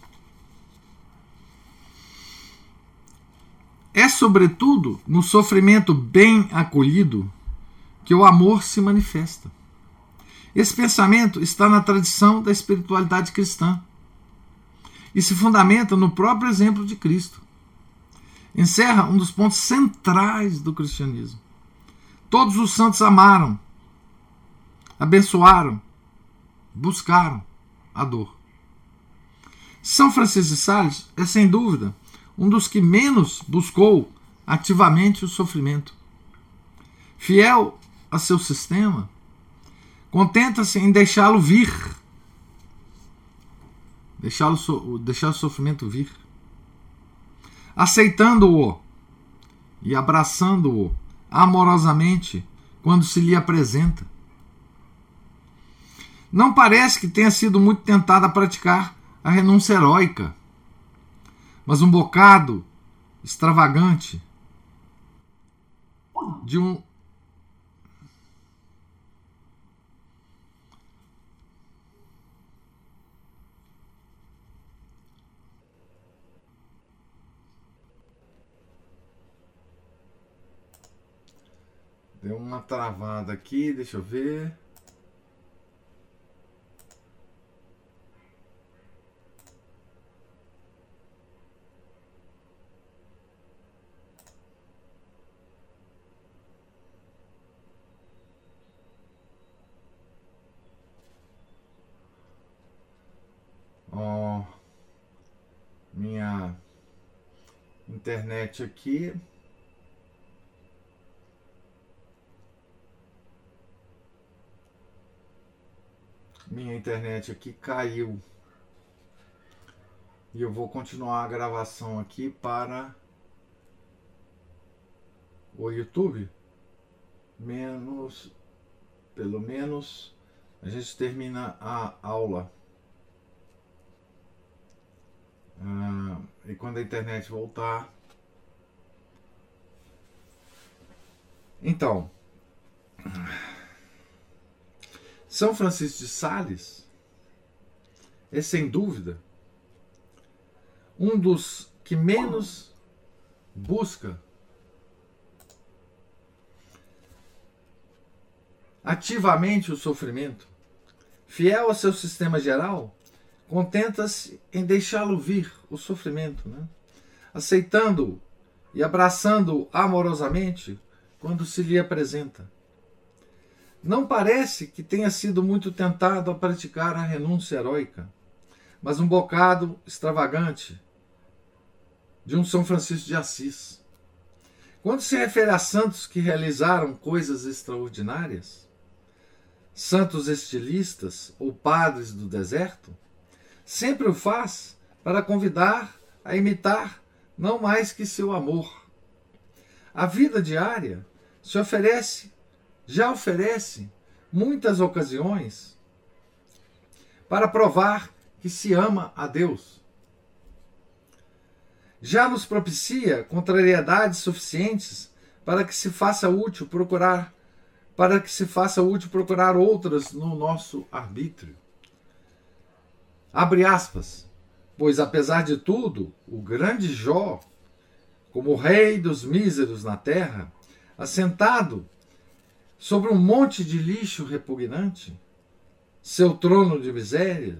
É, 3.93 4.09
sobretudo, 4.09 5.01
no 5.07 5.23
sofrimento 5.23 5.93
bem 5.93 6.49
acolhido 6.53 7.31
que 8.05 8.15
o 8.15 8.25
amor 8.25 8.63
se 8.63 8.81
manifesta. 8.81 9.51
Esse 10.55 10.75
pensamento 10.75 11.43
está 11.43 11.69
na 11.69 11.81
tradição 11.81 12.43
da 12.43 12.51
espiritualidade 12.51 13.33
cristã 13.33 13.81
e 15.15 15.21
se 15.21 15.35
fundamenta 15.35 15.97
no 15.97 16.11
próprio 16.11 16.49
exemplo 16.49 16.87
de 16.87 16.97
Cristo. 16.97 17.41
Encerra 18.59 19.05
um 19.05 19.17
dos 19.17 19.31
pontos 19.31 19.59
centrais 19.59 20.61
do 20.61 20.73
cristianismo. 20.73 21.39
Todos 22.29 22.57
os 22.57 22.73
santos 22.73 23.01
amaram, 23.01 23.57
abençoaram, 24.99 25.81
buscaram 26.75 27.41
a 27.95 28.05
dor. 28.05 28.37
São 29.81 30.11
Francisco 30.11 30.57
de 30.57 30.61
Sales 30.61 31.09
é, 31.17 31.25
sem 31.25 31.47
dúvida, 31.47 31.95
um 32.37 32.49
dos 32.49 32.67
que 32.67 32.81
menos 32.81 33.45
buscou 33.47 34.11
ativamente 34.45 35.25
o 35.25 35.29
sofrimento. 35.29 35.95
Fiel 37.17 37.79
a 38.11 38.19
seu 38.19 38.41
sistema, 38.41 39.09
contenta-se 40.11 40.81
em 40.81 40.91
deixá-lo 40.91 41.41
vir, 41.41 41.73
deixá-lo 44.19 44.99
deixar 44.99 45.29
o 45.29 45.33
sofrimento 45.33 45.89
vir, 45.89 46.11
aceitando-o 47.79 48.77
e 49.81 49.95
abraçando-o 49.95 50.93
amorosamente 51.31 52.45
quando 52.83 53.05
se 53.05 53.21
lhe 53.21 53.37
apresenta. 53.37 54.05
Não 56.33 56.53
parece 56.53 56.99
que 56.99 57.07
tenha 57.07 57.31
sido 57.31 57.61
muito 57.61 57.83
tentada 57.83 58.27
a 58.27 58.31
praticar 58.31 58.97
a 59.23 59.31
renúncia 59.31 59.75
heróica, 59.75 60.35
mas 61.65 61.81
um 61.81 61.89
bocado 61.89 62.65
extravagante 63.23 64.21
de 66.43 66.59
um 66.59 66.83
Deu 82.23 82.37
uma 82.37 82.61
travada 82.61 83.33
aqui, 83.33 83.73
deixa 83.73 83.97
eu 83.97 84.03
ver. 84.03 84.53
Ó, 103.93 104.45
minha 105.93 106.57
internet 107.89 108.63
aqui. 108.63 109.15
Minha 116.51 116.75
internet 116.75 117.31
aqui 117.31 117.53
caiu. 117.53 118.21
E 120.35 120.43
eu 120.43 120.53
vou 120.53 120.69
continuar 120.69 121.25
a 121.25 121.29
gravação 121.29 121.99
aqui 121.99 122.31
para 122.31 122.95
o 125.57 125.71
YouTube. 125.71 126.29
Menos, 127.39 128.33
pelo 129.15 129.41
menos, 129.41 130.15
a 130.63 130.69
gente 130.69 130.97
termina 130.97 131.57
a 131.61 131.95
aula. 132.03 132.53
Ah, 135.61 136.21
e 136.47 136.55
quando 136.55 136.79
a 136.79 136.83
internet 136.83 137.31
voltar. 137.31 137.93
Então. 141.63 142.11
São 145.29 145.55
Francisco 145.55 145.99
de 145.99 146.09
Sales 146.09 146.89
é 148.33 148.41
sem 148.41 148.69
dúvida 148.69 149.21
um 150.99 151.19
dos 151.19 151.71
que 151.85 151.95
menos 151.95 152.75
busca 153.55 154.21
ativamente 158.83 159.71
o 159.71 159.77
sofrimento. 159.77 160.49
Fiel 161.27 161.69
ao 161.69 161.75
seu 161.75 161.93
sistema 161.93 162.41
geral, 162.41 162.97
contenta-se 163.49 164.41
em 164.53 164.65
deixá-lo 164.65 165.19
vir, 165.19 165.53
o 165.71 165.77
sofrimento, 165.77 166.49
né? 166.49 166.67
aceitando-o 167.35 168.21
e 168.73 168.83
abraçando-o 168.83 169.69
amorosamente 169.73 170.81
quando 171.19 171.45
se 171.45 171.63
lhe 171.63 171.79
apresenta. 171.79 172.51
Não 173.89 174.07
parece 174.07 174.67
que 174.67 174.83
tenha 174.83 175.09
sido 175.09 175.43
muito 175.43 175.73
tentado 175.73 176.31
a 176.31 176.35
praticar 176.35 176.95
a 176.95 177.01
renúncia 177.01 177.57
heróica, 177.57 178.07
mas 178.83 179.01
um 179.01 179.09
bocado 179.09 179.81
extravagante 179.87 180.79
de 182.23 182.37
um 182.37 182.45
São 182.45 182.67
Francisco 182.67 183.07
de 183.07 183.17
Assis. 183.17 183.83
Quando 184.83 185.01
se 185.01 185.17
refere 185.17 185.51
a 185.51 185.59
santos 185.59 186.07
que 186.07 186.21
realizaram 186.21 186.93
coisas 186.93 187.47
extraordinárias, 187.47 188.69
santos 189.73 190.29
estilistas 190.29 191.35
ou 191.39 191.51
padres 191.51 192.13
do 192.13 192.29
deserto, 192.29 192.95
sempre 193.65 194.07
o 194.07 194.13
faz 194.13 194.77
para 195.03 195.23
convidar 195.23 195.99
a 196.23 196.37
imitar 196.37 197.03
não 197.39 197.59
mais 197.59 197.91
que 197.91 198.05
seu 198.05 198.33
amor. 198.33 198.87
A 199.95 200.05
vida 200.05 200.43
diária 200.43 201.07
se 201.41 201.57
oferece 201.57 202.37
já 202.91 203.13
oferece 203.13 203.93
muitas 204.33 204.81
ocasiões 204.81 205.79
para 207.29 207.47
provar 207.47 208.11
que 208.41 208.49
se 208.49 208.73
ama 208.73 209.13
a 209.15 209.27
Deus. 209.27 209.85
Já 212.01 212.31
nos 212.31 212.47
propicia 212.47 213.23
contrariedades 213.25 214.21
suficientes 214.21 215.13
para 215.45 215.65
que 215.65 215.75
se 215.75 215.91
faça 215.91 216.31
útil 216.31 216.67
procurar 216.67 217.35
para 217.95 218.21
que 218.21 218.31
se 218.31 218.47
faça 218.47 218.81
útil 218.81 219.11
procurar 219.11 219.57
outras 219.57 220.13
no 220.13 220.37
nosso 220.37 220.87
arbítrio. 220.91 221.57
Abre 223.33 223.65
aspas. 223.65 224.31
Pois 224.79 225.01
apesar 225.01 225.43
de 225.43 225.57
tudo, 225.57 226.15
o 226.29 226.41
grande 226.41 226.95
Jó, 226.95 227.41
como 228.31 228.55
rei 228.55 229.01
dos 229.01 229.25
míseros 229.25 229.83
na 229.83 229.97
terra, 229.97 230.53
assentado 230.97 231.91
sobre 232.79 233.13
um 233.13 233.19
monte 233.19 233.65
de 233.65 233.79
lixo 233.79 234.25
repugnante, 234.25 235.19
seu 236.01 236.35
trono 236.35 236.81
de 236.81 236.93
miséria, 236.93 237.59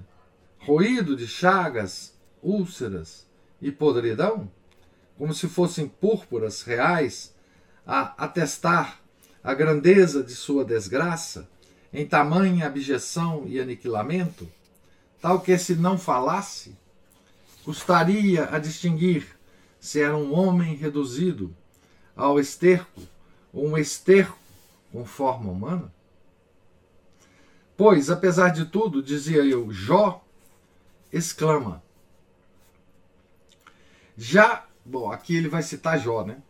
roído 0.59 1.17
de 1.17 1.27
chagas, 1.27 2.17
úlceras 2.43 3.27
e 3.61 3.73
podridão, 3.73 4.49
como 5.17 5.35
se 5.35 5.49
fossem 5.49 5.89
púrpuras 5.89 6.63
reais 6.63 7.35
a 7.85 8.15
atestar 8.25 9.01
a 9.43 9.53
grandeza 9.55 10.23
de 10.23 10.35
sua 10.35 10.65
desgraça, 10.65 11.49
em 11.93 12.07
tamanha 12.07 12.67
abjeção 12.67 13.45
e 13.47 13.59
aniquilamento, 13.59 14.49
tal 15.21 15.41
que 15.41 15.57
se 15.59 15.75
não 15.75 15.99
falasse, 15.99 16.77
custaria 17.65 18.49
a 18.53 18.59
distinguir 18.59 19.27
se 19.81 20.01
era 20.01 20.17
um 20.17 20.33
homem 20.33 20.77
reduzido 20.77 21.55
ao 22.15 22.39
esterco 22.39 23.03
ou 23.53 23.69
um 23.69 23.79
esterco 23.79 24.38
com 24.93 25.05
forma 25.05 25.51
humana? 25.51 25.93
Pois, 27.77 28.11
apesar 28.11 28.49
de 28.49 28.67
tudo, 28.67 29.03
dizia 29.03 29.45
eu, 29.45 29.71
Jó 29.71 30.25
exclama. 31.13 31.83
Já, 34.17 34.67
bom, 34.85 35.13
aqui 35.13 35.37
ele 35.37 35.49
vai 35.49 35.63
citar 35.63 35.99
Jó, 35.99 36.25
né? 36.25 36.43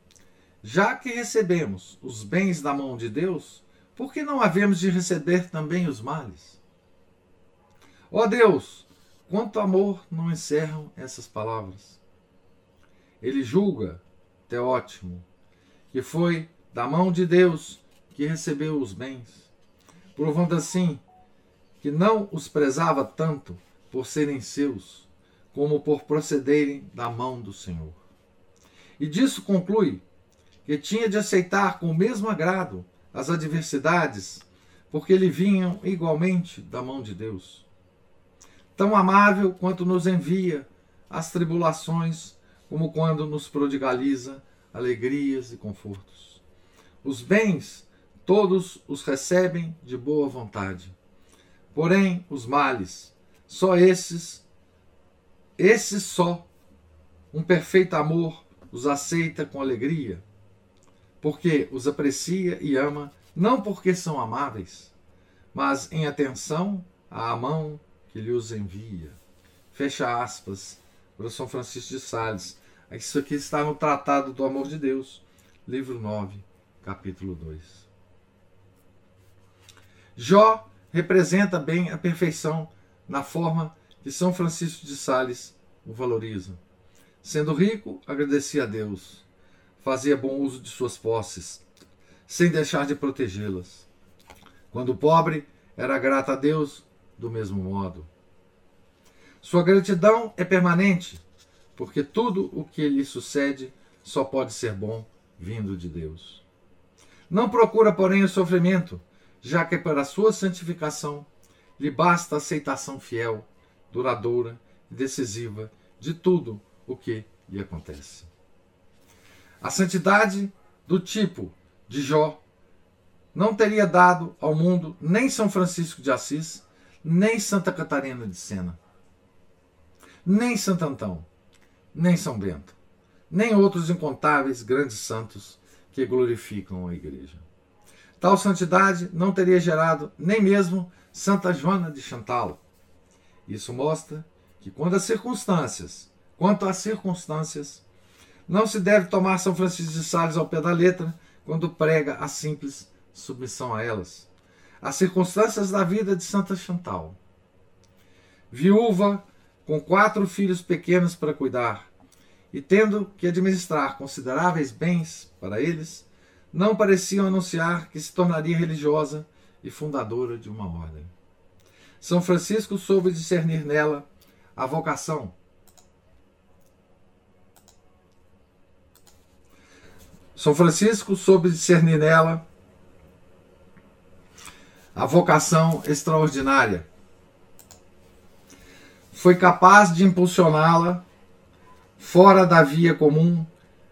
Já 0.63 0.97
que 0.97 1.11
recebemos 1.11 1.99
os 2.03 2.25
bens 2.25 2.63
da 2.63 2.73
mão 2.75 2.97
de 2.97 3.09
Deus, 3.09 3.63
por 3.95 4.13
que 4.13 4.23
não 4.23 4.41
havemos 4.41 4.81
de 4.81 4.91
receber 4.91 5.51
também 5.51 5.87
os 5.87 6.01
males? 6.01 6.61
Ó 8.11 8.27
Deus, 8.27 8.87
quanto 9.29 9.61
amor 9.61 10.05
não 10.11 10.31
encerram 10.31 10.91
essas 10.97 11.27
palavras. 11.27 12.01
Ele 13.21 13.43
julga, 13.43 14.01
Teótimo, 14.49 15.23
que 15.93 16.01
foi 16.01 16.49
da 16.73 16.87
mão 16.87 17.13
de 17.13 17.27
Deus 17.27 17.81
que 18.19 18.27
recebeu 18.27 18.83
os 18.83 18.93
bens, 18.93 19.49
provando 20.17 20.57
assim 20.57 20.99
que 21.81 21.89
não 21.89 22.29
os 22.33 22.49
prezava 22.49 23.05
tanto 23.05 23.57
por 23.93 24.07
serem 24.07 24.41
seus, 24.41 25.09
como 25.55 25.79
por 25.79 26.03
procederem 26.03 26.91
da 26.93 27.09
mão 27.09 27.41
do 27.41 27.53
Senhor. 27.53 27.93
E 28.99 29.07
disso 29.07 29.43
conclui 29.43 30.03
que 30.67 30.77
tinha 30.77 31.09
de 31.09 31.17
aceitar 31.17 31.79
com 31.79 31.93
o 31.93 31.97
mesmo 31.97 32.29
agrado 32.29 32.85
as 33.15 33.31
adversidades, 33.31 34.41
porque 34.91 35.17
lhe 35.17 35.31
vinham 35.31 35.79
igualmente 35.85 36.61
da 36.61 36.83
mão 36.83 37.01
de 37.01 37.15
Deus. 37.15 37.65
Tão 38.77 38.97
amável 38.97 39.53
quanto 39.53 39.87
nos 39.87 40.09
envia 40.09 40.67
as 41.09 41.31
tribulações, 41.31 42.37
como 42.69 42.91
quando 42.91 43.25
nos 43.27 43.49
prodigaliza 43.49 44.43
alegrias 44.75 45.53
e 45.53 45.57
confortos. 45.57 46.43
Os 47.05 47.23
bens 47.23 47.87
todos 48.29 48.85
os 48.87 49.03
recebem 49.05 49.75
de 49.83 49.97
boa 49.97 50.29
vontade. 50.29 50.95
Porém, 51.75 52.27
os 52.29 52.45
males, 52.45 53.17
só 53.47 53.75
esses, 53.75 54.47
esses 55.57 56.03
só, 56.03 56.47
um 57.33 57.43
perfeito 57.43 57.97
amor 57.97 58.45
os 58.71 58.87
aceita 58.87 59.47
com 59.47 59.63
alegria, 59.63 60.23
porque 61.23 61.71
os 61.73 61.89
aprecia 61.89 62.59
e 62.63 62.77
ama, 62.77 63.11
não 63.35 63.63
porque 63.63 63.95
são 63.95 64.21
amáveis, 64.21 64.93
mas 65.55 65.91
em 65.91 66.07
atenção 66.07 66.85
à 67.11 67.35
mão 67.35 67.81
que 68.11 68.21
lhe 68.21 68.33
os 68.33 68.53
envia. 68.53 69.11
Fecha 69.73 70.23
aspas 70.23 70.79
para 71.17 71.31
São 71.31 71.49
Francisco 71.49 71.95
de 71.95 72.01
Sales. 72.01 72.61
Isso 72.93 73.21
aqui 73.21 73.37
está 73.37 73.65
no 73.65 73.75
Tratado 73.75 74.35
do 74.35 74.45
Amor 74.45 74.69
de 74.69 74.79
Deus, 74.79 75.25
livro 75.67 75.99
9, 75.99 76.45
capítulo 76.83 77.35
2. 77.35 77.88
Jó 80.21 80.69
representa 80.91 81.61
bem 81.61 81.93
a 81.93 81.97
perfeição 81.97 82.69
na 83.09 83.23
forma 83.23 83.77
que 84.03 84.11
São 84.11 84.35
Francisco 84.35 84.85
de 84.85 84.97
Sales 84.97 85.57
o 85.87 85.93
valoriza. 85.93 86.59
Sendo 87.23 87.55
rico, 87.55 88.01
agradecia 88.05 88.65
a 88.65 88.67
Deus, 88.67 89.25
fazia 89.79 90.17
bom 90.17 90.41
uso 90.41 90.61
de 90.61 90.71
suas 90.71 90.99
posses, 90.99 91.65
sem 92.27 92.51
deixar 92.51 92.85
de 92.85 92.97
protegê-las. 92.97 93.89
Quando 94.73 94.97
pobre, 94.97 95.47
era 95.77 95.97
grato 96.01 96.33
a 96.33 96.35
Deus 96.35 96.85
do 97.17 97.31
mesmo 97.31 97.63
modo. 97.63 98.05
Sua 99.41 99.63
gratidão 99.63 100.35
é 100.37 100.45
permanente, 100.45 101.21
porque 101.77 102.03
tudo 102.03 102.51
o 102.53 102.65
que 102.65 102.89
lhe 102.89 103.05
sucede 103.05 103.73
só 104.03 104.25
pode 104.25 104.53
ser 104.53 104.73
bom 104.73 105.07
vindo 105.39 105.77
de 105.77 105.89
Deus. 105.89 106.45
Não 107.31 107.49
procura, 107.49 107.93
porém, 107.93 108.25
o 108.25 108.29
sofrimento, 108.29 109.01
já 109.49 109.65
que 109.65 109.79
para 109.79 110.03
a 110.03 110.05
sua 110.05 110.31
santificação 110.31 111.25
lhe 111.81 111.91
basta 111.91 112.35
a 112.35 112.39
aceitação 112.39 113.01
fiel, 113.01 113.49
duradoura 113.91 114.61
e 114.91 114.95
decisiva 114.95 115.73
de 115.99 116.13
tudo 116.13 116.61
o 116.87 116.95
que 116.95 117.25
lhe 117.49 117.59
acontece. 117.59 118.25
A 119.59 119.71
santidade 119.71 120.53
do 120.87 121.01
tipo 121.01 121.51
de 121.89 122.03
Jó 122.03 122.43
não 123.35 123.55
teria 123.55 123.87
dado 123.87 124.37
ao 124.39 124.55
mundo 124.55 124.95
nem 125.01 125.31
São 125.31 125.49
Francisco 125.49 126.03
de 126.03 126.11
Assis, 126.11 126.63
nem 127.03 127.41
Santa 127.41 127.73
Catarina 127.73 128.27
de 128.27 128.37
Sena, 128.37 128.79
nem 130.27 130.59
Santo 130.59 130.85
Antão, 130.85 131.25
nem 131.95 132.19
São 132.19 132.39
Bento, 132.39 132.77
nem 133.31 133.55
outros 133.55 133.89
incontáveis 133.89 134.63
grandes 134.63 134.99
santos 134.99 135.59
que 135.91 136.05
glorificam 136.05 136.87
a 136.87 136.95
Igreja. 136.95 137.48
Tal 138.21 138.37
santidade 138.37 139.09
não 139.13 139.33
teria 139.33 139.61
gerado 139.61 140.11
nem 140.19 140.41
mesmo 140.43 140.91
Santa 141.13 141.53
Joana 141.53 141.91
de 141.91 142.03
Chantal. 142.03 142.61
Isso 143.47 143.73
mostra 143.73 144.25
que 144.61 144.71
quando 144.71 144.97
as 144.97 145.05
circunstâncias, 145.05 146.11
quanto 146.37 146.67
às 146.67 146.79
circunstâncias, 146.79 147.83
não 148.49 148.67
se 148.67 148.81
deve 148.81 149.07
tomar 149.07 149.39
São 149.39 149.55
Francisco 149.55 149.93
de 149.93 150.03
Sales 150.03 150.37
ao 150.37 150.49
pé 150.49 150.61
da 150.61 150.73
letra 150.73 151.15
quando 151.45 151.69
prega 151.69 152.15
a 152.15 152.29
simples 152.29 152.91
submissão 153.13 153.75
a 153.75 153.83
elas. 153.83 154.29
As 154.81 154.97
circunstâncias 154.97 155.71
da 155.71 155.85
vida 155.85 156.17
de 156.17 156.25
Santa 156.25 156.57
Chantal. 156.57 157.15
Viúva, 158.51 159.23
com 159.67 159.81
quatro 159.81 160.27
filhos 160.27 160.63
pequenos 160.63 161.15
para 161.15 161.35
cuidar, 161.35 161.87
e 162.53 162.63
tendo 162.63 163.11
que 163.17 163.27
administrar 163.27 163.99
consideráveis 163.99 164.71
bens 164.71 165.31
para 165.41 165.61
eles, 165.61 166.08
não 166.53 166.75
pareciam 166.75 167.27
anunciar 167.27 167.89
que 167.91 168.01
se 168.01 168.13
tornaria 168.13 168.57
religiosa 168.57 169.27
e 169.63 169.71
fundadora 169.71 170.39
de 170.39 170.49
uma 170.49 170.67
ordem. 170.67 171.05
São 172.01 172.23
Francisco 172.23 172.79
soube 172.79 173.11
discernir 173.11 173.65
nela 173.65 174.09
a 174.57 174.67
vocação. 174.67 175.33
São 180.35 180.55
Francisco 180.55 181.17
soube 181.17 181.51
discernir 181.51 181.99
nela 181.99 182.47
a 184.95 185.05
vocação 185.05 185.83
extraordinária. 185.87 186.87
Foi 189.13 189.35
capaz 189.35 189.93
de 189.93 190.05
impulsioná-la 190.05 191.05
fora 191.99 192.47
da 192.47 192.63
via 192.63 192.95
comum 192.95 193.45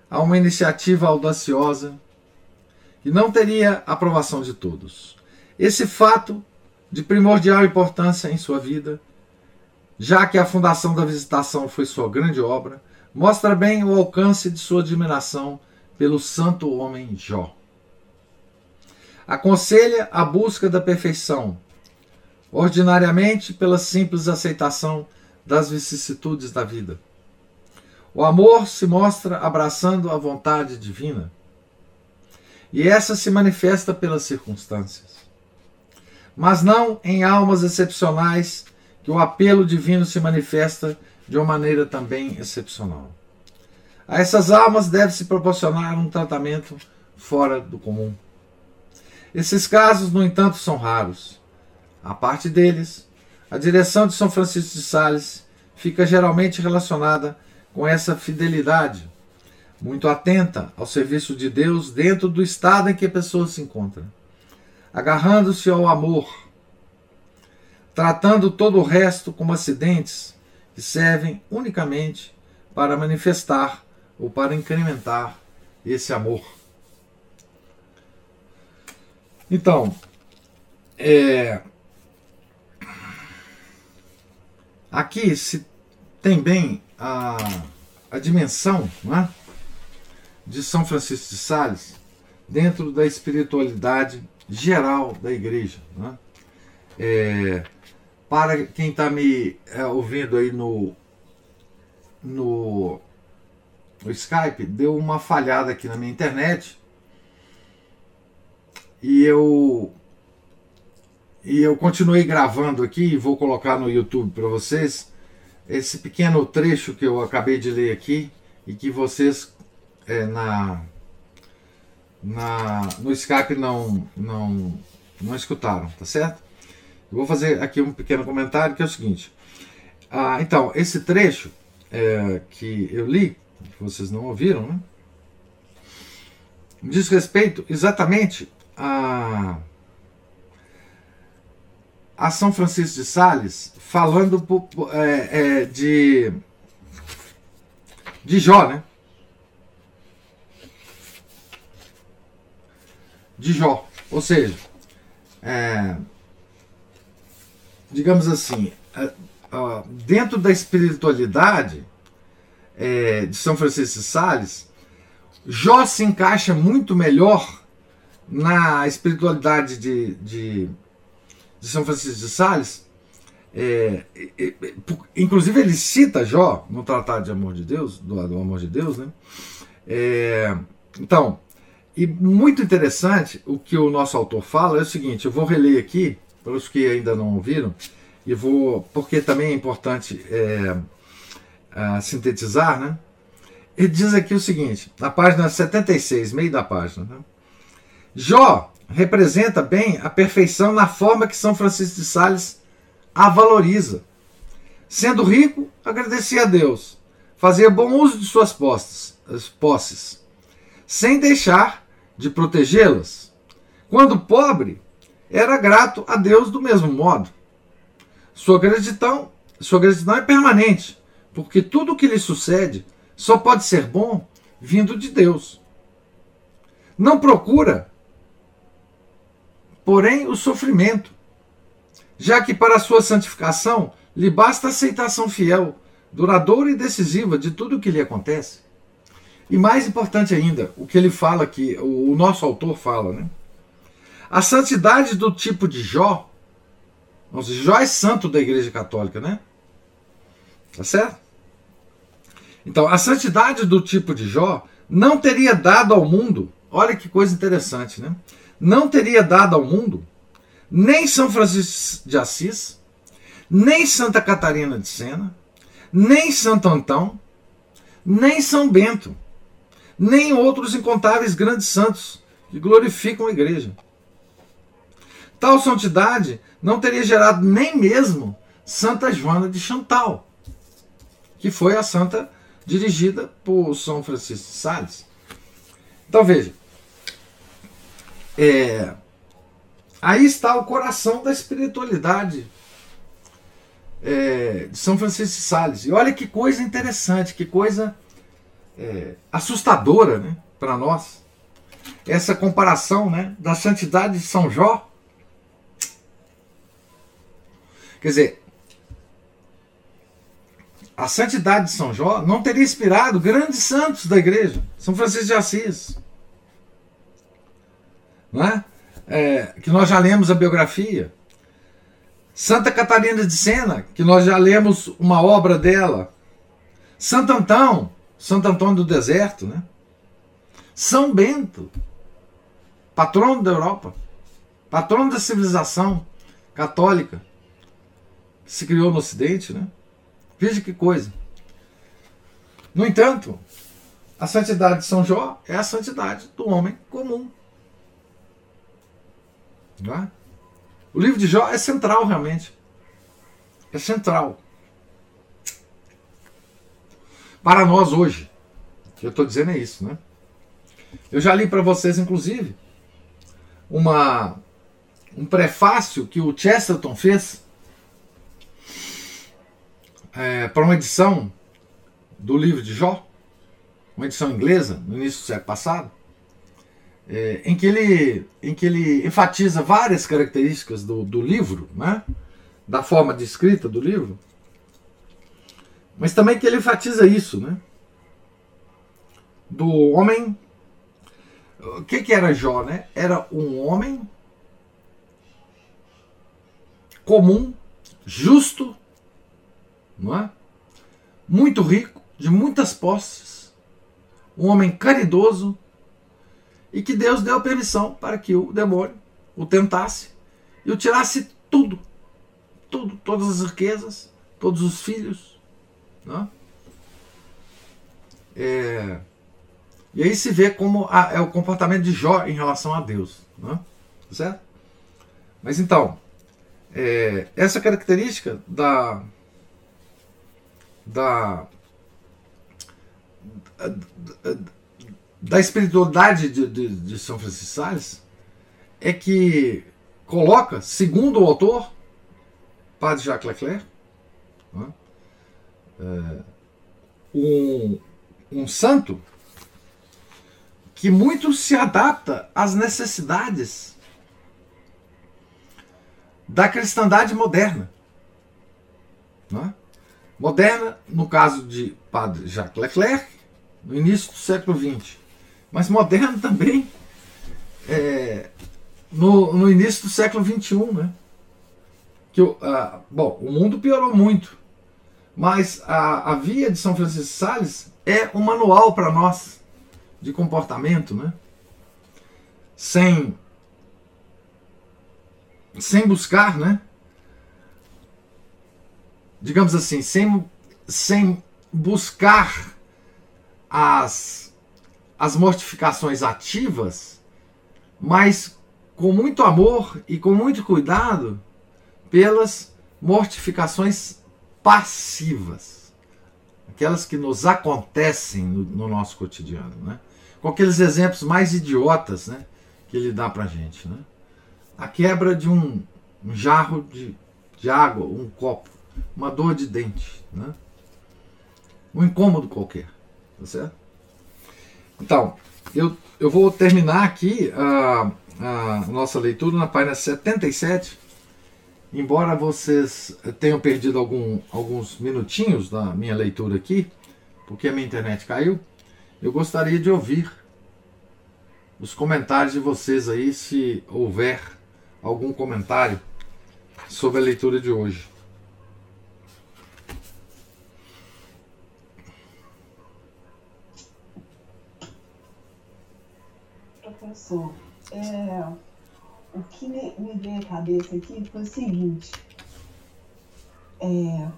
a 0.08 0.20
uma 0.20 0.38
iniciativa 0.38 1.08
audaciosa 1.08 1.98
que 3.06 3.12
não 3.12 3.30
teria 3.30 3.84
aprovação 3.86 4.42
de 4.42 4.52
todos. 4.52 5.14
Esse 5.56 5.86
fato 5.86 6.44
de 6.90 7.04
primordial 7.04 7.64
importância 7.64 8.32
em 8.32 8.36
sua 8.36 8.58
vida, 8.58 9.00
já 9.96 10.26
que 10.26 10.36
a 10.36 10.44
fundação 10.44 10.92
da 10.92 11.04
Visitação 11.04 11.68
foi 11.68 11.86
sua 11.86 12.08
grande 12.08 12.40
obra, 12.40 12.82
mostra 13.14 13.54
bem 13.54 13.84
o 13.84 13.96
alcance 13.96 14.50
de 14.50 14.58
sua 14.58 14.80
admiração 14.80 15.60
pelo 15.96 16.18
santo 16.18 16.68
homem 16.74 17.14
Jó. 17.16 17.54
Aconselha 19.24 20.08
a 20.10 20.24
busca 20.24 20.68
da 20.68 20.80
perfeição, 20.80 21.56
ordinariamente 22.50 23.54
pela 23.54 23.78
simples 23.78 24.26
aceitação 24.26 25.06
das 25.46 25.70
vicissitudes 25.70 26.50
da 26.50 26.64
vida. 26.64 26.98
O 28.12 28.24
amor 28.24 28.66
se 28.66 28.84
mostra 28.84 29.38
abraçando 29.38 30.10
a 30.10 30.18
vontade 30.18 30.76
divina, 30.76 31.30
e 32.72 32.88
essa 32.88 33.14
se 33.16 33.30
manifesta 33.30 33.94
pelas 33.94 34.22
circunstâncias. 34.22 35.16
Mas 36.36 36.62
não 36.62 37.00
em 37.02 37.24
almas 37.24 37.62
excepcionais 37.62 38.64
que 39.02 39.10
o 39.10 39.18
apelo 39.18 39.64
divino 39.64 40.04
se 40.04 40.20
manifesta 40.20 40.98
de 41.28 41.36
uma 41.38 41.46
maneira 41.46 41.86
também 41.86 42.36
excepcional. 42.38 43.10
A 44.06 44.20
essas 44.20 44.50
almas 44.50 44.88
deve-se 44.88 45.24
proporcionar 45.24 45.98
um 45.98 46.08
tratamento 46.08 46.76
fora 47.16 47.60
do 47.60 47.78
comum. 47.78 48.14
Esses 49.34 49.66
casos, 49.66 50.12
no 50.12 50.22
entanto, 50.22 50.56
são 50.56 50.76
raros. 50.76 51.40
A 52.02 52.14
parte 52.14 52.48
deles, 52.48 53.08
a 53.50 53.58
direção 53.58 54.06
de 54.06 54.14
São 54.14 54.30
Francisco 54.30 54.74
de 54.74 54.82
Sales 54.82 55.44
fica 55.74 56.06
geralmente 56.06 56.62
relacionada 56.62 57.36
com 57.74 57.86
essa 57.86 58.16
fidelidade, 58.16 59.10
muito 59.80 60.08
atenta 60.08 60.72
ao 60.76 60.86
serviço 60.86 61.34
de 61.36 61.50
Deus 61.50 61.90
dentro 61.90 62.28
do 62.28 62.42
estado 62.42 62.88
em 62.88 62.94
que 62.94 63.06
a 63.06 63.10
pessoa 63.10 63.46
se 63.46 63.60
encontra, 63.60 64.04
agarrando-se 64.92 65.68
ao 65.68 65.86
amor, 65.86 66.28
tratando 67.94 68.50
todo 68.50 68.78
o 68.78 68.82
resto 68.82 69.32
como 69.32 69.52
acidentes 69.52 70.34
que 70.74 70.82
servem 70.82 71.42
unicamente 71.50 72.34
para 72.74 72.96
manifestar 72.96 73.84
ou 74.18 74.30
para 74.30 74.54
incrementar 74.54 75.38
esse 75.84 76.12
amor. 76.12 76.42
Então, 79.50 79.94
é, 80.98 81.60
aqui 84.90 85.36
se 85.36 85.64
tem 86.20 86.42
bem 86.42 86.82
a, 86.98 87.36
a 88.10 88.18
dimensão 88.18 88.90
é, 89.04 89.45
de 90.46 90.62
São 90.62 90.84
Francisco 90.84 91.30
de 91.30 91.38
Sales 91.38 91.96
dentro 92.48 92.92
da 92.92 93.04
espiritualidade 93.04 94.22
geral 94.48 95.16
da 95.20 95.32
igreja. 95.32 95.78
É? 96.00 96.26
É, 96.98 97.64
para 98.28 98.66
quem 98.66 98.90
está 98.90 99.10
me 99.10 99.56
é, 99.66 99.84
ouvindo 99.84 100.36
aí 100.36 100.52
no, 100.52 100.94
no, 102.22 103.00
no 104.04 104.10
Skype, 104.10 104.64
deu 104.64 104.96
uma 104.96 105.18
falhada 105.18 105.72
aqui 105.72 105.88
na 105.88 105.96
minha 105.96 106.12
internet 106.12 106.78
e 109.02 109.24
eu 109.24 109.92
e 111.44 111.60
eu 111.60 111.76
continuei 111.76 112.24
gravando 112.24 112.82
aqui 112.82 113.04
e 113.04 113.16
vou 113.16 113.36
colocar 113.36 113.78
no 113.78 113.88
YouTube 113.88 114.32
para 114.32 114.48
vocês 114.48 115.12
esse 115.68 115.98
pequeno 115.98 116.44
trecho 116.44 116.94
que 116.94 117.06
eu 117.06 117.20
acabei 117.20 117.56
de 117.56 117.70
ler 117.70 117.92
aqui 117.92 118.32
e 118.66 118.74
que 118.74 118.90
vocês 118.90 119.55
é, 120.06 120.26
na 120.26 120.82
na, 122.26 122.88
no 122.98 123.12
Skype 123.12 123.54
não, 123.54 124.06
não, 124.16 124.78
não 125.20 125.36
escutaram, 125.36 125.88
tá 125.90 126.04
certo? 126.04 126.42
Eu 127.10 127.18
vou 127.18 127.26
fazer 127.26 127.62
aqui 127.62 127.80
um 127.80 127.92
pequeno 127.92 128.24
comentário 128.24 128.74
que 128.74 128.82
é 128.82 128.84
o 128.84 128.88
seguinte. 128.88 129.32
Ah, 130.10 130.38
então, 130.40 130.72
esse 130.74 131.00
trecho 131.00 131.50
é, 131.90 132.40
que 132.50 132.88
eu 132.92 133.06
li, 133.06 133.36
que 133.76 133.82
vocês 133.82 134.10
não 134.10 134.24
ouviram, 134.24 134.66
né? 134.66 134.80
Diz 136.82 137.08
respeito 137.08 137.64
exatamente 137.68 138.48
a, 138.76 139.58
a 142.16 142.30
São 142.30 142.52
Francisco 142.52 142.96
de 142.96 143.04
Sales 143.04 143.72
falando 143.78 144.44
é, 144.92 145.60
é, 145.60 145.64
de, 145.64 146.32
de 148.24 148.38
Jó, 148.38 148.68
né? 148.68 148.82
De 153.38 153.52
Jó. 153.52 153.88
Ou 154.10 154.20
seja, 154.20 154.54
é, 155.42 155.96
digamos 157.90 158.28
assim, 158.28 158.72
é, 158.94 159.12
dentro 160.06 160.38
da 160.38 160.50
espiritualidade 160.50 161.84
é, 162.76 163.26
de 163.26 163.36
São 163.36 163.56
Francisco 163.56 163.98
de 163.98 164.04
Sales, 164.04 164.68
Jó 165.46 165.86
se 165.86 166.04
encaixa 166.04 166.54
muito 166.54 166.94
melhor 166.96 167.62
na 168.28 168.86
espiritualidade 168.86 169.78
de, 169.78 170.14
de, 170.16 170.68
de 171.60 171.68
São 171.68 171.84
Francisco 171.84 172.18
de 172.18 172.28
Sales. 172.28 172.86
É, 173.54 174.04
inclusive 175.16 175.60
ele 175.60 175.72
cita 175.72 176.24
Jó 176.24 176.66
no 176.68 176.82
Tratado 176.82 177.24
de 177.24 177.30
Amor 177.30 177.54
de 177.54 177.64
Deus, 177.64 177.98
do, 177.98 178.14
do 178.28 178.38
Amor 178.38 178.58
de 178.58 178.66
Deus, 178.66 178.98
né? 178.98 179.06
É, 179.86 180.56
então, 181.00 181.38
e 181.96 182.06
muito 182.06 182.62
interessante 182.62 183.42
o 183.46 183.58
que 183.58 183.76
o 183.78 183.88
nosso 183.88 184.16
autor 184.16 184.42
fala 184.42 184.78
é 184.78 184.82
o 184.82 184.86
seguinte: 184.86 185.24
eu 185.24 185.30
vou 185.30 185.46
reler 185.46 185.78
aqui, 185.78 186.18
para 186.44 186.52
os 186.52 186.68
que 186.68 186.86
ainda 186.86 187.16
não 187.16 187.34
ouviram, 187.34 187.74
e 188.26 188.34
vou, 188.34 188.82
porque 188.92 189.20
também 189.20 189.52
é 189.52 189.54
importante 189.54 190.24
é, 190.30 190.76
sintetizar, 192.02 192.78
né? 192.78 192.98
Ele 193.76 193.88
diz 193.88 194.14
aqui 194.14 194.34
o 194.34 194.40
seguinte, 194.40 194.92
na 194.98 195.10
página 195.10 195.48
76, 195.48 196.32
meio 196.32 196.50
da 196.50 196.62
página. 196.62 197.04
Né? 197.04 197.18
Jó 198.14 198.72
representa 198.88 199.62
bem 199.62 199.98
a 200.02 200.08
perfeição 200.08 200.72
na 200.72 200.86
forma 200.86 201.26
que 201.26 201.36
São 201.36 201.54
Francisco 201.54 201.96
de 201.96 202.04
Sales 202.04 202.60
a 203.14 203.28
valoriza. 203.28 204.02
Sendo 204.88 205.22
rico, 205.24 205.68
agradecia 205.84 206.42
a 206.42 206.46
Deus, 206.46 206.96
fazia 207.36 207.68
bom 207.68 207.92
uso 207.92 208.18
de 208.18 208.26
suas 208.26 208.52
posses, 208.52 210.24
sem 210.86 211.18
deixar 211.18 211.85
de 212.16 212.30
protegê-las. 212.30 213.34
Quando 213.88 214.20
pobre, 214.20 214.80
era 215.30 215.56
grato 215.56 216.04
a 216.06 216.16
Deus 216.16 216.50
do 216.50 216.60
mesmo 216.60 216.92
modo. 216.92 217.28
Sua 218.34 218.58
gratidão, 218.58 219.32
sua 219.60 219.80
gratidão 219.80 220.16
é 220.16 220.22
permanente, 220.22 221.02
porque 221.32 221.62
tudo 221.62 221.92
o 221.92 221.96
que 221.96 222.06
lhe 222.06 222.18
sucede 222.18 222.86
só 223.16 223.38
pode 223.38 223.64
ser 223.64 223.86
bom 223.86 224.26
vindo 224.60 224.96
de 224.98 225.10
Deus. 225.10 225.60
Não 226.98 227.18
procura, 227.20 227.90
porém, 229.84 230.26
o 230.26 230.34
sofrimento, 230.34 231.10
já 232.18 232.42
que 232.42 232.54
para 232.54 232.78
sua 232.78 233.02
santificação 233.02 233.92
lhe 234.16 234.30
basta 234.30 234.66
a 234.66 234.70
aceitação 234.70 235.28
fiel, 235.28 235.76
duradoura 236.10 236.70
e 236.70 236.74
decisiva 236.74 237.38
de 237.38 237.50
tudo 237.50 237.76
o 237.76 237.80
que 237.80 237.90
lhe 237.90 238.00
acontece. 238.00 238.65
E 239.48 239.56
mais 239.56 239.86
importante 239.86 240.34
ainda, 240.34 240.72
o 240.76 240.86
que 240.86 240.98
ele 240.98 241.10
fala 241.10 241.44
aqui, 241.44 241.76
o 241.80 242.14
nosso 242.16 242.44
autor 242.44 242.76
fala, 242.76 243.12
né? 243.12 243.30
A 244.28 244.42
santidade 244.42 245.14
do 245.14 245.30
tipo 245.30 245.68
de 245.68 245.80
Jó, 245.82 246.28
seja, 247.42 247.62
Jó 247.62 247.78
é 247.78 247.86
santo 247.86 248.28
da 248.28 248.40
Igreja 248.40 248.70
Católica, 248.72 249.20
né? 249.20 249.38
Tá 250.76 250.82
certo? 250.82 251.16
Então, 252.64 252.88
a 252.88 252.98
santidade 252.98 253.64
do 253.64 253.80
tipo 253.80 254.12
de 254.12 254.28
Jó 254.28 254.66
não 254.90 255.16
teria 255.18 255.54
dado 255.54 255.94
ao 255.94 256.04
mundo, 256.04 256.52
olha 256.68 256.96
que 256.96 257.08
coisa 257.08 257.32
interessante, 257.32 258.00
né? 258.02 258.14
Não 258.58 258.88
teria 258.88 259.22
dado 259.22 259.54
ao 259.54 259.64
mundo 259.64 260.04
nem 260.68 261.06
São 261.06 261.30
Francisco 261.30 262.08
de 262.08 262.18
Assis, 262.18 262.80
nem 263.48 263.86
Santa 263.86 264.20
Catarina 264.20 264.76
de 264.76 264.88
Sena, 264.88 265.32
nem 265.92 266.32
Santo 266.32 266.68
Antão, 266.68 267.20
nem 268.04 268.40
São 268.40 268.68
Bento 268.68 269.16
nem 269.98 270.32
outros 270.32 270.74
incontáveis 270.74 271.34
grandes 271.34 271.68
santos 271.68 272.22
que 272.50 272.60
glorificam 272.60 273.26
a 273.26 273.30
igreja. 273.30 273.76
Tal 275.38 275.60
santidade 275.60 276.40
não 276.62 276.80
teria 276.80 277.04
gerado 277.04 277.44
nem 277.46 277.76
mesmo 277.76 278.36
Santa 278.64 279.12
Joana 279.12 279.48
de 279.48 279.60
Chantal, 279.60 280.28
que 281.38 281.50
foi 281.50 281.76
a 281.76 281.82
santa 281.82 282.30
dirigida 282.64 283.32
por 283.44 283.74
São 283.74 284.02
Francisco 284.02 284.48
de 284.48 284.54
Sales. 284.54 285.06
Então 286.08 286.24
veja, 286.24 286.52
é, 288.36 288.94
aí 290.02 290.24
está 290.24 290.56
o 290.56 290.64
coração 290.64 291.22
da 291.22 291.32
espiritualidade 291.32 292.46
é, 294.02 294.68
de 294.70 294.78
São 294.78 294.98
Francisco 294.98 295.36
de 295.36 295.42
Sales. 295.42 295.84
E 295.84 295.92
olha 295.92 296.12
que 296.12 296.26
coisa 296.26 296.62
interessante, 296.62 297.34
que 297.34 297.44
coisa 297.44 297.96
é, 298.78 299.14
assustadora 299.32 300.18
né, 300.18 300.36
para 300.58 300.76
nós. 300.76 301.24
Essa 302.06 302.34
comparação 302.34 303.10
né, 303.10 303.34
da 303.38 303.54
santidade 303.54 304.18
de 304.18 304.26
São 304.26 304.50
Jó. 304.50 304.88
Quer 308.00 308.08
dizer, 308.08 308.42
a 310.96 311.08
santidade 311.08 311.66
de 311.66 311.72
São 311.72 311.92
Jó 311.92 312.22
não 312.22 312.42
teria 312.42 312.62
inspirado 312.62 313.20
grandes 313.20 313.62
santos 313.62 314.06
da 314.06 314.16
igreja, 314.16 314.62
São 314.78 314.94
Francisco 314.94 315.26
de 315.26 315.34
Assis. 315.34 315.98
Não 318.32 318.44
é? 318.44 318.64
é? 319.06 319.46
que 319.62 319.70
nós 319.70 319.88
já 319.88 319.98
lemos 319.98 320.30
a 320.30 320.34
biografia. 320.34 321.12
Santa 322.34 322.70
Catarina 322.70 323.24
de 323.24 323.32
Sena, 323.32 323.86
que 323.94 324.04
nós 324.04 324.24
já 324.24 324.36
lemos 324.36 324.88
uma 324.98 325.22
obra 325.22 325.58
dela. 325.58 326.12
Santo 326.98 327.32
Antão, 327.32 327.90
Santo 328.18 328.48
Antônio 328.48 328.76
do 328.76 328.84
Deserto, 328.84 329.46
né? 329.46 329.62
São 330.74 331.14
Bento, 331.14 331.70
patrono 332.94 333.42
da 333.42 333.50
Europa, 333.50 333.94
patrono 334.70 335.10
da 335.10 335.20
civilização 335.20 336.06
católica 336.54 337.22
que 338.44 338.52
se 338.52 338.66
criou 338.66 338.90
no 338.90 338.98
Ocidente, 338.98 339.52
né? 339.52 339.66
Veja 340.38 340.60
que 340.60 340.72
coisa. 340.72 341.12
No 342.74 342.86
entanto, 342.86 343.38
a 344.18 344.26
santidade 344.26 344.80
de 344.80 344.86
São 344.86 345.04
Jó 345.04 345.40
é 345.46 345.56
a 345.56 345.62
santidade 345.62 346.28
do 346.36 346.48
homem 346.48 346.78
comum. 346.90 347.30
É? 349.82 350.08
O 350.92 351.00
livro 351.00 351.18
de 351.18 351.26
Jó 351.26 351.48
é 351.48 351.58
central, 351.58 352.06
realmente. 352.06 352.56
É 353.72 353.78
central 353.78 354.38
para 357.46 357.64
nós 357.64 357.92
hoje. 357.92 358.28
O 358.88 358.90
que 358.98 359.06
eu 359.06 359.10
estou 359.10 359.24
dizendo 359.24 359.52
é 359.52 359.58
isso, 359.58 359.84
né? 359.84 359.96
Eu 361.12 361.20
já 361.20 361.32
li 361.32 361.46
para 361.46 361.62
vocês, 361.62 361.96
inclusive, 361.96 362.56
uma, 363.70 364.42
um 365.16 365.24
prefácio 365.24 366.08
que 366.08 366.20
o 366.20 366.36
Chesterton 366.36 366.96
fez 366.96 367.44
é, 370.12 370.48
para 370.48 370.64
uma 370.64 370.74
edição 370.74 371.32
do 372.18 372.36
livro 372.36 372.60
de 372.60 372.74
Jó, 372.74 373.06
uma 373.96 374.06
edição 374.06 374.32
inglesa, 374.32 374.82
no 374.84 374.96
início 374.96 375.20
do 375.20 375.26
século 375.26 375.46
passado, 375.46 375.92
é, 377.08 377.42
em, 377.44 377.54
que 377.54 377.66
ele, 377.66 378.28
em 378.42 378.54
que 378.56 378.66
ele 378.66 379.06
enfatiza 379.06 379.62
várias 379.62 380.04
características 380.04 380.82
do, 380.82 381.04
do 381.04 381.22
livro, 381.22 381.70
né? 381.76 382.02
da 382.66 382.82
forma 382.82 383.14
de 383.14 383.22
escrita 383.22 383.68
do 383.68 383.80
livro, 383.80 384.18
mas 385.98 386.14
também 386.14 386.38
que 386.38 386.46
ele 386.46 386.56
enfatiza 386.56 387.06
isso, 387.06 387.40
né? 387.40 387.56
Do 389.48 389.68
homem. 389.92 390.36
O 391.58 391.82
que, 391.84 392.02
que 392.02 392.12
era 392.12 392.34
Jó, 392.34 392.62
né? 392.62 392.88
Era 392.94 393.26
um 393.32 393.58
homem 393.66 394.08
comum, 397.04 397.54
justo, 398.04 398.76
não 399.98 400.18
é? 400.18 400.30
Muito 401.28 401.62
rico, 401.62 402.02
de 402.18 402.28
muitas 402.28 402.74
posses, 402.74 403.54
um 404.36 404.48
homem 404.48 404.70
caridoso 404.70 405.56
e 406.72 406.82
que 406.82 406.94
Deus 406.94 407.22
deu 407.22 407.40
permissão 407.40 407.94
para 407.94 408.18
que 408.18 408.34
o 408.34 408.52
demônio 408.52 408.94
o 409.36 409.44
tentasse 409.46 410.10
e 410.64 410.72
o 410.72 410.76
tirasse 410.76 411.30
tudo, 411.50 411.78
tudo, 412.70 412.96
todas 413.04 413.28
as 413.28 413.50
riquezas, 413.50 414.12
todos 414.40 414.62
os 414.62 414.82
filhos, 414.82 415.35
né? 416.06 416.28
É, 418.36 419.00
E 419.94 420.02
aí 420.02 420.14
se 420.14 420.30
vê 420.30 420.50
como 420.50 420.86
a, 420.90 421.12
é 421.14 421.20
o 421.20 421.30
comportamento 421.30 421.82
de 421.82 421.92
Jó 421.92 422.26
em 422.26 422.34
relação 422.34 422.72
a 422.74 422.80
Deus. 422.80 423.20
Né? 423.38 423.58
Certo? 424.10 424.40
Mas 425.42 425.58
então, 425.58 425.98
é, 426.74 427.28
essa 427.34 427.60
característica 427.60 428.38
da, 428.46 429.02
da, 430.84 431.46
da, 433.56 434.36
da 435.22 435.40
espiritualidade 435.40 436.28
de, 436.28 436.46
de, 436.46 436.68
de 436.68 436.98
São 436.98 437.18
Francisco 437.18 437.46
Sales 437.46 438.02
é 438.80 438.92
que 438.92 439.64
coloca, 440.04 440.60
segundo 440.60 441.20
o 441.20 441.26
autor, 441.26 441.72
Padre 442.78 443.04
Jacques 443.04 443.26
Leclerc, 443.26 443.64
né, 444.52 444.68
um, 447.14 447.78
um 448.30 448.46
santo 448.46 449.00
que 450.74 450.90
muito 450.90 451.32
se 451.32 451.56
adapta 451.56 452.28
às 452.34 452.54
necessidades 452.54 453.76
da 456.28 456.48
cristandade 456.48 457.14
moderna. 457.14 457.70
Né? 459.30 459.54
Moderna, 460.18 460.78
no 460.88 461.08
caso 461.08 461.44
de 461.44 461.76
Padre 461.90 462.26
Jacques 462.26 462.60
Leclerc, 462.60 463.06
no 463.64 463.74
início 463.74 464.12
do 464.12 464.18
século 464.18 464.58
XX, 464.58 464.98
mas 465.50 465.68
moderno 465.68 466.18
também 466.18 466.70
é, 467.68 468.30
no, 468.90 469.32
no 469.32 469.50
início 469.50 469.84
do 469.84 469.90
século 469.90 470.24
XXI. 470.24 470.72
Né? 470.72 470.92
Que, 472.12 472.22
uh, 472.22 472.36
bom, 472.90 473.18
o 473.20 473.30
mundo 473.30 473.58
piorou 473.58 473.94
muito, 473.94 474.36
mas 475.16 475.62
a, 475.64 476.12
a 476.12 476.14
via 476.16 476.50
de 476.50 476.58
São 476.58 476.76
Francisco 476.76 477.02
de 477.02 477.08
Sales 477.08 477.72
é 477.86 478.10
um 478.14 478.20
manual 478.20 478.74
para 478.74 478.92
nós 478.92 479.40
de 480.00 480.12
comportamento, 480.12 480.94
né? 480.94 481.12
Sem 482.54 483.16
sem 485.58 485.86
buscar, 485.86 486.38
né? 486.38 486.60
Digamos 489.20 489.54
assim, 489.54 489.80
sem, 489.80 490.24
sem 490.68 491.22
buscar 491.52 492.54
as, 493.48 494.34
as 494.98 495.16
mortificações 495.16 496.02
ativas, 496.02 497.00
mas 497.80 498.36
com 498.74 498.92
muito 498.92 499.22
amor 499.22 499.82
e 499.88 499.98
com 499.98 500.14
muito 500.14 500.44
cuidado 500.44 501.20
pelas 501.90 502.54
mortificações 502.80 504.04
passivas, 504.46 505.74
aquelas 506.48 506.84
que 506.84 506.96
nos 506.96 507.26
acontecem 507.26 508.22
no, 508.22 508.44
no 508.44 508.68
nosso 508.68 508.96
cotidiano, 508.96 509.56
né? 509.64 509.80
com 510.22 510.28
aqueles 510.28 510.60
exemplos 510.60 511.02
mais 511.02 511.34
idiotas 511.34 512.06
né, 512.06 512.24
que 512.68 512.76
ele 512.76 512.92
dá 512.92 513.10
para 513.10 513.26
gente. 513.26 513.66
Né? 513.66 513.78
a 514.56 514.68
quebra 514.68 515.16
de 515.16 515.28
um, 515.28 515.60
um 516.04 516.14
jarro 516.14 516.62
de, 516.62 516.94
de 517.36 517.50
água, 517.50 517.84
um 517.84 518.08
copo, 518.08 518.48
uma 518.96 519.10
dor 519.10 519.34
de 519.34 519.48
dente, 519.48 520.04
né? 520.12 520.32
um 521.74 521.82
incômodo 521.82 522.28
qualquer. 522.28 522.68
Tá 523.18 523.26
certo? 523.26 523.56
Então, 524.80 525.16
eu, 525.56 525.76
eu 525.98 526.08
vou 526.08 526.30
terminar 526.30 526.84
aqui 526.84 527.32
a, 527.32 527.90
a 528.20 528.60
nossa 528.68 529.00
leitura 529.00 529.36
na 529.36 529.48
página 529.48 529.74
77. 529.74 530.85
Embora 531.72 532.14
vocês 532.14 532.96
tenham 533.18 533.40
perdido 533.40 533.78
algum, 533.78 534.20
alguns 534.30 534.78
minutinhos 534.78 535.50
da 535.50 535.64
minha 535.74 535.94
leitura 535.94 536.36
aqui, 536.36 536.70
porque 537.26 537.48
a 537.48 537.52
minha 537.52 537.66
internet 537.66 538.06
caiu, 538.06 538.38
eu 539.02 539.12
gostaria 539.12 539.58
de 539.58 539.70
ouvir 539.70 540.10
os 541.58 541.74
comentários 541.74 542.32
de 542.32 542.40
vocês 542.40 542.88
aí, 542.88 543.12
se 543.12 543.64
houver 543.68 544.20
algum 544.82 545.12
comentário 545.12 545.80
sobre 546.68 547.00
a 547.00 547.04
leitura 547.04 547.40
de 547.40 547.50
hoje. 547.50 547.88
Professor, 556.62 557.32
é, 557.72 558.45
o 559.16 559.22
que 559.24 559.48
me, 559.48 559.74
me 559.78 559.94
veio 559.94 560.20
à 560.20 560.24
cabeça 560.24 560.76
aqui 560.76 561.04
foi 561.10 561.22
o 561.22 561.26
seguinte: 561.26 561.92
é, 563.60 564.08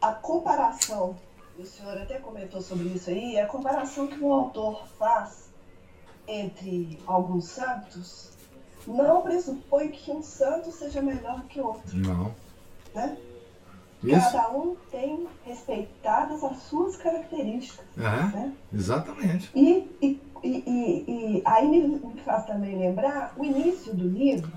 a 0.00 0.12
comparação, 0.12 1.16
o 1.58 1.64
senhor 1.64 1.96
até 1.96 2.18
comentou 2.18 2.60
sobre 2.60 2.88
isso 2.88 3.10
aí, 3.10 3.38
a 3.38 3.46
comparação 3.46 4.08
que 4.08 4.18
o 4.18 4.32
autor 4.32 4.86
faz 4.98 5.48
entre 6.26 6.98
alguns 7.06 7.46
santos 7.46 8.30
não 8.86 9.22
pressupõe 9.22 9.88
que 9.88 10.10
um 10.10 10.22
santo 10.22 10.72
seja 10.72 11.02
melhor 11.02 11.44
que 11.44 11.60
outro. 11.60 11.96
Não. 11.96 12.34
Né? 12.94 13.16
Cada 14.08 14.50
um 14.50 14.76
tem 14.90 15.28
respeitadas 15.44 16.42
as 16.42 16.58
suas 16.62 16.96
características. 16.96 17.84
É, 17.98 18.02
né? 18.02 18.52
Exatamente. 18.72 19.50
E, 19.54 19.90
e, 20.00 20.20
e, 20.42 21.04
e, 21.06 21.42
aí 21.44 21.68
me, 21.68 22.00
faz 22.24 22.46
também 22.46 22.78
lembrar 22.78 23.34
o 23.36 23.44
início 23.44 23.94
do 23.94 24.08
livro, 24.08 24.50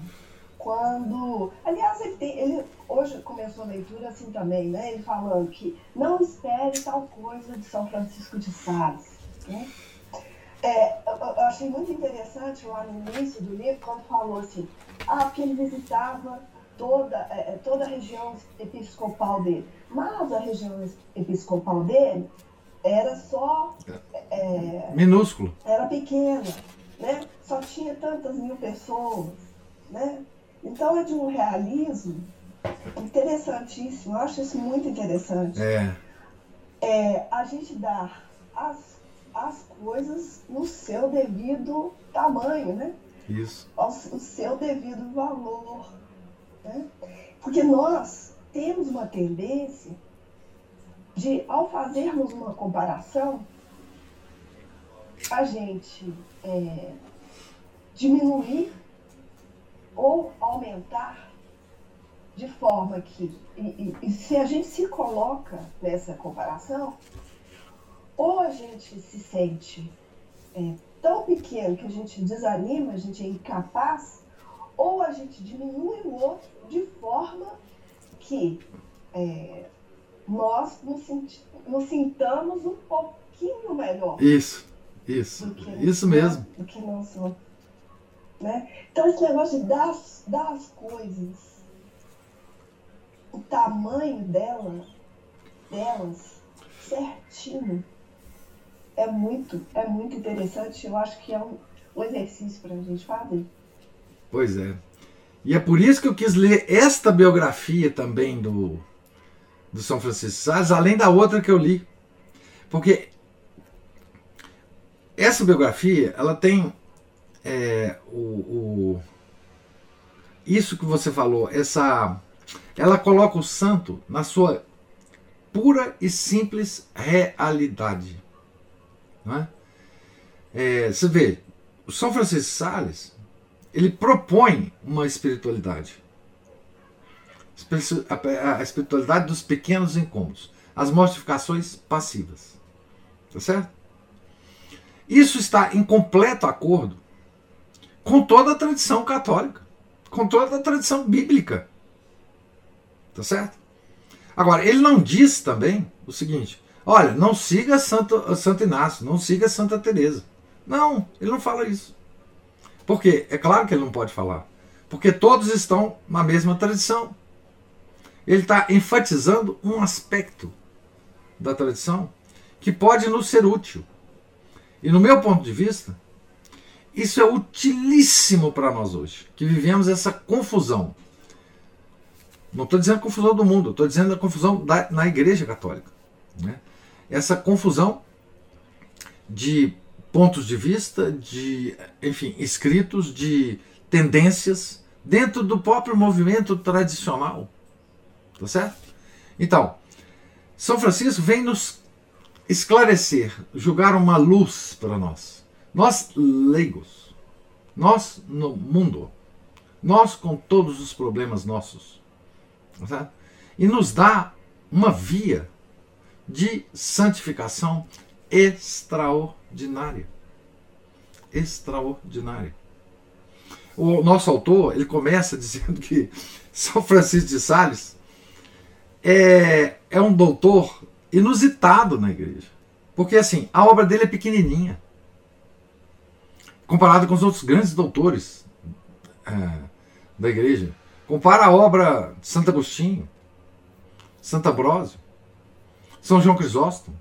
quando. 0.58 1.52
Aliás, 1.66 2.00
ele, 2.00 2.16
tem, 2.16 2.40
ele 2.40 2.64
hoje 2.88 3.22
começou 3.22 3.66
a 3.66 3.68
leitura 3.68 4.10
assim 4.10 4.32
também, 4.32 4.70
né? 4.70 4.94
Ele 4.94 5.04
falando 5.04 5.50
que 5.50 5.78
não 5.94 6.22
espere 6.22 6.80
tal 6.80 7.02
coisa 7.02 7.58
de 7.58 7.66
São 7.66 7.86
Francisco 7.88 8.40
de 8.40 8.50
Sales. 8.50 9.12
Né? 9.46 9.70
É, 10.62 11.00
eu 11.06 11.42
achei 11.42 11.70
muito 11.70 11.92
interessante 11.92 12.66
lá 12.66 12.86
no 12.86 13.14
início 13.14 13.42
do 13.42 13.58
livro, 13.58 13.82
quando 13.82 14.04
falou 14.04 14.40
assim, 14.40 14.66
ah, 15.06 15.26
porque 15.26 15.42
ele 15.42 15.56
visitava 15.56 16.42
toda, 16.78 17.18
é, 17.30 17.54
é, 17.54 17.60
toda 17.64 17.86
a 17.86 17.88
região 17.88 18.36
episcopal 18.60 19.44
dele. 19.44 19.68
Mas 19.90 20.32
a 20.32 20.40
região 20.40 20.88
episcopal 21.16 21.84
dele 21.84 22.30
era 22.84 23.16
só. 23.16 23.76
É, 24.32 24.92
Minúsculo. 24.94 25.54
Era 25.66 25.88
pequena, 25.88 26.44
né? 27.00 27.22
Só 27.44 27.60
tinha 27.62 27.96
tantas 27.96 28.36
mil 28.36 28.56
pessoas, 28.56 29.34
né? 29.90 30.24
Então 30.64 30.98
é 30.98 31.04
de 31.04 31.14
um 31.14 31.28
realismo 31.28 32.24
interessantíssimo. 32.98 34.16
Eu 34.16 34.22
acho 34.22 34.42
isso 34.42 34.58
muito 34.58 34.88
interessante. 34.88 35.62
É. 35.62 35.96
é 36.82 37.28
a 37.32 37.44
gente 37.46 37.76
dar 37.76 38.24
as 38.56 38.94
as 39.34 39.66
coisas 39.84 40.44
no 40.48 40.66
seu 40.66 41.10
devido 41.10 41.94
tamanho, 42.14 42.76
né? 42.76 42.94
Isso. 43.28 43.70
Ao, 43.76 43.90
o 43.90 44.20
seu 44.20 44.58
devido 44.58 45.12
valor. 45.14 45.92
Né? 46.64 46.88
Porque 47.42 47.64
nós 47.64 48.36
temos 48.52 48.88
uma 48.88 49.06
tendência 49.08 49.92
de, 51.16 51.44
ao 51.48 51.70
fazermos 51.70 52.32
uma 52.34 52.54
comparação, 52.54 53.46
a 55.30 55.44
gente 55.44 56.14
é, 56.44 56.94
diminuir 57.94 58.74
ou 59.96 60.32
aumentar 60.40 61.32
de 62.36 62.48
forma 62.48 63.00
que, 63.00 63.40
e, 63.56 63.62
e, 63.62 63.98
e 64.02 64.12
se 64.12 64.36
a 64.36 64.46
gente 64.46 64.68
se 64.68 64.88
coloca 64.88 65.60
nessa 65.82 66.14
comparação, 66.14 66.98
ou 68.18 68.40
a 68.40 68.50
gente 68.50 69.00
se 69.00 69.20
sente 69.20 69.92
é, 70.56 70.76
tão 71.02 71.24
pequeno 71.24 71.78
que 71.78 71.86
a 71.86 71.92
gente 71.92 72.24
desanima, 72.24 72.94
a 72.94 72.98
gente 72.98 73.24
é 73.24 73.28
incapaz, 73.28 74.24
ou 74.76 75.02
a 75.02 75.12
gente 75.12 75.44
diminui 75.44 76.02
o 76.06 76.16
outro 76.16 76.50
de 76.70 76.86
forma 77.00 77.60
que 78.20 78.60
é, 79.14 79.66
nós 80.28 80.82
nos, 80.84 81.08
nos, 81.68 81.90
sintamos 81.90 82.66
um 82.66 82.76
pouquinho 82.88 83.76
melhor. 83.76 84.22
Isso, 84.22 84.66
isso, 85.08 85.54
que, 85.54 85.72
isso 85.86 86.08
mesmo. 86.08 86.46
Do 86.58 86.66
que 86.66 86.80
somos. 86.80 87.36
Né? 88.40 88.70
Então 88.92 89.08
esse 89.08 89.22
negócio 89.22 89.62
de 89.62 89.66
dar, 89.66 89.96
dar 90.28 90.54
as 90.54 90.68
coisas, 90.70 91.64
o 93.32 93.40
tamanho 93.40 94.20
dela, 94.24 94.86
delas, 95.70 96.42
certinho, 96.82 97.84
é 98.96 99.08
muito, 99.08 99.66
é 99.74 99.88
muito 99.88 100.16
interessante. 100.16 100.88
Eu 100.88 100.98
acho 100.98 101.20
que 101.22 101.34
é 101.34 101.40
um, 101.40 101.58
um 101.96 102.04
exercício 102.04 102.62
para 102.62 102.74
a 102.74 102.82
gente 102.82 103.06
fazer. 103.06 103.46
Pois 104.30 104.58
é. 104.58 104.76
E 105.46 105.54
é 105.54 105.60
por 105.60 105.80
isso 105.80 106.02
que 106.02 106.08
eu 106.08 106.16
quis 106.16 106.36
ler 106.36 106.66
esta 106.68 107.12
biografia 107.12 107.92
também 107.92 108.42
do, 108.42 108.80
do 109.72 109.82
São 109.82 110.00
Francisco 110.00 110.42
Sales, 110.42 110.72
além 110.72 110.96
da 110.96 111.10
outra 111.10 111.42
que 111.42 111.52
eu 111.52 111.58
li. 111.58 111.86
Porque 112.70 113.10
essa 115.18 115.44
biografia, 115.44 116.14
ela 116.18 116.34
tem 116.34 116.74
é, 117.44 117.98
o, 118.08 118.18
o, 118.18 119.04
isso 120.46 120.78
que 120.78 120.86
você 120.86 121.12
falou, 121.12 121.50
essa, 121.52 122.20
ela 122.78 122.98
coloca 122.98 123.38
o 123.38 123.44
santo 123.44 124.02
na 124.08 124.24
sua 124.24 124.66
pura 125.52 125.96
e 126.00 126.10
simples 126.10 126.88
realidade. 126.96 128.22
Não 129.26 129.38
é? 129.38 129.48
é, 130.54 130.92
você 130.92 131.08
vê, 131.08 131.40
o 131.86 131.92
São 131.92 132.14
Francisco 132.14 132.50
de 132.50 132.56
Sales, 132.56 133.13
ele 133.74 133.90
propõe 133.90 134.72
uma 134.84 135.06
espiritualidade. 135.06 136.02
A 138.10 138.62
espiritualidade 138.62 139.28
dos 139.28 139.42
pequenos 139.42 139.98
incômodos, 139.98 140.52
as 140.76 140.92
mortificações 140.92 141.76
passivas. 141.76 142.54
Tá 143.32 143.40
certo? 143.40 143.70
Isso 145.10 145.40
está 145.40 145.74
em 145.74 145.84
completo 145.84 146.46
acordo 146.46 146.98
com 148.04 148.22
toda 148.24 148.52
a 148.52 148.56
tradição 148.56 149.04
católica, 149.04 149.62
com 150.10 150.28
toda 150.28 150.58
a 150.58 150.62
tradição 150.62 151.06
bíblica. 151.08 151.68
Tá 153.14 153.24
certo? 153.24 153.58
Agora, 154.36 154.66
ele 154.66 154.80
não 154.80 155.00
diz 155.00 155.42
também 155.42 155.92
o 156.06 156.12
seguinte: 156.12 156.62
olha, 156.86 157.14
não 157.14 157.34
siga 157.34 157.80
Santo, 157.80 158.36
Santo 158.36 158.64
Inácio, 158.64 159.06
não 159.06 159.18
siga 159.18 159.50
Santa 159.50 159.80
Teresa. 159.80 160.24
Não, 160.66 161.08
ele 161.20 161.32
não 161.32 161.40
fala 161.40 161.68
isso. 161.68 161.96
Por 162.86 163.02
quê? 163.02 163.26
É 163.30 163.38
claro 163.38 163.68
que 163.68 163.74
ele 163.74 163.84
não 163.84 163.92
pode 163.92 164.14
falar. 164.14 164.48
Porque 164.90 165.12
todos 165.12 165.48
estão 165.48 165.98
na 166.08 166.24
mesma 166.24 166.56
tradição. 166.56 167.16
Ele 168.28 168.42
está 168.42 168.68
enfatizando 168.70 169.58
um 169.64 169.82
aspecto 169.82 170.52
da 171.40 171.54
tradição 171.54 172.10
que 172.60 172.72
pode 172.72 173.10
nos 173.10 173.28
ser 173.28 173.46
útil. 173.46 173.84
E 174.82 174.92
no 174.92 175.00
meu 175.00 175.22
ponto 175.22 175.44
de 175.44 175.52
vista, 175.52 175.98
isso 176.94 177.20
é 177.20 177.26
utilíssimo 177.26 178.52
para 178.52 178.72
nós 178.72 178.94
hoje, 178.94 179.28
que 179.36 179.46
vivemos 179.46 179.88
essa 179.88 180.12
confusão. 180.12 180.96
Não 182.54 182.66
estou 182.66 182.80
dizendo 182.80 182.98
a 182.98 183.02
confusão 183.02 183.34
do 183.34 183.44
mundo, 183.44 183.72
estou 183.72 183.88
dizendo 183.88 184.14
a 184.14 184.18
confusão 184.18 184.64
da, 184.64 184.90
na 184.92 185.08
Igreja 185.08 185.46
Católica. 185.46 185.92
Né? 186.40 186.60
Essa 187.10 187.36
confusão 187.36 188.02
de 189.28 189.74
pontos 190.14 190.46
de 190.46 190.56
vista, 190.56 191.12
de, 191.12 191.76
enfim, 192.02 192.36
escritos, 192.38 193.12
de 193.12 193.60
tendências 193.90 194.86
dentro 195.04 195.44
do 195.44 195.60
próprio 195.60 195.98
movimento 195.98 196.56
tradicional. 196.56 197.52
Tá 198.40 198.48
certo? 198.48 198.94
Então, 199.40 199.76
São 200.56 200.80
Francisco 200.80 201.22
vem 201.22 201.44
nos 201.44 201.82
esclarecer, 202.48 203.34
julgar 203.56 203.96
uma 203.96 204.16
luz 204.16 204.78
para 204.80 205.00
nós. 205.00 205.44
Nós 205.74 206.12
leigos, 206.16 207.16
nós 207.76 208.22
no 208.28 208.56
mundo, 208.56 209.10
nós 209.82 210.14
com 210.14 210.36
todos 210.36 210.80
os 210.80 210.94
problemas 210.94 211.44
nossos. 211.44 212.00
Tá 212.80 212.86
certo? 212.86 213.12
E 213.58 213.68
nos 213.68 213.92
dá 213.92 214.32
uma 214.72 214.92
via 214.92 215.50
de 216.30 216.66
santificação 216.72 217.88
extraordinária. 218.30 219.43
Extraordinária. 221.32 222.54
O 223.76 224.04
nosso 224.04 224.30
autor 224.30 224.76
ele 224.76 224.86
começa 224.86 225.36
dizendo 225.38 225.80
que 225.80 226.10
São 226.52 226.82
Francisco 226.82 227.30
de 227.30 227.40
Sales 227.40 227.98
é, 229.04 229.76
é 229.90 230.02
um 230.02 230.14
doutor 230.14 230.84
inusitado 231.12 232.00
na 232.00 232.10
igreja. 232.10 232.48
Porque 232.96 233.16
assim, 233.16 233.50
a 233.54 233.66
obra 233.66 233.86
dele 233.86 234.04
é 234.04 234.08
pequenininha. 234.08 234.82
Comparado 236.68 237.08
com 237.08 237.14
os 237.14 237.24
outros 237.24 237.44
grandes 237.44 237.74
doutores 237.74 238.46
é, 239.26 239.60
da 240.18 240.30
igreja. 240.30 240.72
Compara 241.08 241.46
a 241.46 241.52
obra 241.52 242.16
de 242.20 242.28
Santo 242.28 242.50
Agostinho, 242.50 243.10
Santo 244.22 244.48
Ambrósio, 244.48 245.00
São 246.02 246.22
João 246.22 246.38
Crisóstomo, 246.38 246.98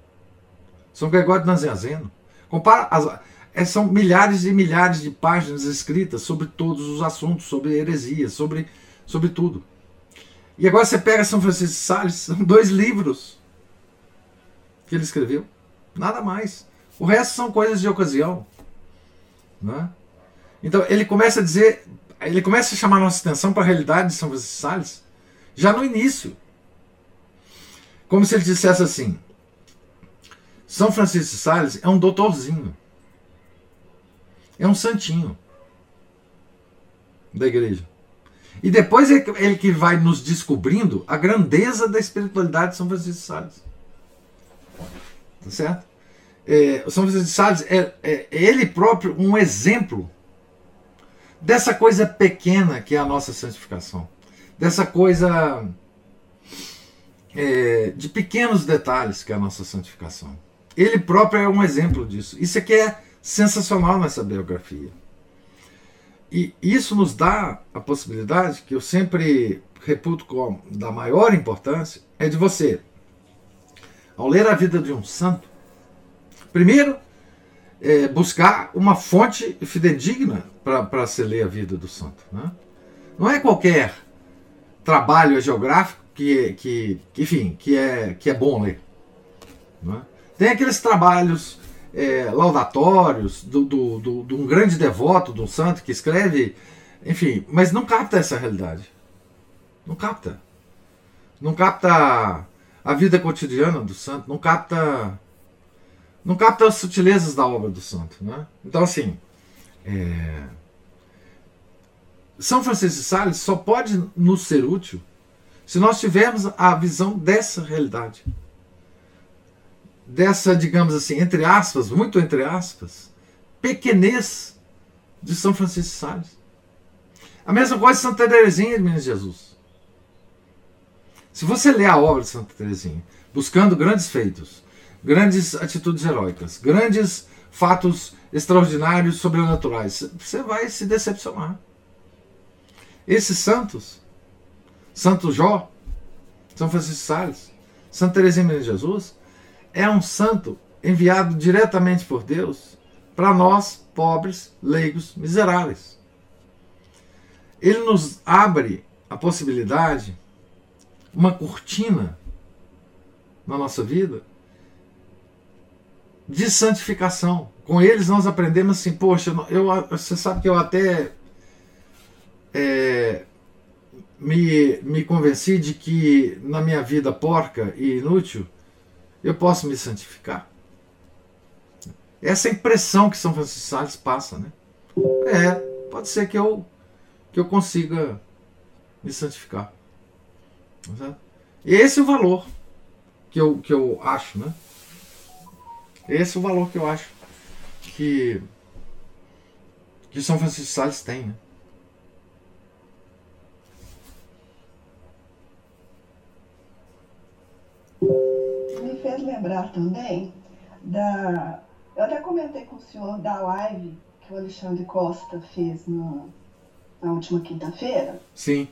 são 0.92 1.09
Gregório 1.09 1.42
de 1.42 1.46
Nazianzeno. 1.46 2.11
Compara 2.53 2.86
as, 2.90 3.09
é, 3.55 3.64
são 3.64 3.86
milhares 3.86 4.44
e 4.44 4.53
milhares 4.53 5.00
de 5.00 5.11
páginas 5.11 5.64
escritas 5.64 6.20
sobre 6.20 6.46
todos 6.46 6.86
os 6.86 7.00
assuntos, 7.00 7.46
sobre 7.46 7.78
heresia, 7.78 8.28
sobre, 8.28 8.68
sobre 9.07 9.30
tudo. 9.30 9.64
E 10.59 10.68
agora 10.68 10.84
você 10.84 10.98
pega 10.98 11.24
São 11.24 11.40
Francisco 11.40 11.74
de 11.74 11.80
Sales, 11.80 12.14
são 12.28 12.44
dois 12.44 12.68
livros 12.68 13.38
que 14.86 14.94
ele 14.94 15.03
escreveu. 15.03 15.46
Nada 15.94 16.20
mais. 16.20 16.66
O 16.98 17.07
resto 17.07 17.36
são 17.36 17.50
coisas 17.50 17.80
de 17.80 17.88
ocasião. 17.88 18.46
Né? 19.59 19.88
Então 20.62 20.84
ele 20.90 21.07
começa 21.07 21.40
a 21.40 21.42
dizer, 21.42 21.86
ele 22.20 22.42
começa 22.42 22.74
a 22.74 22.76
chamar 22.76 23.00
nossa 23.00 23.26
atenção 23.26 23.55
para 23.55 23.62
a 23.62 23.66
realidade 23.66 24.09
de 24.09 24.14
São 24.14 24.28
Francisco 24.28 24.57
de 24.57 24.61
Sales 24.61 25.03
já 25.57 25.72
no 25.72 25.82
início. 25.82 26.36
Como 28.11 28.26
se 28.26 28.34
ele 28.34 28.44
dissesse 28.44 28.82
assim: 28.82 29.18
são 30.73 30.91
Francisco 30.91 31.33
de 31.33 31.39
Sales 31.43 31.79
é 31.83 31.87
um 31.87 31.99
doutorzinho. 31.99 32.75
É 34.59 34.66
um 34.66 34.75
santinho 34.75 35.37
da 37.31 37.47
igreja. 37.47 37.87
E 38.62 38.70
depois 38.70 39.11
é 39.11 39.23
ele 39.37 39.59
que 39.59 39.70
vai 39.70 39.99
nos 39.99 40.23
descobrindo 40.23 41.05
a 41.07 41.18
grandeza 41.18 41.87
da 41.87 41.99
espiritualidade 41.99 42.70
de 42.70 42.79
São 42.79 42.89
Francisco 42.89 43.12
de 43.12 43.18
Sales. 43.18 43.62
Tá 45.45 45.51
certo? 45.51 45.87
É, 46.47 46.79
São 46.89 47.03
Francisco 47.03 47.27
de 47.27 47.33
Sales 47.33 47.66
é, 47.68 47.95
é, 48.03 48.29
é 48.31 48.43
ele 48.43 48.64
próprio 48.64 49.14
um 49.18 49.37
exemplo 49.37 50.11
dessa 51.39 51.75
coisa 51.75 52.07
pequena 52.07 52.81
que 52.81 52.97
é 52.97 52.99
a 52.99 53.05
nossa 53.05 53.35
santificação. 53.35 54.09
Dessa 54.59 54.87
coisa 54.87 55.68
é, 57.37 57.93
de 57.95 58.09
pequenos 58.09 58.64
detalhes 58.64 59.23
que 59.23 59.35
é 59.35 59.37
a 59.37 59.39
nossa 59.39 59.64
santificação. 59.64 60.35
Ele 60.77 60.99
próprio 60.99 61.43
é 61.43 61.49
um 61.49 61.62
exemplo 61.62 62.07
disso. 62.07 62.37
Isso 62.41 62.59
aqui 62.59 62.75
é 62.75 62.99
sensacional 63.20 63.99
nessa 63.99 64.25
biografia. 64.25 64.91
E 66.31 66.55
isso 66.62 66.97
nos 66.97 67.14
dá 67.14 67.61
a 67.75 67.81
possibilidade, 67.81 68.62
que 68.62 68.75
eu 68.75 68.81
sempre 68.81 69.62
reputo 69.85 70.25
como 70.25 70.62
da 70.70 70.91
maior 70.91 71.35
importância, 71.35 72.01
é 72.18 72.29
de 72.29 72.37
você, 72.37 72.81
ao 74.16 74.29
ler 74.29 74.47
a 74.47 74.55
vida 74.55 74.79
de 74.79 74.93
um 74.93 75.05
santo, 75.05 75.49
primeiro, 76.53 76.97
é, 77.83 78.09
buscar 78.09 78.70
uma 78.75 78.95
fonte 78.95 79.59
fidedigna 79.62 80.47
para 80.64 81.07
se 81.07 81.23
ler 81.23 81.43
a 81.45 81.49
vida 81.49 81.77
do 81.77 81.89
santo. 81.89 82.25
Né? 82.33 82.51
Não 83.18 83.29
é 83.29 83.41
qualquer 83.41 83.95
trabalho 84.85 85.41
geográfico 85.41 86.01
que, 86.14 86.55
que, 86.55 87.01
que, 87.12 87.23
enfim, 87.23 87.57
que 87.59 87.77
é, 87.77 88.14
que 88.14 88.31
é 88.31 88.35
bom 88.35 88.62
ler. 88.62 88.81
Não 89.83 89.97
é? 89.99 90.12
Tem 90.43 90.51
aqueles 90.51 90.80
trabalhos 90.80 91.57
é, 91.95 92.28
laudatórios 92.32 93.45
do, 93.45 93.64
do, 93.64 94.01
do, 94.01 94.24
de 94.24 94.34
um 94.34 94.45
grande 94.45 94.76
devoto, 94.76 95.32
de 95.32 95.40
um 95.40 95.47
santo 95.47 95.84
que 95.84 95.93
escreve, 95.93 96.57
enfim, 97.07 97.47
mas 97.49 97.70
não 97.70 97.86
capta 97.86 98.18
essa 98.18 98.36
realidade. 98.36 98.90
Não 99.86 99.95
capta. 99.95 100.40
Não 101.40 101.55
capta 101.55 102.45
a 102.84 102.93
vida 102.93 103.20
cotidiana 103.20 103.78
do 103.78 103.95
santo, 103.95 104.28
não 104.28 104.36
capta 104.36 105.16
não 106.24 106.34
capta 106.34 106.66
as 106.66 106.74
sutilezas 106.74 107.36
da 107.36 107.47
obra 107.47 107.70
do 107.70 107.80
santo. 107.80 108.16
Né? 108.20 108.45
Então, 108.64 108.82
assim, 108.82 109.16
é... 109.84 110.43
São 112.36 112.64
Francisco 112.64 112.99
de 112.99 113.05
Sales 113.05 113.36
só 113.36 113.55
pode 113.55 114.11
nos 114.16 114.43
ser 114.49 114.64
útil 114.64 115.01
se 115.64 115.78
nós 115.78 116.01
tivermos 116.01 116.47
a 116.59 116.74
visão 116.74 117.16
dessa 117.16 117.62
realidade 117.62 118.24
dessa, 120.13 120.55
digamos 120.55 120.95
assim, 120.95 121.19
entre 121.19 121.45
aspas, 121.45 121.89
muito 121.89 122.19
entre 122.19 122.45
aspas, 122.45 123.11
pequenez 123.63 124.59
de 125.23 125.35
São 125.35 125.55
Francisco 125.55 125.91
de 125.91 125.97
Sales. 125.97 126.39
A 127.47 127.53
mesma 127.53 127.79
coisa 127.79 127.99
de 127.99 128.03
Santa 128.03 128.29
Teresinha 128.29 128.77
de 128.77 128.83
Minas 128.83 129.05
Jesus. 129.05 129.57
Se 131.33 131.47
você 131.47 131.73
ler 131.73 131.87
a 131.87 131.97
obra 131.97 132.23
de 132.23 132.29
Santa 132.29 132.53
Teresinha, 132.55 133.03
buscando 133.33 133.75
grandes 133.75 134.09
feitos, 134.09 134.63
grandes 135.03 135.55
atitudes 135.55 136.05
heróicas, 136.05 136.59
grandes 136.59 137.27
fatos 137.51 138.15
extraordinários, 138.33 139.17
sobrenaturais, 139.17 140.05
você 140.19 140.43
vai 140.43 140.69
se 140.69 140.85
decepcionar. 140.85 141.59
Esses 143.09 143.39
santos, 143.39 144.01
Santo 144.93 145.33
Jó, 145.33 145.71
São 146.55 146.69
Francisco 146.69 146.97
de 146.97 147.01
Sales, 147.01 147.53
Santa 147.91 148.15
Teresinha 148.15 148.47
de 148.59 148.63
Jesus, 148.63 149.15
é 149.73 149.89
um 149.89 150.03
santo 150.03 150.59
enviado 150.83 151.35
diretamente 151.35 152.05
por 152.05 152.23
Deus 152.23 152.77
para 153.14 153.33
nós, 153.33 153.87
pobres, 153.95 154.55
leigos, 154.62 155.14
miseráveis. 155.14 155.99
Ele 157.61 157.79
nos 157.81 158.20
abre 158.25 158.85
a 159.09 159.16
possibilidade, 159.16 160.16
uma 161.14 161.33
cortina 161.33 162.18
na 163.47 163.57
nossa 163.59 163.83
vida 163.83 164.23
de 166.29 166.51
santificação. 166.51 167.51
Com 167.64 167.81
eles 167.81 168.09
nós 168.09 168.27
aprendemos 168.27 168.81
assim, 168.81 168.93
poxa, 168.93 169.33
eu, 169.51 169.66
você 169.89 170.16
sabe 170.16 170.41
que 170.41 170.49
eu 170.49 170.55
até 170.55 171.12
é, 172.55 173.25
me, 174.18 174.79
me 174.83 175.05
convenci 175.05 175.59
de 175.59 175.75
que 175.75 176.41
na 176.43 176.61
minha 176.61 176.83
vida 176.83 177.12
porca 177.12 177.75
e 177.77 177.99
inútil 177.99 178.47
eu 179.23 179.35
posso 179.35 179.66
me 179.66 179.77
santificar. 179.77 180.49
essa 182.20 182.49
impressão 182.49 183.11
que 183.11 183.16
São 183.16 183.35
Francisco 183.35 183.61
de 183.61 183.66
Sales 183.66 183.97
passa, 183.97 184.39
né? 184.39 184.53
É, 185.27 185.55
pode 185.91 186.09
ser 186.09 186.29
que 186.29 186.39
eu 186.39 186.64
que 187.33 187.41
eu 187.41 187.47
consiga 187.47 188.20
me 189.03 189.12
santificar. 189.12 189.73
Tá 190.99 191.16
Esse 191.64 192.01
é 192.01 192.03
o 192.03 192.07
valor 192.07 192.47
que 193.31 193.41
eu, 193.41 193.59
que 193.59 193.73
eu 193.73 193.99
acho, 194.03 194.39
né? 194.39 194.53
Esse 196.09 196.37
é 196.37 196.41
o 196.41 196.43
valor 196.43 196.70
que 196.70 196.77
eu 196.77 196.87
acho 196.87 197.09
que, 197.81 198.43
que 200.11 200.23
São 200.23 200.39
Francisco 200.39 200.62
de 200.62 200.68
Sales 200.68 201.03
tem, 201.03 201.23
né? 201.23 201.35
Me 208.03 208.32
fez 209.03 209.22
lembrar 209.22 209.72
também 209.72 210.32
da. 210.82 211.62
Eu 211.94 212.05
até 212.05 212.20
comentei 212.20 212.64
com 212.64 212.76
o 212.76 212.80
senhor 212.80 213.18
da 213.18 213.40
live 213.40 213.98
que 214.20 214.32
o 214.32 214.36
Alexandre 214.36 214.84
Costa 214.84 215.40
fez 215.55 215.86
no, 215.86 216.30
na 217.03 217.12
última 217.12 217.40
quinta-feira. 217.40 218.20
Sim. 218.34 218.68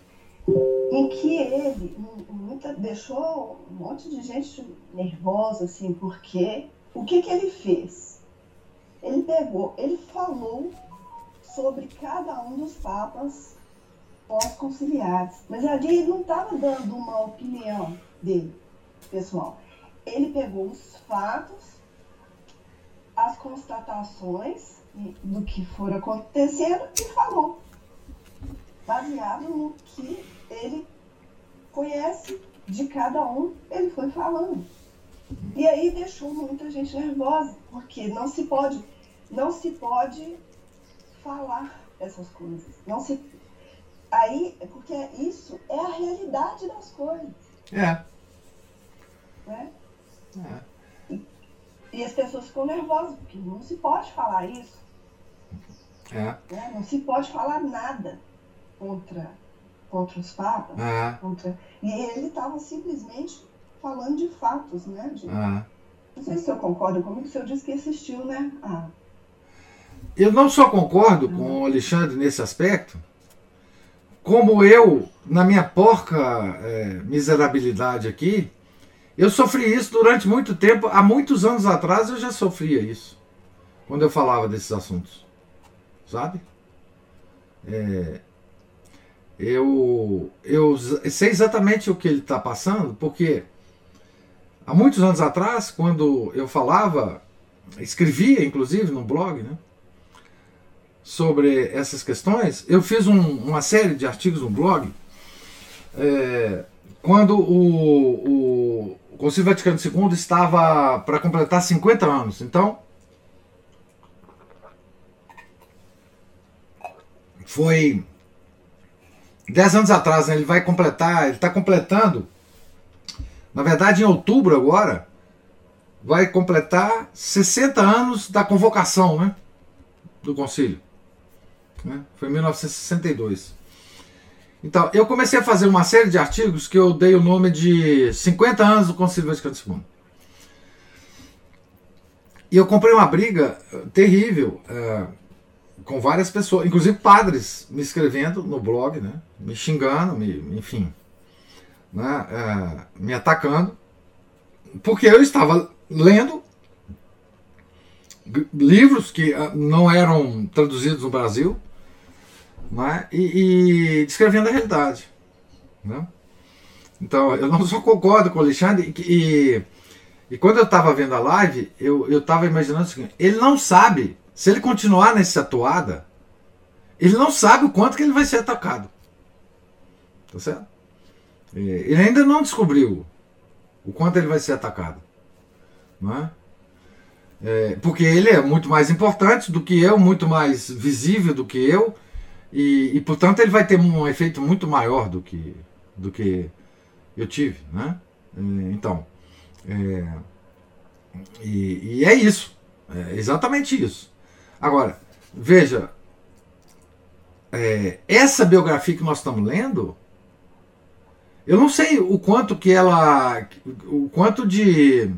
Em 0.91 1.09
que 1.09 1.37
ele 1.37 1.95
muita, 2.31 2.73
deixou 2.73 3.61
um 3.71 3.75
monte 3.75 4.09
de 4.09 4.23
gente 4.23 4.67
nervosa, 4.95 5.65
assim, 5.65 5.93
porque 5.93 6.67
o 6.95 7.05
que, 7.05 7.23
que 7.23 7.31
ele 7.31 7.51
fez? 7.51 8.21
Ele 9.03 9.23
pegou, 9.23 9.75
ele 9.77 9.97
falou 9.97 10.73
sobre 11.43 11.87
cada 12.01 12.43
um 12.43 12.57
dos 12.59 12.73
papas 12.75 13.57
pós-conciliares. 14.27 15.37
Mas 15.49 15.65
ali 15.65 15.89
ele 15.89 16.09
não 16.09 16.21
estava 16.21 16.57
dando 16.57 16.95
uma 16.97 17.23
opinião 17.23 17.97
dele, 18.23 18.55
pessoal. 19.11 19.59
Ele 20.15 20.33
pegou 20.33 20.67
os 20.67 20.97
fatos, 21.09 21.77
as 23.17 23.37
constatações 23.39 24.81
do 24.95 25.43
que 25.43 25.65
for 25.65 25.93
acontecendo 25.93 26.89
e 26.99 27.05
falou 27.05 27.61
baseado 28.87 29.43
no 29.43 29.73
que 29.87 30.25
ele 30.51 30.87
conhece 31.71 32.41
de 32.67 32.89
cada 32.89 33.25
um, 33.25 33.55
ele 33.71 33.91
foi 33.91 34.11
falando. 34.11 34.65
E 35.55 35.67
aí 35.67 35.91
deixou 35.91 36.35
muita 36.35 36.69
gente 36.71 36.97
nervosa, 36.97 37.57
porque 37.71 38.09
não 38.09 38.27
se 38.27 38.45
pode, 38.45 38.83
não 39.31 39.53
se 39.53 39.71
pode 39.73 40.37
falar 41.23 41.81
essas 42.01 42.29
coisas. 42.31 42.75
Não 42.85 43.01
se 43.01 43.21
aí, 44.11 44.57
porque 44.73 44.95
isso 45.19 45.61
é 45.69 45.79
a 45.79 45.93
realidade 45.93 46.67
das 46.67 46.91
coisas. 46.91 47.31
É. 47.73 48.05
Né? 49.47 49.73
É. 50.39 51.15
E, 51.15 51.27
e 51.93 52.05
as 52.05 52.13
pessoas 52.13 52.47
ficam 52.49 52.67
nervosas, 52.67 53.17
porque 53.17 53.39
não 53.39 53.61
se 53.63 53.77
pode 53.77 54.13
falar 54.13 54.47
isso. 54.47 54.79
É. 56.13 56.37
Né? 56.51 56.73
Não 56.75 56.83
se 56.83 56.99
pode 56.99 57.31
falar 57.31 57.61
nada 57.61 58.19
contra, 58.79 59.31
contra 59.91 60.21
os 60.21 60.33
papas. 60.33 60.79
É. 60.79 61.19
Contra, 61.21 61.59
e 61.83 61.91
ele 61.91 62.29
estava 62.29 62.59
simplesmente 62.59 63.45
falando 63.81 64.17
de 64.17 64.29
fatos, 64.29 64.87
né? 64.87 65.11
De, 65.15 65.29
É. 65.29 65.65
Não 66.17 66.25
sei 66.25 66.35
se 66.35 66.43
o 66.43 66.45
senhor 66.47 66.61
concorda 66.61 67.01
comigo, 67.01 67.27
o 67.27 67.31
senhor 67.31 67.47
disse 67.47 67.65
que 67.65 67.73
assistiu, 67.73 68.25
né? 68.25 68.53
Ah, 68.63 68.89
Eu 70.17 70.33
não 70.33 70.51
só 70.51 70.69
concordo 70.69 71.29
com 71.29 71.63
o 71.63 71.67
Alexandre 71.67 72.17
nesse 72.17 72.43
aspecto, 72.43 72.99
como 74.23 74.63
eu, 74.63 75.09
na 75.25 75.45
minha 75.45 75.63
porca 75.63 76.19
é, 76.63 77.01
miserabilidade 77.05 78.07
aqui, 78.09 78.51
eu 79.21 79.29
sofri 79.29 79.71
isso 79.75 79.93
durante 79.93 80.27
muito 80.27 80.55
tempo. 80.55 80.89
Há 80.89 81.03
muitos 81.03 81.45
anos 81.45 81.67
atrás 81.67 82.09
eu 82.09 82.19
já 82.19 82.33
sofria 82.33 82.81
isso, 82.81 83.19
quando 83.87 84.01
eu 84.01 84.09
falava 84.09 84.49
desses 84.49 84.73
assuntos. 84.73 85.27
Sabe? 86.07 86.41
É, 87.69 88.21
eu, 89.39 90.31
eu 90.43 90.75
sei 90.79 91.29
exatamente 91.29 91.91
o 91.91 91.95
que 91.95 92.09
ele 92.09 92.21
está 92.21 92.39
passando, 92.39 92.95
porque 92.95 93.43
há 94.67 94.73
muitos 94.73 95.03
anos 95.03 95.21
atrás, 95.21 95.71
quando 95.71 96.33
eu 96.35 96.49
falava, 96.49 97.21
escrevia 97.79 98.43
inclusive 98.43 98.91
no 98.91 99.05
blog, 99.05 99.43
né? 99.43 99.59
sobre 101.05 101.67
essas 101.75 102.03
questões, 102.03 102.65
eu 102.67 102.81
fiz 102.81 103.07
um, 103.07 103.21
uma 103.21 103.61
série 103.61 103.95
de 103.95 104.07
artigos 104.07 104.41
no 104.41 104.49
blog 104.49 104.91
é, 105.95 106.65
quando 107.03 107.39
o, 107.39 108.93
o 108.93 109.00
Concílio 109.21 109.51
Vaticano 109.51 109.79
II 109.79 110.15
estava 110.15 110.99
para 111.01 111.19
completar 111.19 111.61
50 111.61 112.07
anos. 112.07 112.41
Então, 112.41 112.79
foi 117.45 118.03
10 119.47 119.75
anos 119.75 119.91
atrás, 119.91 120.29
né, 120.29 120.37
ele 120.37 120.47
vai 120.47 120.65
completar, 120.65 121.25
ele 121.25 121.35
está 121.35 121.51
completando, 121.51 122.27
na 123.53 123.63
verdade 123.63 124.01
em 124.01 124.07
outubro 124.07 124.57
agora, 124.57 125.07
vai 126.03 126.27
completar 126.29 127.11
60 127.13 127.79
anos 127.79 128.31
da 128.31 128.43
convocação 128.43 129.21
né, 129.21 129.37
do 130.23 130.35
Concílio. 130.35 130.81
Né? 131.85 132.01
Foi 132.17 132.31
em 132.31 132.33
1962. 132.33 133.60
Então, 134.63 134.91
eu 134.93 135.07
comecei 135.07 135.39
a 135.39 135.43
fazer 135.43 135.67
uma 135.67 135.85
série 135.85 136.11
de 136.11 136.19
artigos 136.19 136.69
que 136.69 136.79
eu 136.79 136.93
dei 136.93 137.15
o 137.15 137.23
nome 137.23 137.51
de 137.51 138.13
50 138.13 138.63
anos 138.63 138.89
do 138.89 138.95
Concílio 138.95 139.31
Vaticano 139.31 139.57
II. 139.67 139.81
E 142.51 142.57
eu 142.57 142.67
comprei 142.67 142.93
uma 142.93 143.07
briga 143.07 143.59
terrível 143.93 144.61
é, 144.69 145.07
com 145.85 146.01
várias 146.01 146.31
pessoas, 146.31 146.67
inclusive 146.67 146.99
padres 146.99 147.67
me 147.71 147.81
escrevendo 147.81 148.43
no 148.43 148.61
blog, 148.61 149.01
né? 149.01 149.23
me 149.39 149.55
xingando, 149.55 150.17
me, 150.17 150.59
enfim, 150.59 150.93
né? 151.93 152.27
é, 152.31 153.01
me 153.03 153.15
atacando, 153.15 153.77
porque 154.83 155.07
eu 155.07 155.23
estava 155.23 155.71
lendo 155.89 156.43
livros 158.53 159.11
que 159.11 159.35
não 159.55 159.91
eram 159.91 160.47
traduzidos 160.47 161.03
no 161.03 161.11
Brasil, 161.11 161.57
né? 162.71 163.09
e, 163.11 164.01
e 164.01 164.07
descrevendo 164.07 164.49
a 164.49 164.53
realidade. 164.53 165.09
Né? 165.85 166.07
Então, 167.01 167.35
eu 167.35 167.49
não 167.49 167.65
só 167.67 167.81
concordo 167.81 168.31
com 168.31 168.39
o 168.39 168.43
Alexandre, 168.43 168.95
e, 168.99 169.63
e, 170.31 170.39
quando 170.39 170.59
eu 170.59 170.65
estava 170.65 170.95
vendo 170.95 171.15
a 171.15 171.19
live, 171.19 171.73
eu 171.81 172.19
estava 172.19 172.47
imaginando 172.47 172.85
o 172.85 172.89
seguinte: 172.89 173.15
ele 173.19 173.39
não 173.39 173.57
sabe, 173.57 174.19
se 174.35 174.51
ele 174.51 174.61
continuar 174.61 175.15
nessa 175.15 175.41
atuada, 175.41 176.07
ele 176.99 177.15
não 177.15 177.31
sabe 177.31 177.65
o 177.65 177.71
quanto 177.71 177.97
que 177.97 178.03
ele 178.03 178.13
vai 178.13 178.25
ser 178.25 178.39
atacado. 178.39 178.91
Tá 180.31 180.39
certo? 180.39 180.67
Ele 181.55 181.97
ainda 181.97 182.25
não 182.25 182.43
descobriu 182.43 183.05
o 183.85 183.93
quanto 183.93 184.19
ele 184.19 184.27
vai 184.27 184.39
ser 184.39 184.53
atacado. 184.53 185.01
Não 186.01 186.17
é? 186.17 186.31
É, 187.43 187.77
porque 187.81 188.05
ele 188.05 188.29
é 188.29 188.41
muito 188.41 188.69
mais 188.69 188.91
importante 188.91 189.51
do 189.51 189.63
que 189.63 189.83
eu, 189.83 189.99
muito 189.99 190.29
mais 190.29 190.71
visível 190.71 191.33
do 191.33 191.45
que 191.45 191.59
eu, 191.59 191.95
e, 192.53 192.97
e, 192.97 193.01
portanto 193.01 193.41
ele 193.41 193.51
vai 193.51 193.67
ter 193.67 193.79
um 193.79 194.07
efeito 194.09 194.41
muito 194.41 194.67
maior 194.67 195.09
do 195.09 195.23
que, 195.23 195.57
do 195.97 196.11
que 196.11 196.51
eu 197.17 197.27
tive. 197.27 197.61
Né? 197.73 197.99
Então, 198.73 199.07
é, 199.69 200.07
e, 201.41 201.99
e, 201.99 202.05
é 202.05 202.15
isso, 202.15 202.57
é 202.95 203.15
exatamente 203.17 203.81
isso. 203.81 204.13
Agora, 204.61 205.01
veja, 205.33 205.91
é, 207.53 207.99
essa 208.07 208.45
biografia 208.45 208.97
que 208.97 209.03
nós 209.03 209.19
estamos 209.19 209.47
lendo, 209.47 209.97
eu 211.47 211.59
não 211.59 211.69
sei 211.69 211.99
o 211.99 212.19
quanto 212.19 212.57
que 212.57 212.71
ela. 212.71 213.47
o 213.87 214.09
quanto 214.09 214.47
de. 214.47 215.11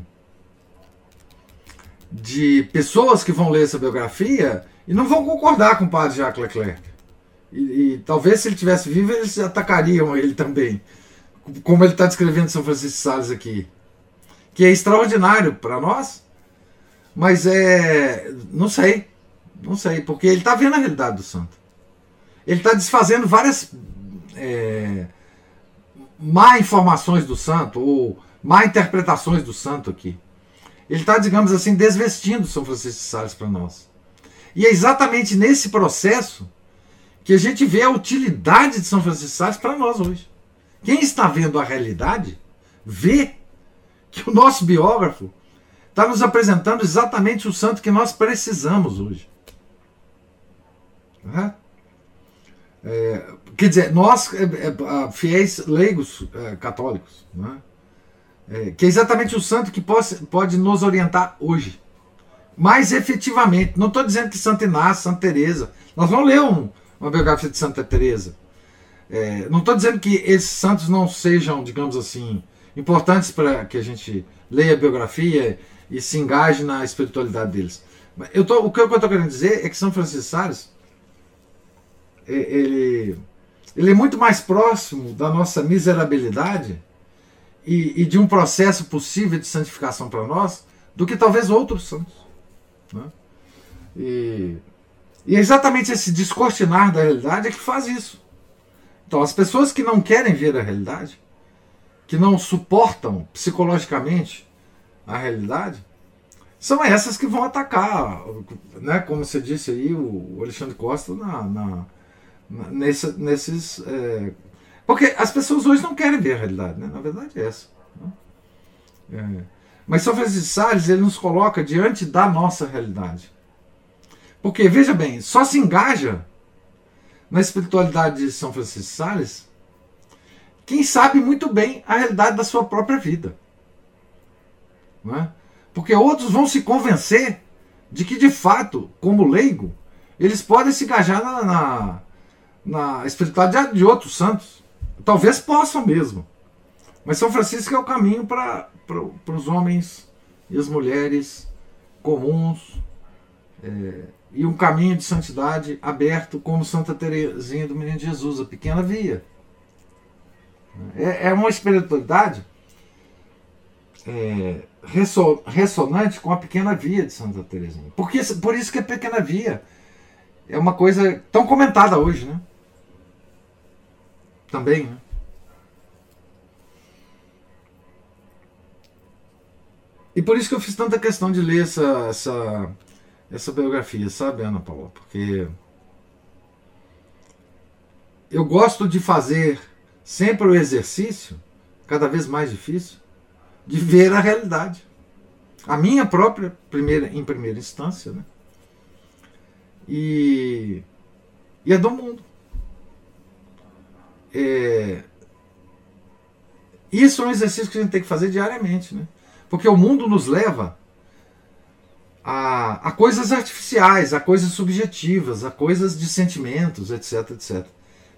de 2.11 2.63
pessoas 2.71 3.23
que 3.23 3.31
vão 3.31 3.49
ler 3.49 3.63
essa 3.63 3.77
biografia 3.77 4.65
e 4.87 4.93
não 4.93 5.07
vão 5.07 5.25
concordar 5.25 5.77
com 5.77 5.85
o 5.85 5.89
padre 5.89 6.17
Jacques 6.17 6.41
Leclerc. 6.41 6.92
E, 7.53 7.93
e 7.93 7.97
talvez 7.99 8.39
se 8.39 8.47
ele 8.47 8.55
tivesse 8.55 8.89
vivo, 8.89 9.11
eles 9.11 9.37
atacariam 9.37 10.17
ele 10.17 10.33
também. 10.33 10.81
Como 11.63 11.83
ele 11.83 11.93
está 11.93 12.07
descrevendo 12.07 12.49
São 12.49 12.63
Francisco 12.63 12.87
de 12.87 12.93
Sales 12.97 13.29
aqui. 13.29 13.67
Que 14.53 14.65
é 14.65 14.71
extraordinário 14.71 15.55
para 15.55 15.79
nós, 15.79 16.23
mas 17.15 17.45
é. 17.45 18.31
não 18.51 18.67
sei. 18.67 19.07
Não 19.61 19.75
sei, 19.77 20.01
porque 20.01 20.27
ele 20.27 20.39
está 20.39 20.55
vendo 20.55 20.73
a 20.75 20.79
realidade 20.79 21.17
do 21.17 21.23
santo. 21.23 21.55
Ele 22.45 22.59
está 22.59 22.73
desfazendo 22.73 23.27
várias. 23.27 23.71
É, 24.35 25.05
má 26.19 26.59
informações 26.59 27.25
do 27.25 27.35
santo, 27.35 27.79
ou 27.79 28.19
má 28.43 28.65
interpretações 28.65 29.43
do 29.43 29.53
santo 29.53 29.89
aqui. 29.89 30.17
Ele 30.89 31.01
está, 31.01 31.17
digamos 31.17 31.51
assim, 31.51 31.75
desvestindo 31.75 32.45
São 32.45 32.65
Francisco 32.65 32.99
de 33.01 33.07
Sales 33.07 33.33
para 33.33 33.47
nós. 33.47 33.89
E 34.55 34.65
é 34.65 34.69
exatamente 34.69 35.35
nesse 35.35 35.69
processo 35.69 36.47
que 37.23 37.33
a 37.33 37.37
gente 37.37 37.65
vê 37.65 37.81
a 37.81 37.89
utilidade 37.89 38.79
de 38.79 38.85
São 38.85 39.01
Francisco 39.01 39.37
Sales 39.37 39.57
para 39.57 39.77
nós 39.77 39.99
hoje. 39.99 40.29
Quem 40.83 40.99
está 41.01 41.27
vendo 41.27 41.59
a 41.59 41.63
realidade 41.63 42.37
vê 42.85 43.35
que 44.11 44.29
o 44.29 44.33
nosso 44.33 44.65
biógrafo 44.65 45.31
está 45.89 46.07
nos 46.07 46.21
apresentando 46.21 46.83
exatamente 46.83 47.47
o 47.47 47.53
santo 47.53 47.81
que 47.81 47.91
nós 47.91 48.11
precisamos 48.11 48.99
hoje. 48.99 49.29
Né? 51.23 51.53
É, 52.83 53.25
quer 53.55 53.69
dizer, 53.69 53.93
nós, 53.93 54.33
é, 54.33 54.43
é, 54.43 55.11
fiéis 55.11 55.65
leigos 55.65 56.27
é, 56.33 56.55
católicos, 56.57 57.25
né? 57.33 57.61
É, 58.49 58.71
que 58.71 58.83
é 58.83 58.89
exatamente 58.89 59.37
o 59.37 59.39
santo 59.39 59.71
que 59.71 59.79
pode, 59.79 60.15
pode 60.25 60.57
nos 60.57 60.83
orientar 60.83 61.37
hoje. 61.39 61.81
Mais 62.57 62.91
efetivamente. 62.91 63.79
Não 63.79 63.87
estou 63.87 64.03
dizendo 64.03 64.29
que 64.29 64.37
Santa 64.37 64.65
Inácio, 64.65 65.03
Santa 65.03 65.21
Teresa. 65.21 65.71
Nós 65.95 66.09
vamos 66.09 66.27
ler 66.27 66.41
um, 66.41 66.69
uma 67.03 67.11
biografia 67.11 67.49
de 67.49 67.57
Santa 67.57 67.83
Teresa. 67.83 68.33
É, 69.09 69.49
não 69.49 69.59
estou 69.59 69.75
dizendo 69.75 69.99
que 69.99 70.15
esses 70.15 70.49
santos 70.49 70.87
não 70.87 71.05
sejam, 71.05 71.61
digamos 71.61 71.97
assim, 71.97 72.41
importantes 72.77 73.29
para 73.29 73.65
que 73.65 73.77
a 73.77 73.81
gente 73.81 74.25
leia 74.49 74.73
a 74.73 74.77
biografia 74.77 75.59
e 75.91 75.99
se 75.99 76.17
engaje 76.17 76.63
na 76.63 76.83
espiritualidade 76.85 77.51
deles. 77.51 77.83
Eu 78.33 78.45
tô, 78.45 78.59
o 78.59 78.71
que 78.71 78.79
eu 78.79 78.85
estou 78.85 79.09
querendo 79.09 79.27
dizer 79.27 79.65
é 79.65 79.69
que 79.69 79.75
São 79.75 79.91
Francisco 79.91 80.23
Sales 80.23 80.71
ele, 82.25 83.19
ele 83.75 83.91
é 83.91 83.93
muito 83.93 84.17
mais 84.17 84.39
próximo 84.39 85.11
da 85.11 85.29
nossa 85.29 85.61
miserabilidade 85.61 86.81
e, 87.65 88.01
e 88.01 88.05
de 88.05 88.17
um 88.17 88.25
processo 88.25 88.85
possível 88.85 89.37
de 89.37 89.45
santificação 89.45 90.09
para 90.09 90.25
nós 90.25 90.65
do 90.95 91.05
que 91.05 91.17
talvez 91.17 91.49
outros 91.49 91.83
santos. 91.83 92.13
Né? 92.93 93.03
E, 93.97 94.57
e 95.25 95.35
é 95.35 95.39
exatamente 95.39 95.91
esse 95.91 96.11
descortinar 96.11 96.91
da 96.91 97.01
realidade 97.01 97.47
é 97.47 97.51
que 97.51 97.59
faz 97.59 97.87
isso. 97.87 98.21
Então, 99.07 99.21
as 99.21 99.31
pessoas 99.31 99.71
que 99.71 99.83
não 99.83 100.01
querem 100.01 100.33
ver 100.33 100.57
a 100.57 100.61
realidade, 100.61 101.19
que 102.07 102.17
não 102.17 102.37
suportam 102.37 103.27
psicologicamente 103.31 104.47
a 105.05 105.17
realidade, 105.17 105.83
são 106.59 106.83
essas 106.83 107.17
que 107.17 107.27
vão 107.27 107.43
atacar, 107.43 108.23
né, 108.81 108.99
como 108.99 109.25
você 109.25 109.41
disse 109.41 109.71
aí, 109.71 109.93
o 109.93 110.39
Alexandre 110.41 110.75
Costa, 110.75 111.13
na, 111.13 111.43
na, 111.43 111.85
nesse, 112.71 113.11
nesses. 113.19 113.83
É... 113.85 114.31
Porque 114.85 115.13
as 115.17 115.31
pessoas 115.31 115.65
hoje 115.65 115.81
não 115.81 115.95
querem 115.95 116.19
ver 116.19 116.35
a 116.35 116.37
realidade, 116.37 116.79
né? 116.79 116.89
na 116.93 117.01
verdade 117.01 117.39
é 117.39 117.47
essa. 117.47 117.67
Né? 117.99 118.11
É. 119.13 119.43
Mas 119.85 120.03
São 120.03 120.15
Francisco 120.15 120.41
de 120.41 120.47
Sales 120.47 120.89
ele 120.89 121.01
nos 121.01 121.17
coloca 121.17 121.63
diante 121.63 122.05
da 122.05 122.29
nossa 122.29 122.65
realidade. 122.65 123.32
Porque, 124.43 124.67
veja 124.67 124.93
bem, 124.93 125.21
só 125.21 125.45
se 125.45 125.57
engaja 125.57 126.25
na 127.31 127.39
espiritualidade 127.39 128.17
de 128.17 128.29
São 128.29 128.51
Francisco 128.51 128.81
de 128.81 128.85
Sales 128.85 129.49
quem 130.65 130.83
sabe 130.83 131.19
muito 131.19 131.51
bem 131.51 131.81
a 131.87 131.97
realidade 131.97 132.35
da 132.35 132.43
sua 132.43 132.65
própria 132.65 132.97
vida. 132.97 133.37
Não 135.01 135.15
é? 135.15 135.31
Porque 135.73 135.95
outros 135.95 136.29
vão 136.29 136.45
se 136.45 136.61
convencer 136.61 137.41
de 137.89 138.03
que, 138.03 138.17
de 138.17 138.29
fato, 138.29 138.89
como 138.99 139.27
leigo, 139.27 139.73
eles 140.19 140.41
podem 140.41 140.73
se 140.73 140.83
engajar 140.83 141.23
na, 141.23 141.43
na, 141.43 142.01
na 142.65 143.05
espiritualidade 143.05 143.77
de 143.77 143.85
outros 143.85 144.15
santos. 144.15 144.61
Talvez 145.05 145.39
possam 145.39 145.85
mesmo. 145.85 146.27
Mas 147.05 147.17
São 147.17 147.31
Francisco 147.31 147.73
é 147.73 147.79
o 147.79 147.83
caminho 147.83 148.25
para 148.25 148.69
os 149.27 149.47
homens 149.47 150.05
e 150.49 150.57
as 150.57 150.67
mulheres 150.67 151.47
comuns 152.01 152.81
é, 153.63 154.03
e 154.33 154.45
um 154.45 154.53
caminho 154.53 154.95
de 154.95 155.03
santidade 155.03 155.77
aberto 155.81 156.39
como 156.39 156.65
Santa 156.65 156.93
Teresinha 156.93 157.67
do 157.67 157.75
Menino 157.75 157.99
Jesus, 157.99 158.39
a 158.39 158.45
pequena 158.45 158.81
via. 158.81 159.23
É, 160.95 161.29
é 161.29 161.33
uma 161.33 161.49
espiritualidade 161.49 162.43
é, 164.07 164.61
ressonante 165.45 166.19
com 166.19 166.31
a 166.31 166.37
pequena 166.37 166.75
via 166.75 167.05
de 167.05 167.13
Santa 167.13 167.43
Teresinha. 167.43 167.91
Porque, 167.95 168.23
por 168.41 168.55
isso 168.55 168.71
que 168.71 168.79
a 168.79 168.83
pequena 168.83 169.19
via 169.19 169.61
é 170.49 170.57
uma 170.57 170.73
coisa 170.73 171.21
tão 171.31 171.45
comentada 171.45 171.99
hoje, 171.99 172.25
né? 172.25 172.41
também. 174.53 174.83
Né? 174.83 174.97
E 180.15 180.21
por 180.21 180.37
isso 180.37 180.47
que 180.47 180.53
eu 180.53 180.59
fiz 180.59 180.75
tanta 180.75 180.99
questão 180.99 181.31
de 181.31 181.41
ler 181.41 181.63
essa, 181.63 182.07
essa, 182.07 182.71
essa 183.33 183.51
biografia, 183.51 184.07
sabe, 184.09 184.43
Ana 184.43 184.59
Paula? 184.59 184.89
Porque 184.89 185.47
eu 188.29 188.45
gosto 188.45 188.87
de 188.87 188.99
fazer 188.99 189.59
sempre 190.03 190.47
o 190.47 190.53
exercício, 190.53 191.35
cada 191.87 192.07
vez 192.07 192.27
mais 192.27 192.51
difícil, 192.51 192.99
de 193.65 193.79
ver 193.79 194.13
a 194.13 194.19
realidade. 194.19 194.85
A 195.65 195.75
minha 195.75 196.05
própria, 196.05 196.55
primeira, 196.69 197.07
em 197.07 197.25
primeira 197.25 197.57
instância, 197.57 198.11
né? 198.11 198.23
E, 199.87 200.83
e 201.65 201.73
a 201.73 201.77
do 201.77 201.89
mundo. 201.89 202.23
É... 204.31 205.03
Isso 206.91 207.23
é 207.23 207.25
um 207.25 207.31
exercício 207.31 207.71
que 207.71 207.79
a 207.79 207.81
gente 207.81 207.91
tem 207.91 208.01
que 208.01 208.07
fazer 208.07 208.29
diariamente, 208.29 208.93
né? 208.93 209.07
Porque 209.49 209.67
o 209.67 209.75
mundo 209.75 210.07
nos 210.07 210.27
leva 210.27 210.77
a, 212.23 212.87
a 212.87 212.91
coisas 212.91 213.31
artificiais, 213.31 214.13
a 214.13 214.19
coisas 214.19 214.51
subjetivas, 214.51 215.43
a 215.43 215.51
coisas 215.51 215.99
de 215.99 216.07
sentimentos, 216.07 216.89
etc, 216.89 217.31
etc. 217.31 217.65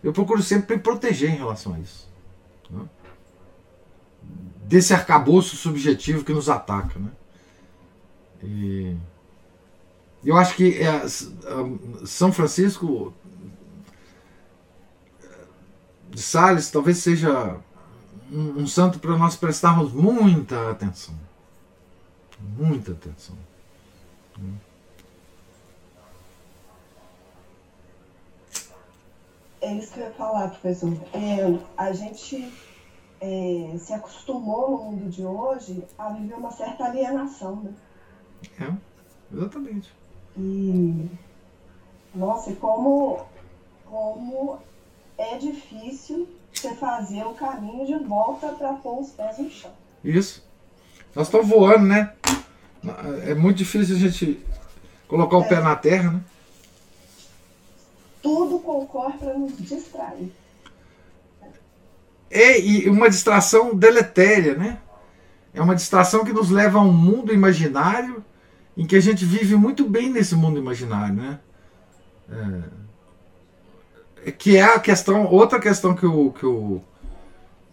Eu 0.04 0.14
procuro 0.14 0.44
sempre 0.44 0.76
me 0.76 0.82
proteger 0.82 1.32
em 1.32 1.38
relação 1.38 1.74
a 1.74 1.80
isso. 1.80 2.08
Né? 2.70 2.86
Desse 4.66 4.94
arcabouço 4.94 5.56
subjetivo 5.56 6.24
que 6.24 6.34
nos 6.34 6.50
ataca. 6.50 7.00
Né? 7.00 7.12
E 8.44 8.96
eu 10.24 10.38
acho 10.38 10.56
que 10.56 10.80
é, 10.80 11.08
São 12.06 12.32
Francisco 12.32 13.14
de 16.12 16.22
Sales 16.22 16.70
talvez 16.70 17.00
seja 17.00 17.58
um, 18.32 18.62
um 18.62 18.68
santo 18.68 19.00
para 19.00 19.18
nós 19.18 19.36
prestarmos 19.36 19.92
muita 19.92 20.70
atenção. 20.70 21.16
Muita 22.40 22.92
atenção. 22.92 23.36
É 29.62 29.74
isso 29.74 29.94
que 29.94 30.00
eu 30.00 30.06
ia 30.06 30.12
falar, 30.12 30.50
professor. 30.50 30.94
É, 31.14 31.60
a 31.78 31.92
gente 31.92 32.54
é, 33.20 33.76
se 33.80 33.94
acostumou 33.94 34.72
no 34.72 34.78
mundo 34.78 35.10
de 35.10 35.26
hoje 35.26 35.84
a 35.98 36.10
viver 36.10 36.36
uma 36.36 36.52
certa 36.52 36.86
alienação, 36.86 37.56
né? 37.58 37.74
É, 38.60 38.72
exatamente. 39.34 39.92
E, 40.38 41.10
nossa, 42.14 42.52
e 42.52 42.56
como, 42.58 43.26
como 43.86 44.60
é 45.18 45.38
difícil 45.38 46.28
você 46.54 46.76
fazer 46.76 47.26
o 47.26 47.34
caminho 47.34 47.86
de 47.86 47.96
volta 48.06 48.50
para 48.50 48.74
pôr 48.74 49.00
os 49.00 49.12
pés 49.12 49.38
no 49.40 49.50
chão. 49.50 49.72
Isso. 50.04 50.46
Nós 51.16 51.28
estamos 51.28 51.48
voando, 51.48 51.86
né? 51.86 52.14
É 53.26 53.34
muito 53.34 53.58
difícil 53.58 53.96
a 53.96 54.00
gente 54.00 54.40
colocar 55.08 55.38
o 55.38 55.44
é. 55.44 55.48
pé 55.48 55.60
na 55.60 55.76
terra, 55.76 56.12
né? 56.12 56.22
Tudo 58.22 58.60
concorre 58.60 59.18
para 59.18 59.34
nos 59.36 59.58
distrair. 59.58 60.32
É, 62.30 62.60
e 62.60 62.90
uma 62.90 63.10
distração 63.10 63.76
deletéria, 63.76 64.56
né? 64.56 64.80
É 65.54 65.62
uma 65.62 65.76
distração 65.76 66.26
que 66.26 66.34
nos 66.34 66.50
leva 66.50 66.80
a 66.80 66.82
um 66.82 66.92
mundo 66.92 67.34
imaginário 67.34 68.24
em 68.76 68.86
que 68.86 68.96
a 68.96 69.00
gente 69.00 69.24
vive 69.24 69.56
muito 69.56 69.88
bem 69.88 70.10
nesse 70.10 70.36
mundo 70.36 70.60
imaginário, 70.60 71.14
né? 71.14 71.40
É 74.26 74.32
que 74.32 74.58
é 74.58 74.64
a 74.64 74.80
questão, 74.80 75.26
outra 75.28 75.60
questão 75.60 75.96
que 75.96 76.06
o, 76.06 76.32
que 76.32 76.46
o, 76.46 76.82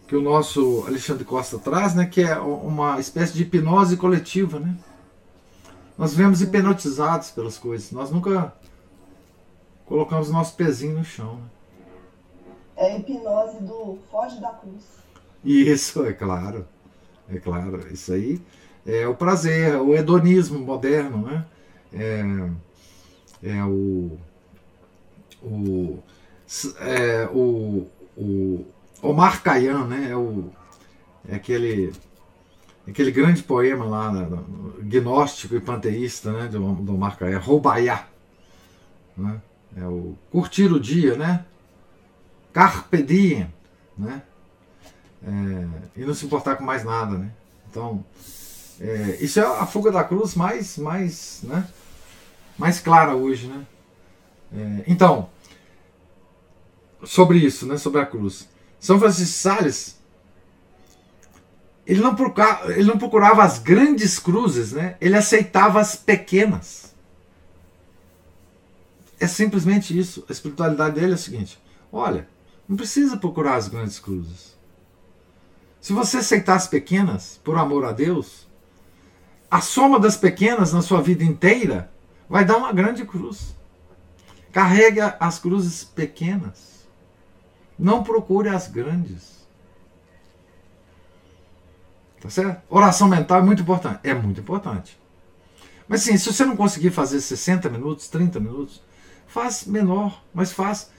que 0.07 0.15
o 0.15 0.21
nosso 0.21 0.83
Alexandre 0.87 1.25
Costa 1.25 1.57
traz, 1.57 1.95
né, 1.95 2.05
que 2.05 2.21
é 2.21 2.37
uma 2.37 2.99
espécie 2.99 3.33
de 3.33 3.41
hipnose 3.41 3.97
coletiva. 3.97 4.59
Né? 4.59 4.75
Nós 5.97 6.13
vemos 6.13 6.41
hipnotizados 6.41 7.31
pelas 7.31 7.57
coisas, 7.57 7.91
nós 7.91 8.09
nunca 8.11 8.53
colocamos 9.85 10.29
nosso 10.29 10.55
pezinho 10.55 10.97
no 10.97 11.03
chão. 11.03 11.35
Né? 11.35 11.43
É 12.75 12.91
a 12.93 12.97
hipnose 12.97 13.63
do 13.63 13.99
foge 14.09 14.39
da 14.39 14.49
cruz. 14.49 14.83
Isso, 15.43 16.03
é 16.05 16.13
claro. 16.13 16.65
É 17.29 17.37
claro. 17.37 17.87
Isso 17.91 18.13
aí 18.13 18.41
é 18.85 19.07
o 19.07 19.15
prazer, 19.15 19.75
o 19.77 19.93
hedonismo 19.93 20.59
moderno, 20.59 21.25
né? 21.25 21.45
É, 21.93 22.49
é 23.43 23.63
o, 23.63 24.17
o 25.41 25.99
é, 26.79 27.25
o, 27.31 27.87
o 28.17 28.65
Omar 29.01 29.41
Khayyam, 29.41 29.87
né? 29.87 30.09
É, 30.11 30.15
o, 30.15 30.49
é 31.27 31.35
aquele, 31.35 31.93
aquele 32.87 33.11
grande 33.11 33.41
poema 33.43 33.85
lá, 33.85 34.11
né, 34.11 34.27
gnóstico 34.81 35.55
e 35.55 35.59
panteísta, 35.61 36.31
né? 36.31 36.47
Do, 36.47 36.73
do 36.73 36.95
Omar 36.95 37.17
Khayyam, 37.17 37.41
Roubayá. 37.41 38.07
Né? 39.15 39.41
É 39.77 39.85
o 39.85 40.15
curtir 40.31 40.71
o 40.71 40.79
dia, 40.79 41.15
né? 41.15 41.45
Carpe 42.51 43.01
diem, 43.01 43.47
né? 43.97 44.21
É, 45.25 46.01
e 46.01 46.05
não 46.05 46.13
se 46.13 46.25
importar 46.25 46.55
com 46.57 46.63
mais 46.63 46.83
nada, 46.83 47.17
né? 47.17 47.31
Então, 47.69 48.03
É, 48.79 49.17
isso 49.21 49.39
é 49.39 49.43
a 49.43 49.65
fuga 49.65 49.91
da 49.91 50.03
cruz 50.03 50.35
mais, 50.35 50.77
mais, 50.77 51.41
né, 51.43 51.65
mais 52.57 52.79
clara 52.79 53.15
hoje. 53.15 53.47
Né? 53.47 53.65
É, 54.51 54.83
então, 54.87 55.29
sobre 57.05 57.37
isso, 57.37 57.65
né, 57.67 57.77
sobre 57.77 58.01
a 58.01 58.05
cruz. 58.05 58.49
São 58.79 58.99
Francisco 58.99 59.37
Sales, 59.37 59.97
ele 61.85 62.01
não, 62.01 62.15
procurava, 62.15 62.71
ele 62.71 62.85
não 62.85 62.97
procurava 62.97 63.43
as 63.43 63.59
grandes 63.59 64.17
cruzes, 64.17 64.71
né? 64.71 64.95
ele 65.01 65.17
aceitava 65.17 65.81
as 65.81 65.95
pequenas. 65.95 66.93
É 69.19 69.27
simplesmente 69.27 69.97
isso. 69.97 70.25
A 70.29 70.31
espiritualidade 70.31 70.95
dele 70.95 71.11
é 71.11 71.15
a 71.15 71.17
seguinte: 71.17 71.59
olha, 71.91 72.27
não 72.67 72.77
precisa 72.77 73.17
procurar 73.17 73.55
as 73.55 73.67
grandes 73.67 73.99
cruzes. 73.99 74.53
Se 75.81 75.91
você 75.91 76.17
aceitar 76.17 76.55
as 76.55 76.67
pequenas, 76.67 77.39
por 77.43 77.57
amor 77.57 77.83
a 77.83 77.91
Deus, 77.91 78.47
a 79.51 79.59
soma 79.59 79.99
das 79.99 80.15
pequenas 80.15 80.71
na 80.71 80.81
sua 80.81 81.01
vida 81.01 81.23
inteira 81.23 81.91
vai 82.29 82.45
dar 82.45 82.57
uma 82.57 82.71
grande 82.71 83.05
cruz. 83.05 83.53
Carrega 84.51 85.17
as 85.19 85.39
cruzes 85.39 85.83
pequenas. 85.83 86.87
Não 87.77 88.03
procure 88.03 88.49
as 88.49 88.67
grandes. 88.67 89.42
Tá 92.23 92.29
certo? 92.29 92.61
Oração 92.69 93.09
mental 93.09 93.39
é 93.39 93.41
muito 93.41 93.61
importante. 93.61 93.99
É 94.01 94.13
muito 94.13 94.39
importante. 94.39 94.97
Mas 95.89 96.03
sim, 96.03 96.15
se 96.17 96.31
você 96.31 96.45
não 96.45 96.55
conseguir 96.55 96.89
fazer 96.89 97.19
60 97.19 97.69
minutos, 97.69 98.07
30 98.07 98.39
minutos, 98.39 98.81
faz 99.27 99.65
menor, 99.65 100.23
mas 100.33 100.53
faz, 100.53 100.89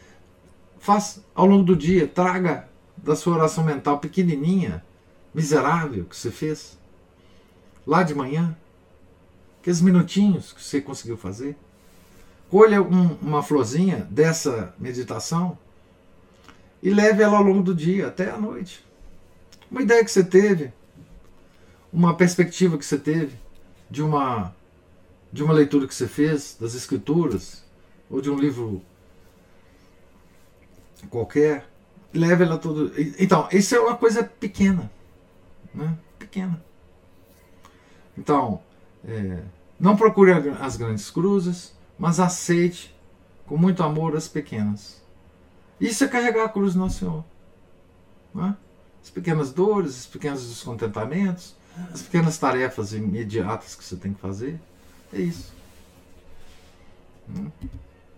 faz 0.79 1.23
ao 1.35 1.47
longo 1.47 1.65
do 1.65 1.75
dia. 1.75 2.07
Traga 2.07 2.69
da 2.95 3.17
sua 3.17 3.37
oração 3.37 3.65
mental 3.65 3.99
pequenininha, 4.01 4.85
miserável 5.33 6.05
que 6.05 6.15
você 6.15 6.31
fez, 6.31 6.79
lá 7.87 8.03
de 8.03 8.15
manhã, 8.15 8.55
aqueles 9.63 9.81
minutinhos 9.81 10.53
que 10.53 10.63
você 10.63 10.79
conseguiu 10.79 11.17
fazer. 11.17 11.57
Colha 12.51 12.83
um, 12.83 13.15
uma 13.23 13.43
florzinha 13.43 14.07
dessa 14.11 14.75
meditação 14.79 15.57
e 16.83 16.91
leve 16.91 17.23
ela 17.23 17.39
ao 17.39 17.43
longo 17.43 17.63
do 17.63 17.75
dia, 17.75 18.09
até 18.09 18.31
a 18.31 18.37
noite. 18.37 18.85
Uma 19.71 19.81
ideia 19.81 20.05
que 20.05 20.11
você 20.11 20.23
teve, 20.23 20.71
uma 21.95 22.17
perspectiva 22.17 22.77
que 22.77 22.85
você 22.85 22.99
teve 22.99 23.39
de 23.89 24.03
uma 24.03 24.53
de 25.33 25.43
uma 25.43 25.53
leitura 25.53 25.87
que 25.87 25.95
você 25.95 26.07
fez 26.07 26.57
das 26.61 26.75
escrituras 26.75 27.65
ou 28.11 28.21
de 28.21 28.31
um 28.31 28.39
livro 28.39 28.83
qualquer, 31.09 31.69
leve 32.13 32.45
ela 32.45 32.57
todo. 32.57 32.93
Então, 33.19 33.49
isso 33.53 33.75
é 33.75 33.81
uma 33.81 33.97
coisa 33.97 34.23
pequena, 34.23 34.91
né? 35.75 35.99
Pequena. 36.19 36.63
Então, 38.17 38.61
é, 39.05 39.43
não 39.79 39.97
procure 39.97 40.33
as 40.33 40.77
grandes 40.77 41.11
cruzes, 41.11 41.75
mas 41.99 42.21
aceite 42.21 42.95
com 43.47 43.57
muito 43.57 43.83
amor 43.83 44.17
as 44.17 44.29
pequenas. 44.29 45.03
Isso 45.81 46.05
é 46.05 46.09
carregar 46.09 46.45
a 46.45 46.49
cruz 46.49 46.75
do 46.75 46.81
Nosso 46.81 47.01
Senhor. 47.01 47.25
É? 48.37 48.55
As 49.03 49.11
pequenas 49.11 49.53
dores, 49.53 49.99
os 49.99 50.07
pequenos 50.07 50.49
descontentamentos, 50.49 51.57
as 51.93 52.03
pequenas 52.03 52.39
tarefas 52.39 52.93
imediatas 52.93 53.75
que 53.75 53.85
você 53.85 53.97
tem 53.97 54.13
que 54.13 54.21
fazer. 54.21 54.61
É 55.13 55.21
isso. 55.21 55.53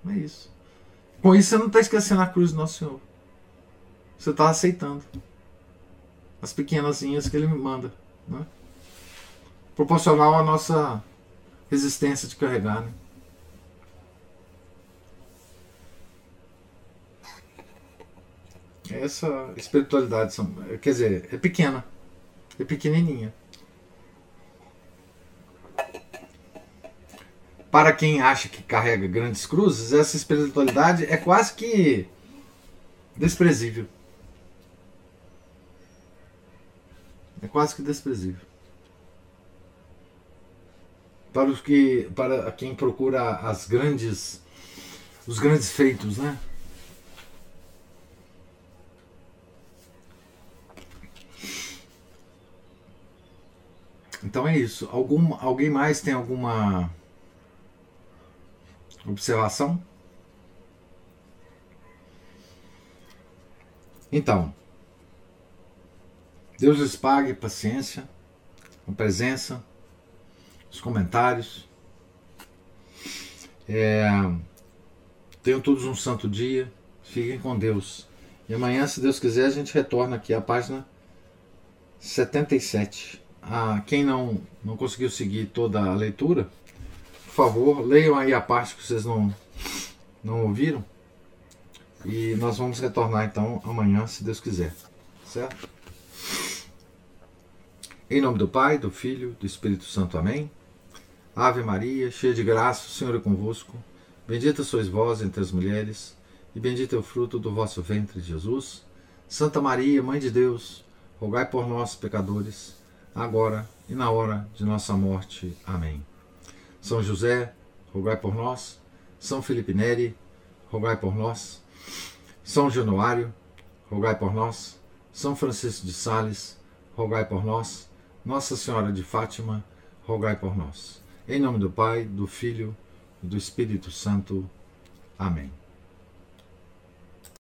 É 0.08 0.12
isso. 0.12 0.50
Com 1.22 1.34
isso 1.34 1.50
você 1.50 1.58
não 1.58 1.66
está 1.66 1.80
esquecendo 1.80 2.22
a 2.22 2.26
cruz 2.26 2.52
do 2.52 2.58
Nosso 2.58 2.78
Senhor. 2.78 3.00
Você 4.18 4.30
está 4.30 4.48
aceitando 4.48 5.04
as 6.40 6.52
pequenazinhas 6.52 7.28
que 7.28 7.36
ele 7.36 7.46
me 7.46 7.58
manda. 7.58 7.92
Né? 8.28 8.46
Proporcional 9.74 10.34
à 10.34 10.42
nossa 10.42 11.02
resistência 11.70 12.28
de 12.28 12.36
carregar. 12.36 12.82
Né? 12.82 12.92
Essa 18.88 19.52
espiritualidade, 19.56 20.36
quer 20.80 20.90
dizer, 20.90 21.28
é 21.32 21.36
pequena, 21.36 21.84
é 22.58 22.64
pequenininha. 22.64 23.34
Para 27.70 27.92
quem 27.92 28.20
acha 28.20 28.48
que 28.48 28.62
carrega 28.62 29.06
grandes 29.06 29.44
cruzes, 29.44 29.92
essa 29.92 30.16
espiritualidade 30.16 31.04
é 31.04 31.16
quase 31.16 31.54
que 31.54 32.06
desprezível. 33.16 33.86
É 37.42 37.46
quase 37.46 37.74
que 37.74 37.82
desprezível. 37.82 38.44
Para 41.32 41.50
os 41.50 41.60
que, 41.60 42.10
para 42.14 42.50
quem 42.52 42.74
procura 42.74 43.36
as 43.36 43.66
grandes, 43.66 44.40
os 45.26 45.38
grandes 45.38 45.70
feitos, 45.70 46.16
né? 46.16 46.38
Então 54.24 54.48
é 54.48 54.58
isso. 54.58 54.88
Algum, 54.90 55.34
alguém 55.34 55.70
mais 55.70 56.00
tem 56.00 56.14
alguma 56.14 56.90
observação? 59.12 59.82
Então, 64.10 64.54
Deus 66.58 66.78
lhes 66.78 66.96
pague 66.96 67.34
paciência, 67.34 68.08
com 68.84 68.94
presença, 68.94 69.62
os 70.70 70.80
comentários. 70.80 71.68
É, 73.68 74.08
tenham 75.42 75.60
todos 75.60 75.84
um 75.84 75.94
santo 75.94 76.28
dia. 76.28 76.72
Fiquem 77.02 77.38
com 77.38 77.58
Deus. 77.58 78.06
E 78.48 78.54
amanhã, 78.54 78.86
se 78.86 79.00
Deus 79.00 79.18
quiser, 79.18 79.46
a 79.46 79.50
gente 79.50 79.74
retorna 79.74 80.16
aqui 80.16 80.32
à 80.32 80.40
página 80.40 80.86
77. 81.98 83.22
Ah, 83.42 83.82
quem 83.86 84.04
não, 84.04 84.40
não 84.64 84.76
conseguiu 84.76 85.10
seguir 85.10 85.46
toda 85.46 85.80
a 85.80 85.94
leitura, 85.94 86.48
favor, 87.36 87.80
leiam 87.86 88.16
aí 88.16 88.32
a 88.32 88.40
parte 88.40 88.74
que 88.74 88.82
vocês 88.82 89.04
não, 89.04 89.32
não 90.24 90.46
ouviram. 90.46 90.84
E 92.04 92.34
nós 92.36 92.58
vamos 92.58 92.80
retornar 92.80 93.26
então 93.26 93.60
amanhã, 93.64 94.06
se 94.06 94.24
Deus 94.24 94.40
quiser. 94.40 94.74
Certo? 95.24 95.68
Em 98.08 98.20
nome 98.20 98.38
do 98.38 98.48
Pai, 98.48 98.78
do 98.78 98.90
Filho, 98.90 99.36
do 99.38 99.46
Espírito 99.46 99.84
Santo. 99.84 100.16
Amém. 100.16 100.50
Ave 101.34 101.62
Maria, 101.62 102.10
cheia 102.10 102.32
de 102.32 102.42
graça, 102.42 102.86
o 102.86 102.90
Senhor 102.90 103.14
é 103.14 103.18
convosco. 103.18 103.76
Bendita 104.26 104.64
sois 104.64 104.88
vós 104.88 105.20
entre 105.20 105.40
as 105.40 105.52
mulheres, 105.52 106.16
e 106.54 106.60
bendito 106.60 106.96
é 106.96 106.98
o 106.98 107.02
fruto 107.02 107.38
do 107.38 107.54
vosso 107.54 107.82
ventre, 107.82 108.20
Jesus. 108.20 108.84
Santa 109.28 109.60
Maria, 109.60 110.02
Mãe 110.02 110.18
de 110.18 110.30
Deus, 110.30 110.84
rogai 111.20 111.44
por 111.44 111.68
nós, 111.68 111.94
pecadores 111.94 112.76
agora 113.14 113.68
e 113.88 113.94
na 113.94 114.10
hora 114.10 114.48
de 114.54 114.64
nossa 114.64 114.94
morte. 114.94 115.56
Amém. 115.66 116.02
São 116.86 117.02
José, 117.02 117.52
rogai 117.92 118.16
por 118.16 118.32
nós. 118.32 118.80
São 119.18 119.42
Felipe 119.42 119.74
Neri, 119.74 120.16
rogai 120.70 120.96
por 120.96 121.16
nós. 121.16 121.60
São 122.44 122.70
Januário, 122.70 123.34
rogai 123.90 124.16
por 124.16 124.32
nós. 124.32 124.78
São 125.12 125.34
Francisco 125.34 125.84
de 125.84 125.92
Sales, 125.92 126.56
rogai 126.96 127.24
por 127.24 127.44
nós. 127.44 127.90
Nossa 128.24 128.56
Senhora 128.56 128.92
de 128.92 129.02
Fátima, 129.02 129.64
rogai 130.04 130.36
por 130.36 130.56
nós. 130.56 131.02
Em 131.26 131.40
nome 131.40 131.58
do 131.58 131.68
Pai, 131.68 132.04
do 132.04 132.24
Filho 132.28 132.76
e 133.20 133.26
do 133.26 133.36
Espírito 133.36 133.90
Santo. 133.90 134.48
Amém. 135.18 135.50